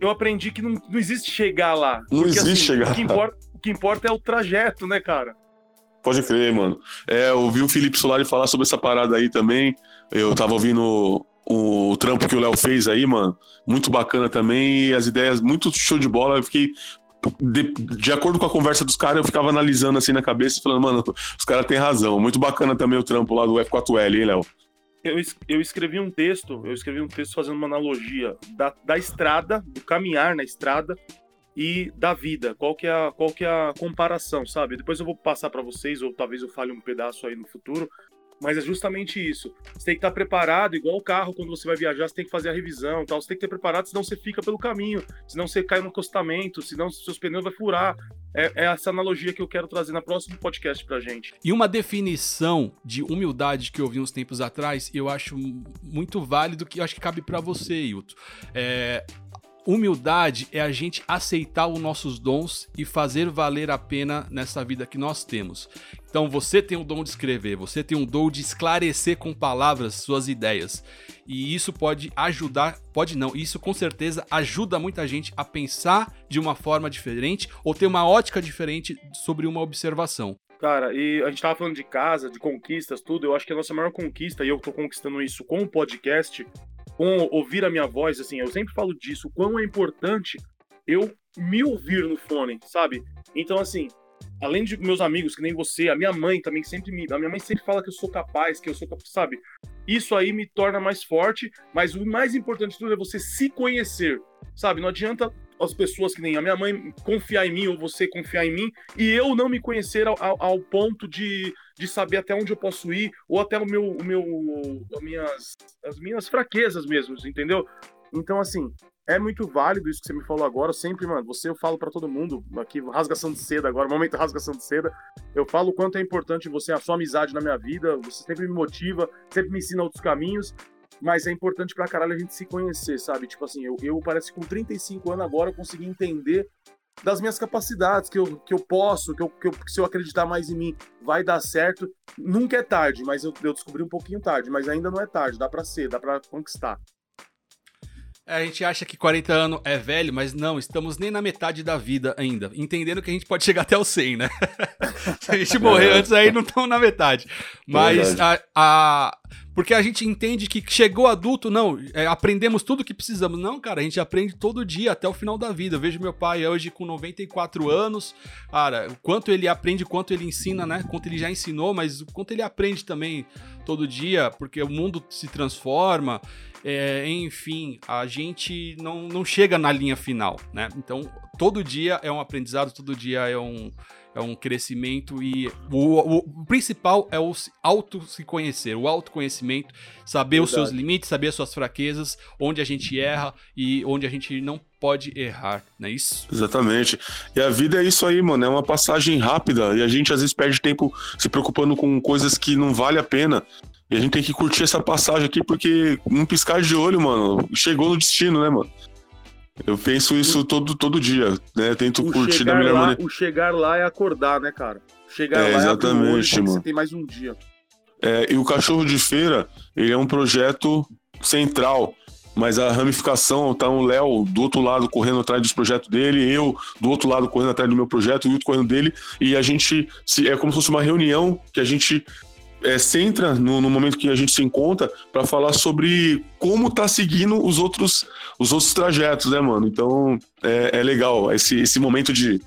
eu, 0.00 0.10
aprendi 0.10 0.50
que 0.50 0.62
não, 0.62 0.80
não 0.88 0.98
existe 0.98 1.30
chegar 1.30 1.74
lá. 1.74 2.00
Não 2.10 2.22
porque, 2.22 2.38
existe 2.38 2.50
assim, 2.50 2.56
chegar 2.56 2.92
o 2.92 2.94
que, 2.94 3.02
importa, 3.02 3.36
o 3.52 3.58
que 3.58 3.70
importa 3.70 4.08
é 4.08 4.10
o 4.10 4.18
trajeto, 4.18 4.86
né, 4.86 4.98
cara? 4.98 5.36
Pode 6.02 6.22
crer, 6.22 6.54
mano. 6.54 6.80
É, 7.06 7.28
eu 7.28 7.40
ouvi 7.40 7.60
o 7.60 7.68
Felipe 7.68 7.98
Solari 7.98 8.24
falar 8.24 8.46
sobre 8.46 8.64
essa 8.64 8.78
parada 8.78 9.14
aí 9.14 9.28
também. 9.28 9.76
Eu 10.10 10.34
tava 10.34 10.54
ouvindo 10.54 11.26
o 11.48 11.96
trampo 11.96 12.28
que 12.28 12.34
o 12.34 12.40
Léo 12.40 12.56
fez 12.56 12.88
aí, 12.88 13.06
mano, 13.06 13.38
muito 13.66 13.90
bacana 13.90 14.28
também, 14.28 14.92
as 14.92 15.06
ideias 15.06 15.40
muito 15.40 15.70
show 15.72 15.98
de 15.98 16.08
bola. 16.08 16.38
Eu 16.38 16.42
fiquei 16.42 16.72
de, 17.40 17.72
de, 17.72 18.12
acordo 18.12 18.38
com 18.38 18.46
a 18.46 18.50
conversa 18.50 18.84
dos 18.84 18.96
caras, 18.96 19.18
eu 19.18 19.24
ficava 19.24 19.48
analisando 19.48 19.98
assim 19.98 20.12
na 20.12 20.22
cabeça 20.22 20.60
falando, 20.62 20.82
mano, 20.82 21.04
os 21.38 21.44
caras 21.44 21.66
têm 21.66 21.78
razão. 21.78 22.18
Muito 22.20 22.38
bacana 22.38 22.76
também 22.76 22.98
o 22.98 23.04
trampo 23.04 23.34
lá 23.34 23.46
do 23.46 23.54
F4L, 23.54 24.14
hein, 24.14 24.24
Léo? 24.24 24.40
Eu, 25.04 25.16
eu 25.48 25.60
escrevi 25.60 26.00
um 26.00 26.10
texto, 26.10 26.62
eu 26.64 26.72
escrevi 26.72 27.00
um 27.00 27.06
texto 27.06 27.34
fazendo 27.34 27.54
uma 27.54 27.66
analogia 27.66 28.36
da, 28.56 28.74
da 28.84 28.98
estrada, 28.98 29.62
do 29.66 29.80
caminhar 29.80 30.34
na 30.34 30.42
estrada, 30.42 30.96
e 31.56 31.90
da 31.96 32.12
vida. 32.12 32.54
Qual 32.54 32.74
que 32.74 32.86
é 32.86 32.92
a, 32.92 33.10
qual 33.10 33.32
que 33.32 33.44
é 33.44 33.48
a 33.48 33.72
comparação, 33.78 34.44
sabe? 34.44 34.76
Depois 34.76 35.00
eu 35.00 35.06
vou 35.06 35.16
passar 35.16 35.48
para 35.48 35.62
vocês, 35.62 36.02
ou 36.02 36.12
talvez 36.12 36.42
eu 36.42 36.48
fale 36.50 36.70
um 36.70 36.80
pedaço 36.80 37.26
aí 37.26 37.34
no 37.34 37.46
futuro, 37.46 37.88
mas 38.40 38.58
é 38.58 38.60
justamente 38.60 39.18
isso. 39.18 39.52
Você 39.74 39.86
tem 39.86 39.94
que 39.94 39.98
estar 39.98 40.10
preparado, 40.10 40.76
igual 40.76 40.96
o 40.96 41.02
carro, 41.02 41.34
quando 41.34 41.48
você 41.48 41.66
vai 41.66 41.76
viajar, 41.76 42.08
você 42.08 42.14
tem 42.14 42.24
que 42.24 42.30
fazer 42.30 42.50
a 42.50 42.52
revisão 42.52 43.04
tal. 43.04 43.20
Você 43.20 43.28
tem 43.28 43.36
que 43.36 43.40
ter 43.40 43.48
preparado, 43.48 43.86
senão 43.86 44.04
você 44.04 44.16
fica 44.16 44.42
pelo 44.42 44.58
caminho, 44.58 45.02
senão 45.26 45.46
você 45.46 45.62
cai 45.62 45.80
no 45.80 45.88
acostamento, 45.88 46.60
senão 46.62 46.90
seus 46.90 47.18
pneus 47.18 47.44
vai 47.44 47.52
furar. 47.52 47.96
É, 48.34 48.52
é 48.54 48.64
essa 48.66 48.90
analogia 48.90 49.32
que 49.32 49.40
eu 49.40 49.48
quero 49.48 49.66
trazer 49.66 49.92
no 49.92 50.02
próximo 50.02 50.36
podcast 50.36 50.84
pra 50.84 51.00
gente. 51.00 51.34
E 51.42 51.50
uma 51.52 51.66
definição 51.66 52.70
de 52.84 53.02
humildade 53.02 53.72
que 53.72 53.80
eu 53.80 53.88
vi 53.88 53.98
uns 53.98 54.10
tempos 54.10 54.42
atrás, 54.42 54.90
eu 54.92 55.08
acho 55.08 55.36
muito 55.82 56.20
válido, 56.20 56.66
que 56.66 56.80
eu 56.80 56.84
acho 56.84 56.94
que 56.94 57.00
cabe 57.00 57.22
para 57.22 57.40
você, 57.40 57.74
Hilton. 57.74 58.14
É, 58.54 59.06
Humildade 59.66 60.46
é 60.52 60.60
a 60.60 60.70
gente 60.70 61.02
aceitar 61.08 61.66
os 61.66 61.80
nossos 61.80 62.20
dons 62.20 62.68
e 62.78 62.84
fazer 62.84 63.28
valer 63.28 63.68
a 63.68 63.76
pena 63.76 64.24
nessa 64.30 64.64
vida 64.64 64.86
que 64.86 64.96
nós 64.96 65.24
temos. 65.24 65.68
Então 66.08 66.30
você 66.30 66.62
tem 66.62 66.78
o 66.78 66.84
dom 66.84 67.02
de 67.02 67.10
escrever, 67.10 67.56
você 67.56 67.82
tem 67.82 68.00
o 68.00 68.06
dom 68.06 68.30
de 68.30 68.40
esclarecer 68.40 69.16
com 69.16 69.34
palavras 69.34 69.94
suas 69.94 70.28
ideias. 70.28 70.84
E 71.26 71.52
isso 71.52 71.72
pode 71.72 72.12
ajudar, 72.14 72.78
pode 72.92 73.18
não, 73.18 73.34
isso 73.34 73.58
com 73.58 73.74
certeza 73.74 74.24
ajuda 74.30 74.78
muita 74.78 75.04
gente 75.04 75.32
a 75.36 75.44
pensar 75.44 76.14
de 76.28 76.38
uma 76.38 76.54
forma 76.54 76.88
diferente 76.88 77.48
ou 77.64 77.74
ter 77.74 77.86
uma 77.86 78.08
ótica 78.08 78.40
diferente 78.40 78.96
sobre 79.12 79.48
uma 79.48 79.60
observação. 79.60 80.38
Cara, 80.60 80.94
e 80.94 81.22
a 81.24 81.28
gente 81.28 81.42
tava 81.42 81.56
falando 81.56 81.74
de 81.74 81.84
casa, 81.84 82.30
de 82.30 82.38
conquistas, 82.38 83.00
tudo. 83.00 83.26
Eu 83.26 83.34
acho 83.34 83.44
que 83.44 83.52
a 83.52 83.56
nossa 83.56 83.74
maior 83.74 83.90
conquista, 83.90 84.44
e 84.44 84.48
eu 84.48 84.58
tô 84.58 84.72
conquistando 84.72 85.20
isso 85.20 85.44
com 85.44 85.58
o 85.58 85.68
podcast, 85.68 86.46
com 86.96 87.28
ouvir 87.30 87.64
a 87.64 87.70
minha 87.70 87.86
voz, 87.86 88.18
assim, 88.18 88.40
eu 88.40 88.46
sempre 88.46 88.72
falo 88.74 88.94
disso, 88.94 89.28
o 89.28 89.30
quão 89.30 89.58
é 89.58 89.64
importante 89.64 90.38
eu 90.86 91.12
me 91.36 91.62
ouvir 91.62 92.04
no 92.04 92.16
fone, 92.16 92.58
sabe? 92.64 93.02
Então, 93.34 93.58
assim, 93.58 93.88
além 94.42 94.64
de 94.64 94.76
meus 94.76 95.00
amigos, 95.00 95.34
que 95.34 95.42
nem 95.42 95.52
você, 95.52 95.88
a 95.88 95.96
minha 95.96 96.12
mãe 96.12 96.40
também 96.40 96.62
sempre 96.62 96.92
me. 96.92 97.06
A 97.10 97.18
minha 97.18 97.30
mãe 97.30 97.38
sempre 97.38 97.64
fala 97.64 97.82
que 97.82 97.88
eu 97.88 97.92
sou 97.92 98.08
capaz, 98.08 98.60
que 98.60 98.68
eu 98.68 98.74
sou 98.74 98.88
capaz, 98.88 99.10
sabe? 99.10 99.38
Isso 99.86 100.14
aí 100.16 100.32
me 100.32 100.46
torna 100.46 100.80
mais 100.80 101.02
forte, 101.02 101.50
mas 101.74 101.94
o 101.94 102.06
mais 102.06 102.34
importante 102.34 102.72
de 102.72 102.78
tudo 102.78 102.92
é 102.92 102.96
você 102.96 103.18
se 103.18 103.50
conhecer, 103.50 104.20
sabe? 104.54 104.80
Não 104.80 104.88
adianta 104.88 105.32
as 105.60 105.74
pessoas 105.74 106.14
que 106.14 106.22
nem 106.22 106.36
a 106.36 106.42
minha 106.42 106.56
mãe 106.56 106.92
confiar 107.04 107.46
em 107.46 107.52
mim 107.52 107.66
ou 107.68 107.78
você 107.78 108.06
confiar 108.06 108.46
em 108.46 108.54
mim 108.54 108.70
e 108.96 109.10
eu 109.10 109.34
não 109.34 109.48
me 109.48 109.60
conhecer 109.60 110.06
ao, 110.06 110.16
ao 110.20 110.58
ponto 110.60 111.08
de, 111.08 111.52
de 111.78 111.88
saber 111.88 112.18
até 112.18 112.34
onde 112.34 112.52
eu 112.52 112.56
posso 112.56 112.92
ir 112.92 113.10
ou 113.28 113.40
até 113.40 113.58
o 113.58 113.66
meu, 113.66 113.84
o 113.84 114.04
meu 114.04 114.22
as 114.94 115.00
minhas, 115.02 115.56
as 115.84 115.98
minhas 115.98 116.28
fraquezas 116.28 116.86
mesmo, 116.86 117.16
entendeu? 117.26 117.66
Então, 118.12 118.38
assim, 118.38 118.72
é 119.06 119.18
muito 119.18 119.46
válido 119.46 119.88
isso 119.88 120.00
que 120.00 120.08
você 120.08 120.12
me 120.12 120.24
falou 120.24 120.44
agora. 120.44 120.72
Sempre, 120.72 121.06
mano, 121.06 121.24
você 121.24 121.48
eu 121.48 121.54
falo 121.54 121.78
para 121.78 121.90
todo 121.90 122.08
mundo 122.08 122.44
aqui, 122.58 122.80
rasgação 122.90 123.32
de 123.32 123.38
seda 123.38 123.68
agora, 123.68 123.88
momento 123.88 124.16
rasgação 124.16 124.54
de 124.54 124.64
seda. 124.64 124.92
Eu 125.34 125.46
falo 125.48 125.70
o 125.70 125.72
quanto 125.72 125.96
é 125.96 126.00
importante 126.00 126.48
você, 126.48 126.72
a 126.72 126.80
sua 126.80 126.96
amizade 126.96 127.32
na 127.32 127.40
minha 127.40 127.56
vida. 127.56 127.96
Você 127.98 128.24
sempre 128.24 128.48
me 128.48 128.54
motiva, 128.54 129.08
sempre 129.30 129.50
me 129.50 129.58
ensina 129.58 129.82
outros 129.82 130.02
caminhos. 130.02 130.52
Mas 131.00 131.26
é 131.26 131.32
importante 131.32 131.74
pra 131.74 131.86
caralho 131.86 132.14
a 132.14 132.18
gente 132.18 132.34
se 132.34 132.46
conhecer, 132.46 132.98
sabe? 132.98 133.26
Tipo 133.26 133.44
assim, 133.44 133.64
eu, 133.64 133.76
eu 133.82 134.00
parece 134.00 134.32
que 134.32 134.40
com 134.40 134.46
35 134.46 135.12
anos 135.12 135.26
agora 135.26 135.50
eu 135.50 135.54
consegui 135.54 135.84
entender 135.84 136.48
das 137.04 137.20
minhas 137.20 137.38
capacidades, 137.38 138.08
que 138.08 138.18
eu, 138.18 138.38
que 138.38 138.54
eu 138.54 138.58
posso, 138.58 139.14
que, 139.14 139.22
eu, 139.22 139.28
que, 139.28 139.48
eu, 139.48 139.52
se 139.66 139.80
eu 139.80 139.84
acreditar 139.84 140.24
mais 140.24 140.48
em 140.48 140.56
mim 140.56 140.76
vai 141.02 141.22
dar 141.22 141.40
certo. 141.40 141.88
Nunca 142.16 142.56
é 142.56 142.62
tarde, 142.62 143.02
mas 143.04 143.24
eu, 143.24 143.32
eu 143.42 143.52
descobri 143.52 143.82
um 143.82 143.88
pouquinho 143.88 144.20
tarde, 144.20 144.50
mas 144.50 144.68
ainda 144.68 144.90
não 144.90 145.00
é 145.00 145.06
tarde, 145.06 145.38
dá 145.38 145.48
para 145.48 145.64
ser, 145.64 145.88
dá 145.88 146.00
para 146.00 146.20
conquistar. 146.30 146.80
É, 148.26 148.36
a 148.36 148.44
gente 148.44 148.64
acha 148.64 148.84
que 148.84 148.96
40 148.96 149.32
anos 149.32 149.60
é 149.64 149.78
velho, 149.78 150.12
mas 150.12 150.34
não, 150.34 150.58
estamos 150.58 150.98
nem 150.98 151.12
na 151.12 151.22
metade 151.22 151.62
da 151.62 151.76
vida 151.76 152.12
ainda. 152.18 152.50
Entendendo 152.54 153.00
que 153.00 153.08
a 153.08 153.12
gente 153.12 153.24
pode 153.24 153.44
chegar 153.44 153.62
até 153.62 153.78
os 153.78 153.86
100, 153.86 154.16
né? 154.16 154.28
Se 155.20 155.30
a 155.30 155.38
gente 155.38 155.58
morrer 155.60 155.92
antes, 155.92 156.10
aí 156.10 156.32
não 156.32 156.40
estamos 156.40 156.68
na 156.68 156.78
metade. 156.78 157.26
Mas 157.64 158.18
a, 158.18 158.40
a, 158.52 159.18
porque 159.54 159.72
a 159.72 159.80
gente 159.80 160.04
entende 160.04 160.48
que 160.48 160.62
chegou 160.68 161.06
adulto, 161.06 161.50
não, 161.50 161.78
é, 161.94 162.06
aprendemos 162.06 162.62
tudo 162.62 162.80
o 162.80 162.84
que 162.84 162.92
precisamos. 162.92 163.38
Não, 163.38 163.58
cara, 163.58 163.80
a 163.80 163.82
gente 163.82 163.98
aprende 163.98 164.34
todo 164.34 164.66
dia, 164.66 164.92
até 164.92 165.08
o 165.08 165.14
final 165.14 165.38
da 165.38 165.50
vida. 165.50 165.76
Eu 165.76 165.80
vejo 165.80 165.98
meu 165.98 166.12
pai 166.12 166.46
hoje 166.46 166.70
com 166.70 166.84
94 166.84 167.70
anos, 167.70 168.14
cara, 168.50 168.88
o 168.90 168.96
quanto 168.96 169.30
ele 169.30 169.48
aprende, 169.48 169.84
o 169.84 169.88
quanto 169.88 170.12
ele 170.12 170.24
ensina, 170.24 170.66
né? 170.66 170.84
Quanto 170.90 171.06
ele 171.06 171.16
já 171.16 171.30
ensinou, 171.30 171.72
mas 171.72 172.02
o 172.02 172.06
quanto 172.06 172.32
ele 172.32 172.42
aprende 172.42 172.84
também 172.84 173.24
todo 173.64 173.88
dia, 173.88 174.30
porque 174.30 174.62
o 174.62 174.68
mundo 174.68 175.02
se 175.08 175.26
transforma. 175.26 176.20
É, 176.68 177.08
enfim, 177.08 177.78
a 177.86 178.08
gente 178.08 178.76
não, 178.82 179.06
não 179.06 179.24
chega 179.24 179.56
na 179.56 179.70
linha 179.70 179.94
final, 179.94 180.40
né? 180.52 180.68
Então, 180.76 181.08
todo 181.38 181.62
dia 181.62 182.00
é 182.02 182.10
um 182.10 182.18
aprendizado, 182.18 182.72
todo 182.72 182.96
dia 182.96 183.20
é 183.28 183.38
um, 183.38 183.70
é 184.16 184.20
um 184.20 184.34
crescimento 184.34 185.22
e 185.22 185.46
o, 185.70 186.16
o, 186.16 186.44
principal 186.44 187.06
é 187.12 187.20
o 187.20 187.32
auto 187.62 188.02
se 188.02 188.24
conhecer, 188.24 188.74
o 188.74 188.88
autoconhecimento, 188.88 189.72
saber 190.04 190.38
Verdade. 190.38 190.44
os 190.44 190.50
seus 190.50 190.70
limites, 190.70 191.08
saber 191.08 191.28
as 191.28 191.36
suas 191.36 191.54
fraquezas, 191.54 192.18
onde 192.40 192.60
a 192.60 192.64
gente 192.64 192.98
erra 192.98 193.32
e 193.56 193.84
onde 193.84 194.04
a 194.04 194.10
gente 194.10 194.40
não 194.40 194.60
pode 194.80 195.12
errar, 195.16 195.62
não 195.78 195.88
é 195.88 195.92
isso? 195.92 196.26
Exatamente. 196.32 196.98
E 197.36 197.40
a 197.40 197.48
vida 197.48 197.80
é 197.80 197.86
isso 197.86 198.04
aí, 198.04 198.20
mano, 198.20 198.44
é 198.44 198.48
uma 198.48 198.62
passagem 198.62 199.18
rápida 199.18 199.72
e 199.76 199.82
a 199.84 199.86
gente 199.86 200.12
às 200.12 200.18
vezes 200.18 200.34
perde 200.34 200.60
tempo 200.60 200.92
se 201.16 201.28
preocupando 201.28 201.76
com 201.76 202.00
coisas 202.00 202.36
que 202.36 202.56
não 202.56 202.74
vale 202.74 202.98
a 202.98 203.04
pena. 203.04 203.46
E 203.90 203.96
a 203.96 204.00
gente 204.00 204.12
tem 204.12 204.22
que 204.22 204.32
curtir 204.32 204.64
essa 204.64 204.82
passagem 204.82 205.26
aqui 205.26 205.42
porque 205.44 205.98
um 206.06 206.26
piscar 206.26 206.60
de 206.60 206.74
olho, 206.74 207.00
mano, 207.00 207.48
chegou 207.54 207.88
no 207.88 207.96
destino, 207.96 208.42
né, 208.42 208.50
mano? 208.50 208.70
Eu 209.64 209.78
penso 209.78 210.14
isso 210.14 210.44
todo, 210.44 210.74
todo 210.74 211.00
dia, 211.00 211.30
né? 211.54 211.70
Eu 211.70 211.76
tento 211.76 212.06
o 212.06 212.12
curtir 212.12 212.44
da 212.44 212.54
melhor 212.54 212.74
lá, 212.74 212.80
maneira. 212.80 213.02
O 213.02 213.08
chegar 213.08 213.54
lá 213.54 213.78
é 213.78 213.84
acordar, 213.84 214.40
né, 214.40 214.52
cara? 214.52 214.82
Chegar 215.08 215.38
é, 215.38 215.52
lá 215.52 215.58
exatamente, 215.58 216.38
é 216.38 216.42
mano. 216.42 216.52
Você 216.52 216.60
tem 216.60 216.72
mais 216.72 216.92
um 216.92 217.06
dia. 217.06 217.34
É, 218.02 218.30
e 218.30 218.36
o 218.36 218.44
Cachorro 218.44 218.84
de 218.84 218.98
Feira, 218.98 219.48
ele 219.74 219.92
é 219.92 219.96
um 219.96 220.06
projeto 220.06 220.86
central, 221.22 221.94
mas 222.34 222.58
a 222.58 222.70
ramificação 222.70 223.54
tá 223.54 223.66
o 223.68 223.82
Léo 223.82 224.26
do 224.28 224.42
outro 224.42 224.60
lado 224.60 224.90
correndo 224.90 225.20
atrás 225.20 225.40
dos 225.40 225.52
projetos 225.52 225.88
dele, 225.88 226.30
eu 226.30 226.54
do 226.78 226.90
outro 226.90 227.08
lado 227.08 227.28
correndo 227.28 227.52
atrás 227.52 227.70
do 227.70 227.74
meu 227.74 227.86
projeto, 227.86 228.26
o 228.26 228.28
Hilton 228.28 228.44
correndo 228.44 228.68
dele, 228.68 228.92
e 229.18 229.34
a 229.34 229.40
gente 229.40 229.88
se, 230.04 230.28
é 230.28 230.36
como 230.36 230.52
se 230.52 230.56
fosse 230.56 230.68
uma 230.68 230.82
reunião 230.82 231.40
que 231.52 231.60
a 231.60 231.64
gente 231.64 232.04
é, 232.66 232.78
centra 232.78 233.34
no, 233.34 233.60
no, 233.60 233.70
momento 233.70 233.96
que 233.96 234.08
a 234.08 234.14
gente 234.14 234.32
se 234.32 234.42
encontra 234.42 234.90
para 235.12 235.24
falar 235.24 235.52
sobre 235.52 236.24
como 236.38 236.70
tá 236.70 236.88
seguindo 236.88 237.42
os 237.44 237.58
outros, 237.58 238.04
os 238.38 238.52
outros 238.52 238.74
trajetos, 238.74 239.30
né, 239.30 239.40
mano? 239.40 239.68
Então 239.68 240.18
é, 240.42 240.78
é 240.78 240.82
legal 240.82 241.32
esse, 241.32 241.60
esse 241.60 241.78
momento 241.78 242.12
de, 242.12 242.40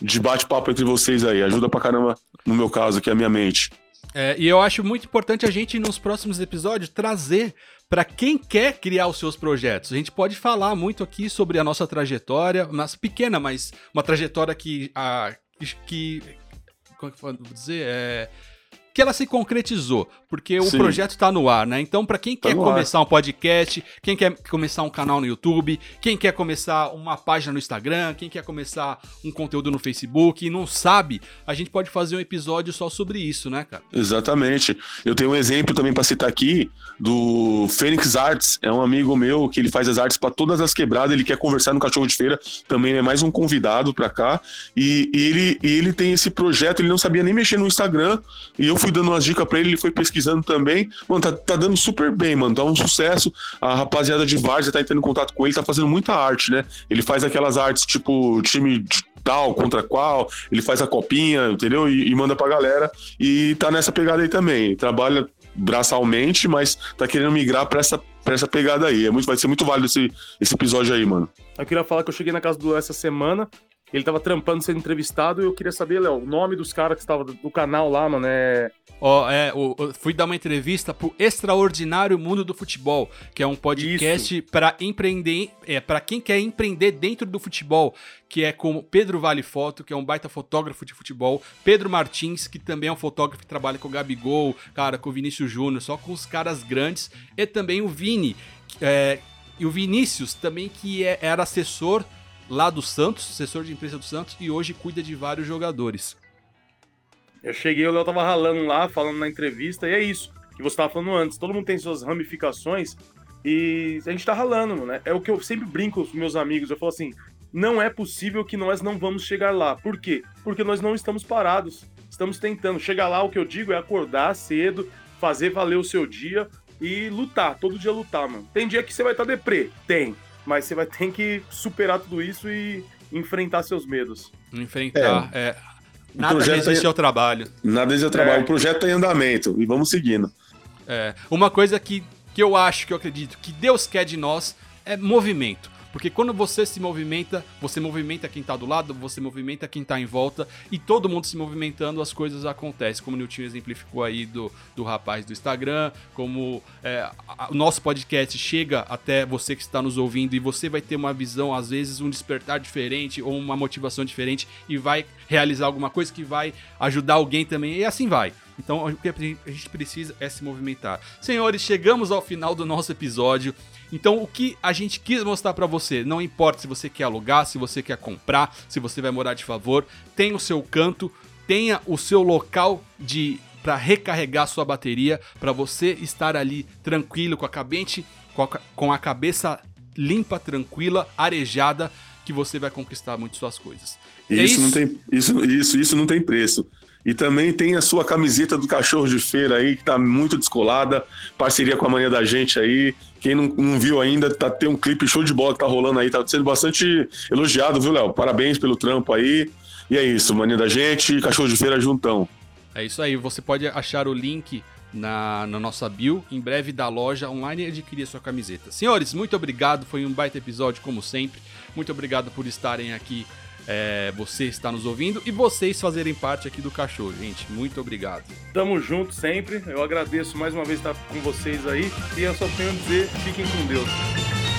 de 0.00 0.20
bate-papo 0.20 0.70
entre 0.70 0.84
vocês 0.84 1.24
aí. 1.24 1.42
Ajuda 1.42 1.68
pra 1.68 1.80
caramba, 1.80 2.18
no 2.44 2.54
meu 2.54 2.68
caso, 2.68 2.98
aqui, 2.98 3.08
a 3.08 3.14
minha 3.14 3.28
mente. 3.28 3.70
É, 4.14 4.34
e 4.38 4.46
eu 4.46 4.60
acho 4.60 4.82
muito 4.82 5.06
importante 5.06 5.46
a 5.46 5.50
gente, 5.50 5.78
nos 5.78 5.98
próximos 5.98 6.40
episódios, 6.40 6.90
trazer 6.90 7.54
para 7.88 8.04
quem 8.04 8.36
quer 8.36 8.80
criar 8.80 9.06
os 9.06 9.18
seus 9.18 9.36
projetos. 9.36 9.92
A 9.92 9.96
gente 9.96 10.10
pode 10.10 10.34
falar 10.34 10.74
muito 10.74 11.04
aqui 11.04 11.30
sobre 11.30 11.58
a 11.58 11.64
nossa 11.64 11.86
trajetória, 11.86 12.68
mas 12.70 12.96
pequena, 12.96 13.38
mas 13.38 13.72
uma 13.94 14.02
trajetória 14.02 14.54
que. 14.54 14.90
A, 14.94 15.34
que 15.86 16.20
como 16.98 17.12
é 17.12 17.14
que 17.14 17.24
eu 17.24 17.36
vou 17.38 17.54
dizer? 17.54 17.84
É 17.86 18.30
que 18.94 19.00
ela 19.00 19.12
se 19.12 19.26
concretizou, 19.26 20.08
porque 20.28 20.58
o 20.58 20.64
Sim. 20.64 20.78
projeto 20.78 21.10
está 21.10 21.32
no 21.32 21.48
ar, 21.48 21.66
né? 21.66 21.80
Então, 21.80 22.04
para 22.04 22.18
quem 22.18 22.36
tá 22.36 22.48
quer 22.48 22.54
começar 22.54 22.98
ar. 22.98 23.02
um 23.02 23.06
podcast, 23.06 23.82
quem 24.02 24.16
quer 24.16 24.36
começar 24.50 24.82
um 24.82 24.90
canal 24.90 25.20
no 25.20 25.26
YouTube, 25.26 25.78
quem 26.00 26.16
quer 26.16 26.32
começar 26.32 26.90
uma 26.92 27.16
página 27.16 27.52
no 27.52 27.58
Instagram, 27.58 28.14
quem 28.14 28.28
quer 28.28 28.42
começar 28.44 28.98
um 29.24 29.30
conteúdo 29.30 29.70
no 29.70 29.78
Facebook 29.78 30.46
e 30.46 30.50
não 30.50 30.66
sabe, 30.66 31.20
a 31.46 31.54
gente 31.54 31.70
pode 31.70 31.90
fazer 31.90 32.16
um 32.16 32.20
episódio 32.20 32.72
só 32.72 32.88
sobre 32.90 33.18
isso, 33.18 33.48
né, 33.48 33.66
cara? 33.68 33.82
Exatamente. 33.92 34.76
Eu 35.04 35.14
tenho 35.14 35.30
um 35.30 35.36
exemplo 35.36 35.74
também 35.74 35.92
para 35.92 36.04
citar 36.04 36.28
aqui 36.28 36.70
do 36.98 37.66
Fênix 37.68 38.16
Arts, 38.16 38.58
é 38.62 38.70
um 38.70 38.80
amigo 38.80 39.16
meu 39.16 39.48
que 39.48 39.60
ele 39.60 39.70
faz 39.70 39.88
as 39.88 39.98
artes 39.98 40.16
para 40.16 40.30
todas 40.30 40.60
as 40.60 40.74
quebradas, 40.74 41.12
ele 41.12 41.24
quer 41.24 41.36
conversar 41.36 41.72
no 41.72 41.80
cachorro 41.80 42.06
de 42.06 42.14
feira, 42.14 42.38
também 42.68 42.94
é 42.94 43.02
mais 43.02 43.22
um 43.22 43.30
convidado 43.30 43.92
para 43.94 44.08
cá, 44.08 44.40
e, 44.76 45.10
e 45.12 45.22
ele, 45.22 45.58
e 45.62 45.70
ele 45.72 45.92
tem 45.92 46.12
esse 46.12 46.30
projeto, 46.30 46.80
ele 46.80 46.88
não 46.88 46.98
sabia 46.98 47.22
nem 47.22 47.34
mexer 47.34 47.58
no 47.58 47.66
Instagram, 47.66 48.18
e 48.58 48.66
eu 48.66 48.76
fui 48.82 48.90
dando 48.90 49.08
umas 49.08 49.24
dicas 49.24 49.46
pra 49.46 49.60
ele, 49.60 49.70
ele 49.70 49.76
foi 49.76 49.92
pesquisando 49.92 50.42
também. 50.42 50.90
Mano, 51.08 51.22
tá, 51.22 51.32
tá 51.32 51.56
dando 51.56 51.76
super 51.76 52.10
bem, 52.10 52.34
mano. 52.34 52.54
Tá 52.54 52.64
um 52.64 52.74
sucesso. 52.74 53.32
A 53.60 53.74
rapaziada 53.74 54.26
de 54.26 54.36
Várzea 54.36 54.72
tá 54.72 54.80
entrando 54.80 54.98
em 54.98 55.02
contato 55.02 55.32
com 55.32 55.46
ele, 55.46 55.54
tá 55.54 55.62
fazendo 55.62 55.86
muita 55.86 56.12
arte, 56.12 56.50
né? 56.50 56.64
Ele 56.90 57.00
faz 57.00 57.22
aquelas 57.22 57.56
artes 57.56 57.86
tipo 57.86 58.42
time 58.42 58.84
tal 59.22 59.54
contra 59.54 59.84
qual, 59.84 60.28
ele 60.50 60.60
faz 60.60 60.82
a 60.82 60.86
copinha, 60.86 61.50
entendeu? 61.50 61.88
E, 61.88 62.08
e 62.08 62.14
manda 62.14 62.34
pra 62.34 62.48
galera. 62.48 62.90
E 63.20 63.54
tá 63.54 63.70
nessa 63.70 63.92
pegada 63.92 64.20
aí 64.22 64.28
também. 64.28 64.66
Ele 64.66 64.76
trabalha 64.76 65.28
braçalmente, 65.54 66.48
mas 66.48 66.76
tá 66.96 67.06
querendo 67.06 67.30
migrar 67.30 67.66
pra 67.66 67.78
essa, 67.78 68.00
pra 68.24 68.34
essa 68.34 68.48
pegada 68.48 68.86
aí. 68.86 69.06
É 69.06 69.10
muito, 69.10 69.26
vai 69.26 69.36
ser 69.36 69.46
muito 69.46 69.64
válido 69.64 69.86
esse, 69.86 70.10
esse 70.40 70.54
episódio 70.54 70.92
aí, 70.92 71.06
mano. 71.06 71.28
Eu 71.56 71.64
queria 71.64 71.84
falar 71.84 72.02
que 72.02 72.10
eu 72.10 72.14
cheguei 72.14 72.32
na 72.32 72.40
casa 72.40 72.58
do 72.58 72.76
essa 72.76 72.92
semana 72.92 73.48
Ele 73.92 74.02
tava 74.04 74.18
trampando 74.20 74.62
sendo 74.62 74.78
entrevistado 74.78 75.42
e 75.42 75.44
eu 75.44 75.52
queria 75.52 75.72
saber, 75.72 76.00
Léo, 76.00 76.14
o 76.14 76.26
nome 76.26 76.56
dos 76.56 76.72
caras 76.72 76.96
que 76.96 77.02
estavam 77.02 77.24
do 77.26 77.50
canal 77.50 77.90
lá, 77.90 78.08
mano, 78.08 78.26
é. 78.26 78.70
Ó, 79.00 79.28
é, 79.30 79.52
o, 79.52 79.74
o- 79.76 79.92
fui 79.92 80.12
dar 80.14 80.24
uma 80.26 80.36
entrevista 80.36 80.94
pro 80.94 81.14
Extraordinário 81.18 82.18
Mundo 82.18 82.44
do 82.44 82.54
Futebol, 82.54 83.10
que 83.34 83.42
é 83.42 83.46
um 83.46 83.56
podcast 83.56 84.40
para 84.42 84.76
empreender, 84.80 85.50
é, 85.66 85.80
para 85.80 86.00
quem 86.00 86.20
quer 86.20 86.38
empreender 86.38 86.92
dentro 86.92 87.26
do 87.26 87.38
futebol, 87.38 87.94
que 88.28 88.44
é 88.44 88.52
com 88.52 88.80
Pedro 88.82 89.18
Vale 89.20 89.42
Foto, 89.42 89.82
que 89.84 89.92
é 89.92 89.96
um 89.96 90.04
baita 90.04 90.28
fotógrafo 90.28 90.84
de 90.86 90.94
futebol, 90.94 91.42
Pedro 91.64 91.90
Martins, 91.90 92.46
que 92.46 92.58
também 92.58 92.88
é 92.88 92.92
um 92.92 92.96
fotógrafo 92.96 93.42
que 93.42 93.46
trabalha 93.48 93.76
com 93.78 93.88
o 93.88 93.90
Gabigol, 93.90 94.56
cara, 94.72 94.96
com 94.96 95.10
o 95.10 95.12
Vinícius 95.12 95.50
Júnior, 95.50 95.82
só 95.82 95.96
com 95.96 96.12
os 96.12 96.24
caras 96.24 96.62
grandes, 96.62 97.10
e 97.36 97.44
também 97.44 97.82
o 97.82 97.88
Vini, 97.88 98.36
é, 98.80 99.18
e 99.58 99.66
o 99.66 99.70
Vinícius 99.70 100.32
também, 100.32 100.68
que 100.68 101.04
é- 101.04 101.18
era 101.20 101.42
assessor 101.42 102.04
lá 102.52 102.68
do 102.68 102.82
Santos, 102.82 103.30
assessor 103.30 103.64
de 103.64 103.72
imprensa 103.72 103.96
do 103.96 104.04
Santos, 104.04 104.36
e 104.38 104.50
hoje 104.50 104.74
cuida 104.74 105.02
de 105.02 105.14
vários 105.14 105.46
jogadores. 105.46 106.18
Eu 107.42 107.54
cheguei, 107.54 107.86
o 107.86 107.90
Léo 107.90 108.04
tava 108.04 108.22
ralando 108.22 108.66
lá, 108.66 108.90
falando 108.90 109.18
na 109.18 109.26
entrevista, 109.26 109.88
e 109.88 109.94
é 109.94 110.02
isso 110.02 110.30
que 110.54 110.62
você 110.62 110.76
tava 110.76 110.92
falando 110.92 111.14
antes. 111.14 111.38
Todo 111.38 111.54
mundo 111.54 111.64
tem 111.64 111.78
suas 111.78 112.02
ramificações 112.02 112.94
e 113.42 114.00
a 114.06 114.10
gente 114.10 114.26
tá 114.26 114.34
ralando, 114.34 114.76
mano. 114.76 115.00
É 115.02 115.14
o 115.14 115.20
que 115.20 115.30
eu 115.30 115.40
sempre 115.40 115.64
brinco 115.64 116.06
com 116.06 116.16
meus 116.16 116.36
amigos. 116.36 116.70
Eu 116.70 116.76
falo 116.76 116.90
assim: 116.90 117.12
não 117.50 117.80
é 117.80 117.88
possível 117.88 118.44
que 118.44 118.56
nós 118.56 118.82
não 118.82 118.98
vamos 118.98 119.24
chegar 119.24 119.50
lá. 119.50 119.74
Por 119.74 119.98
quê? 119.98 120.22
Porque 120.44 120.62
nós 120.62 120.82
não 120.82 120.94
estamos 120.94 121.24
parados. 121.24 121.86
Estamos 122.10 122.38
tentando. 122.38 122.78
Chegar 122.78 123.08
lá, 123.08 123.22
o 123.22 123.30
que 123.30 123.38
eu 123.38 123.46
digo 123.46 123.72
é 123.72 123.78
acordar 123.78 124.36
cedo, 124.36 124.88
fazer 125.18 125.48
valer 125.48 125.78
o 125.78 125.84
seu 125.84 126.06
dia 126.06 126.46
e 126.78 127.08
lutar. 127.08 127.58
Todo 127.58 127.78
dia 127.78 127.90
lutar, 127.90 128.28
mano. 128.28 128.46
Tem 128.52 128.68
dia 128.68 128.82
que 128.82 128.92
você 128.92 129.02
vai 129.02 129.12
estar 129.12 129.24
deprê? 129.24 129.70
Tem. 129.86 130.14
Mas 130.44 130.64
você 130.64 130.74
vai 130.74 130.86
ter 130.86 131.12
que 131.12 131.42
superar 131.50 131.98
tudo 132.00 132.20
isso 132.22 132.48
e 132.48 132.84
enfrentar 133.12 133.62
seus 133.62 133.86
medos. 133.86 134.32
Enfrentar. 134.52 135.30
É. 135.32 135.54
Nada 136.14 136.34
projeto 136.34 136.56
resiste 136.56 136.80
aí- 136.80 136.86
ao 136.86 136.92
trabalho. 136.92 137.48
Nada 137.62 137.96
de 137.96 138.10
trabalho. 138.10 138.40
É. 138.40 138.42
O 138.42 138.46
projeto 138.46 138.80
tá 138.80 138.88
em 138.88 138.92
andamento 138.92 139.54
e 139.58 139.64
vamos 139.66 139.88
seguindo. 139.88 140.30
É. 140.86 141.14
Uma 141.30 141.50
coisa 141.50 141.78
que, 141.80 142.02
que 142.34 142.42
eu 142.42 142.54
acho, 142.56 142.86
que 142.86 142.92
eu 142.92 142.96
acredito, 142.96 143.38
que 143.40 143.52
Deus 143.52 143.86
quer 143.86 144.04
de 144.04 144.16
nós 144.16 144.54
é 144.84 144.96
movimento. 144.96 145.70
Porque 145.92 146.08
quando 146.08 146.32
você 146.32 146.64
se 146.64 146.80
movimenta, 146.80 147.44
você 147.60 147.78
movimenta 147.78 148.28
quem 148.28 148.42
tá 148.42 148.56
do 148.56 148.64
lado, 148.66 148.94
você 148.94 149.20
movimenta 149.20 149.68
quem 149.68 149.84
tá 149.84 150.00
em 150.00 150.06
volta, 150.06 150.48
e 150.70 150.78
todo 150.78 151.08
mundo 151.08 151.26
se 151.26 151.36
movimentando, 151.36 152.00
as 152.00 152.12
coisas 152.12 152.44
acontecem. 152.46 153.04
Como 153.04 153.14
o 153.16 153.18
Nilton 153.18 153.42
exemplificou 153.42 154.02
aí 154.02 154.24
do, 154.24 154.50
do 154.74 154.82
rapaz 154.82 155.24
do 155.24 155.32
Instagram, 155.32 155.92
como 156.14 156.62
é, 156.82 157.08
a- 157.28 157.48
o 157.50 157.54
nosso 157.54 157.82
podcast 157.82 158.36
chega 158.38 158.80
até 158.88 159.26
você 159.26 159.54
que 159.54 159.62
está 159.62 159.82
nos 159.82 159.98
ouvindo, 159.98 160.34
e 160.34 160.38
você 160.38 160.68
vai 160.68 160.80
ter 160.80 160.96
uma 160.96 161.12
visão, 161.12 161.54
às 161.54 161.70
vezes, 161.70 162.00
um 162.00 162.08
despertar 162.08 162.58
diferente, 162.58 163.20
ou 163.20 163.36
uma 163.36 163.56
motivação 163.56 164.04
diferente, 164.04 164.48
e 164.68 164.76
vai 164.78 165.04
realizar 165.28 165.66
alguma 165.66 165.90
coisa 165.90 166.12
que 166.12 166.24
vai 166.24 166.54
ajudar 166.80 167.14
alguém 167.14 167.44
também, 167.44 167.74
e 167.76 167.84
assim 167.84 168.08
vai. 168.08 168.32
Então, 168.58 168.84
o 168.84 168.96
que 168.96 169.08
a 169.08 169.50
gente 169.50 169.68
precisa 169.68 170.14
é 170.20 170.28
se 170.28 170.44
movimentar. 170.44 171.00
Senhores, 171.20 171.62
chegamos 171.62 172.10
ao 172.10 172.22
final 172.22 172.54
do 172.54 172.64
nosso 172.64 172.92
episódio. 172.92 173.54
Então, 173.92 174.22
o 174.22 174.26
que 174.26 174.56
a 174.62 174.72
gente 174.72 175.00
quis 175.00 175.22
mostrar 175.22 175.54
pra 175.54 175.66
você, 175.66 176.04
não 176.04 176.20
importa 176.20 176.60
se 176.60 176.66
você 176.66 176.88
quer 176.88 177.04
alugar, 177.04 177.46
se 177.46 177.58
você 177.58 177.82
quer 177.82 177.96
comprar, 177.96 178.56
se 178.68 178.80
você 178.80 179.00
vai 179.00 179.10
morar 179.10 179.34
de 179.34 179.44
favor, 179.44 179.86
tem 180.16 180.34
o 180.34 180.38
seu 180.38 180.62
canto, 180.62 181.12
tenha 181.46 181.80
o 181.86 181.98
seu 181.98 182.22
local 182.22 182.82
de 182.98 183.38
para 183.62 183.76
recarregar 183.76 184.48
sua 184.48 184.64
bateria, 184.64 185.20
pra 185.38 185.52
você 185.52 185.92
estar 186.00 186.36
ali 186.36 186.66
tranquilo 186.82 187.36
com 187.36 187.46
a 187.46 187.48
cabente, 187.48 188.04
com 188.34 188.42
a, 188.42 188.48
com 188.74 188.92
a 188.92 188.98
cabeça 188.98 189.60
limpa, 189.96 190.38
tranquila, 190.38 191.08
arejada, 191.16 191.92
que 192.24 192.32
você 192.32 192.58
vai 192.58 192.70
conquistar 192.70 193.16
muito 193.16 193.36
suas 193.36 193.58
coisas. 193.58 193.98
É 194.28 194.34
Isso, 194.34 194.60
não 194.60 194.70
tem, 194.70 194.98
isso, 195.10 195.44
isso, 195.44 195.78
isso 195.78 195.96
não 195.96 196.06
tem 196.06 196.20
preço. 196.20 196.66
E 197.04 197.12
também 197.12 197.52
tem 197.52 197.74
a 197.74 197.80
sua 197.80 198.04
camiseta 198.04 198.56
do 198.56 198.66
cachorro 198.66 199.08
de 199.08 199.18
feira 199.18 199.56
aí, 199.56 199.76
que 199.76 199.84
tá 199.84 199.98
muito 199.98 200.38
descolada. 200.38 201.04
Parceria 201.36 201.76
com 201.76 201.86
a 201.86 201.88
manhã 201.88 202.08
da 202.08 202.24
gente 202.24 202.60
aí. 202.60 202.94
Quem 203.20 203.34
não, 203.34 203.48
não 203.48 203.78
viu 203.78 204.00
ainda, 204.00 204.32
tá, 204.32 204.48
tem 204.48 204.68
um 204.68 204.76
clipe 204.76 205.06
show 205.08 205.24
de 205.24 205.34
bola 205.34 205.52
que 205.52 205.60
tá 205.60 205.66
rolando 205.66 205.98
aí. 205.98 206.10
Tá 206.10 206.24
sendo 206.26 206.44
bastante 206.44 207.08
elogiado, 207.30 207.80
viu, 207.80 207.92
Léo? 207.92 208.12
Parabéns 208.12 208.58
pelo 208.58 208.76
trampo 208.76 209.12
aí. 209.12 209.50
E 209.90 209.98
é 209.98 210.02
isso, 210.02 210.34
manhã 210.34 210.56
da 210.56 210.68
gente, 210.68 211.20
cachorro 211.20 211.48
de 211.48 211.56
feira 211.56 211.80
juntão. 211.80 212.28
É 212.74 212.84
isso 212.84 213.02
aí, 213.02 213.16
você 213.16 213.42
pode 213.42 213.66
achar 213.66 214.08
o 214.08 214.14
link 214.14 214.62
na, 214.92 215.46
na 215.46 215.58
nossa 215.58 215.88
bio, 215.88 216.24
em 216.30 216.40
breve 216.40 216.72
da 216.72 216.88
loja 216.88 217.28
online 217.28 217.64
e 217.64 217.66
adquirir 217.66 218.04
a 218.04 218.06
sua 218.06 218.20
camiseta. 218.20 218.70
Senhores, 218.70 219.12
muito 219.12 219.34
obrigado, 219.36 219.84
foi 219.84 220.06
um 220.06 220.12
baita 220.12 220.38
episódio 220.38 220.80
como 220.82 221.02
sempre. 221.02 221.40
Muito 221.74 221.92
obrigado 221.92 222.30
por 222.30 222.46
estarem 222.46 222.92
aqui, 222.92 223.26
é, 223.66 224.12
você 224.16 224.44
está 224.44 224.72
nos 224.72 224.86
ouvindo 224.86 225.22
e 225.24 225.30
vocês 225.30 225.80
fazerem 225.80 226.14
parte 226.14 226.48
aqui 226.48 226.60
do 226.60 226.70
cachorro, 226.70 227.14
gente. 227.18 227.50
Muito 227.50 227.80
obrigado. 227.80 228.24
Tamo 228.52 228.80
junto 228.80 229.14
sempre. 229.14 229.62
Eu 229.66 229.82
agradeço 229.82 230.36
mais 230.36 230.54
uma 230.54 230.64
vez 230.64 230.78
estar 230.78 230.94
com 230.94 231.20
vocês 231.20 231.66
aí. 231.66 231.90
E 232.16 232.22
eu 232.22 232.34
só 232.34 232.46
tenho 232.56 232.70
a 232.70 232.74
dizer: 232.74 233.08
fiquem 233.24 233.46
com 233.46 233.66
Deus. 233.66 234.51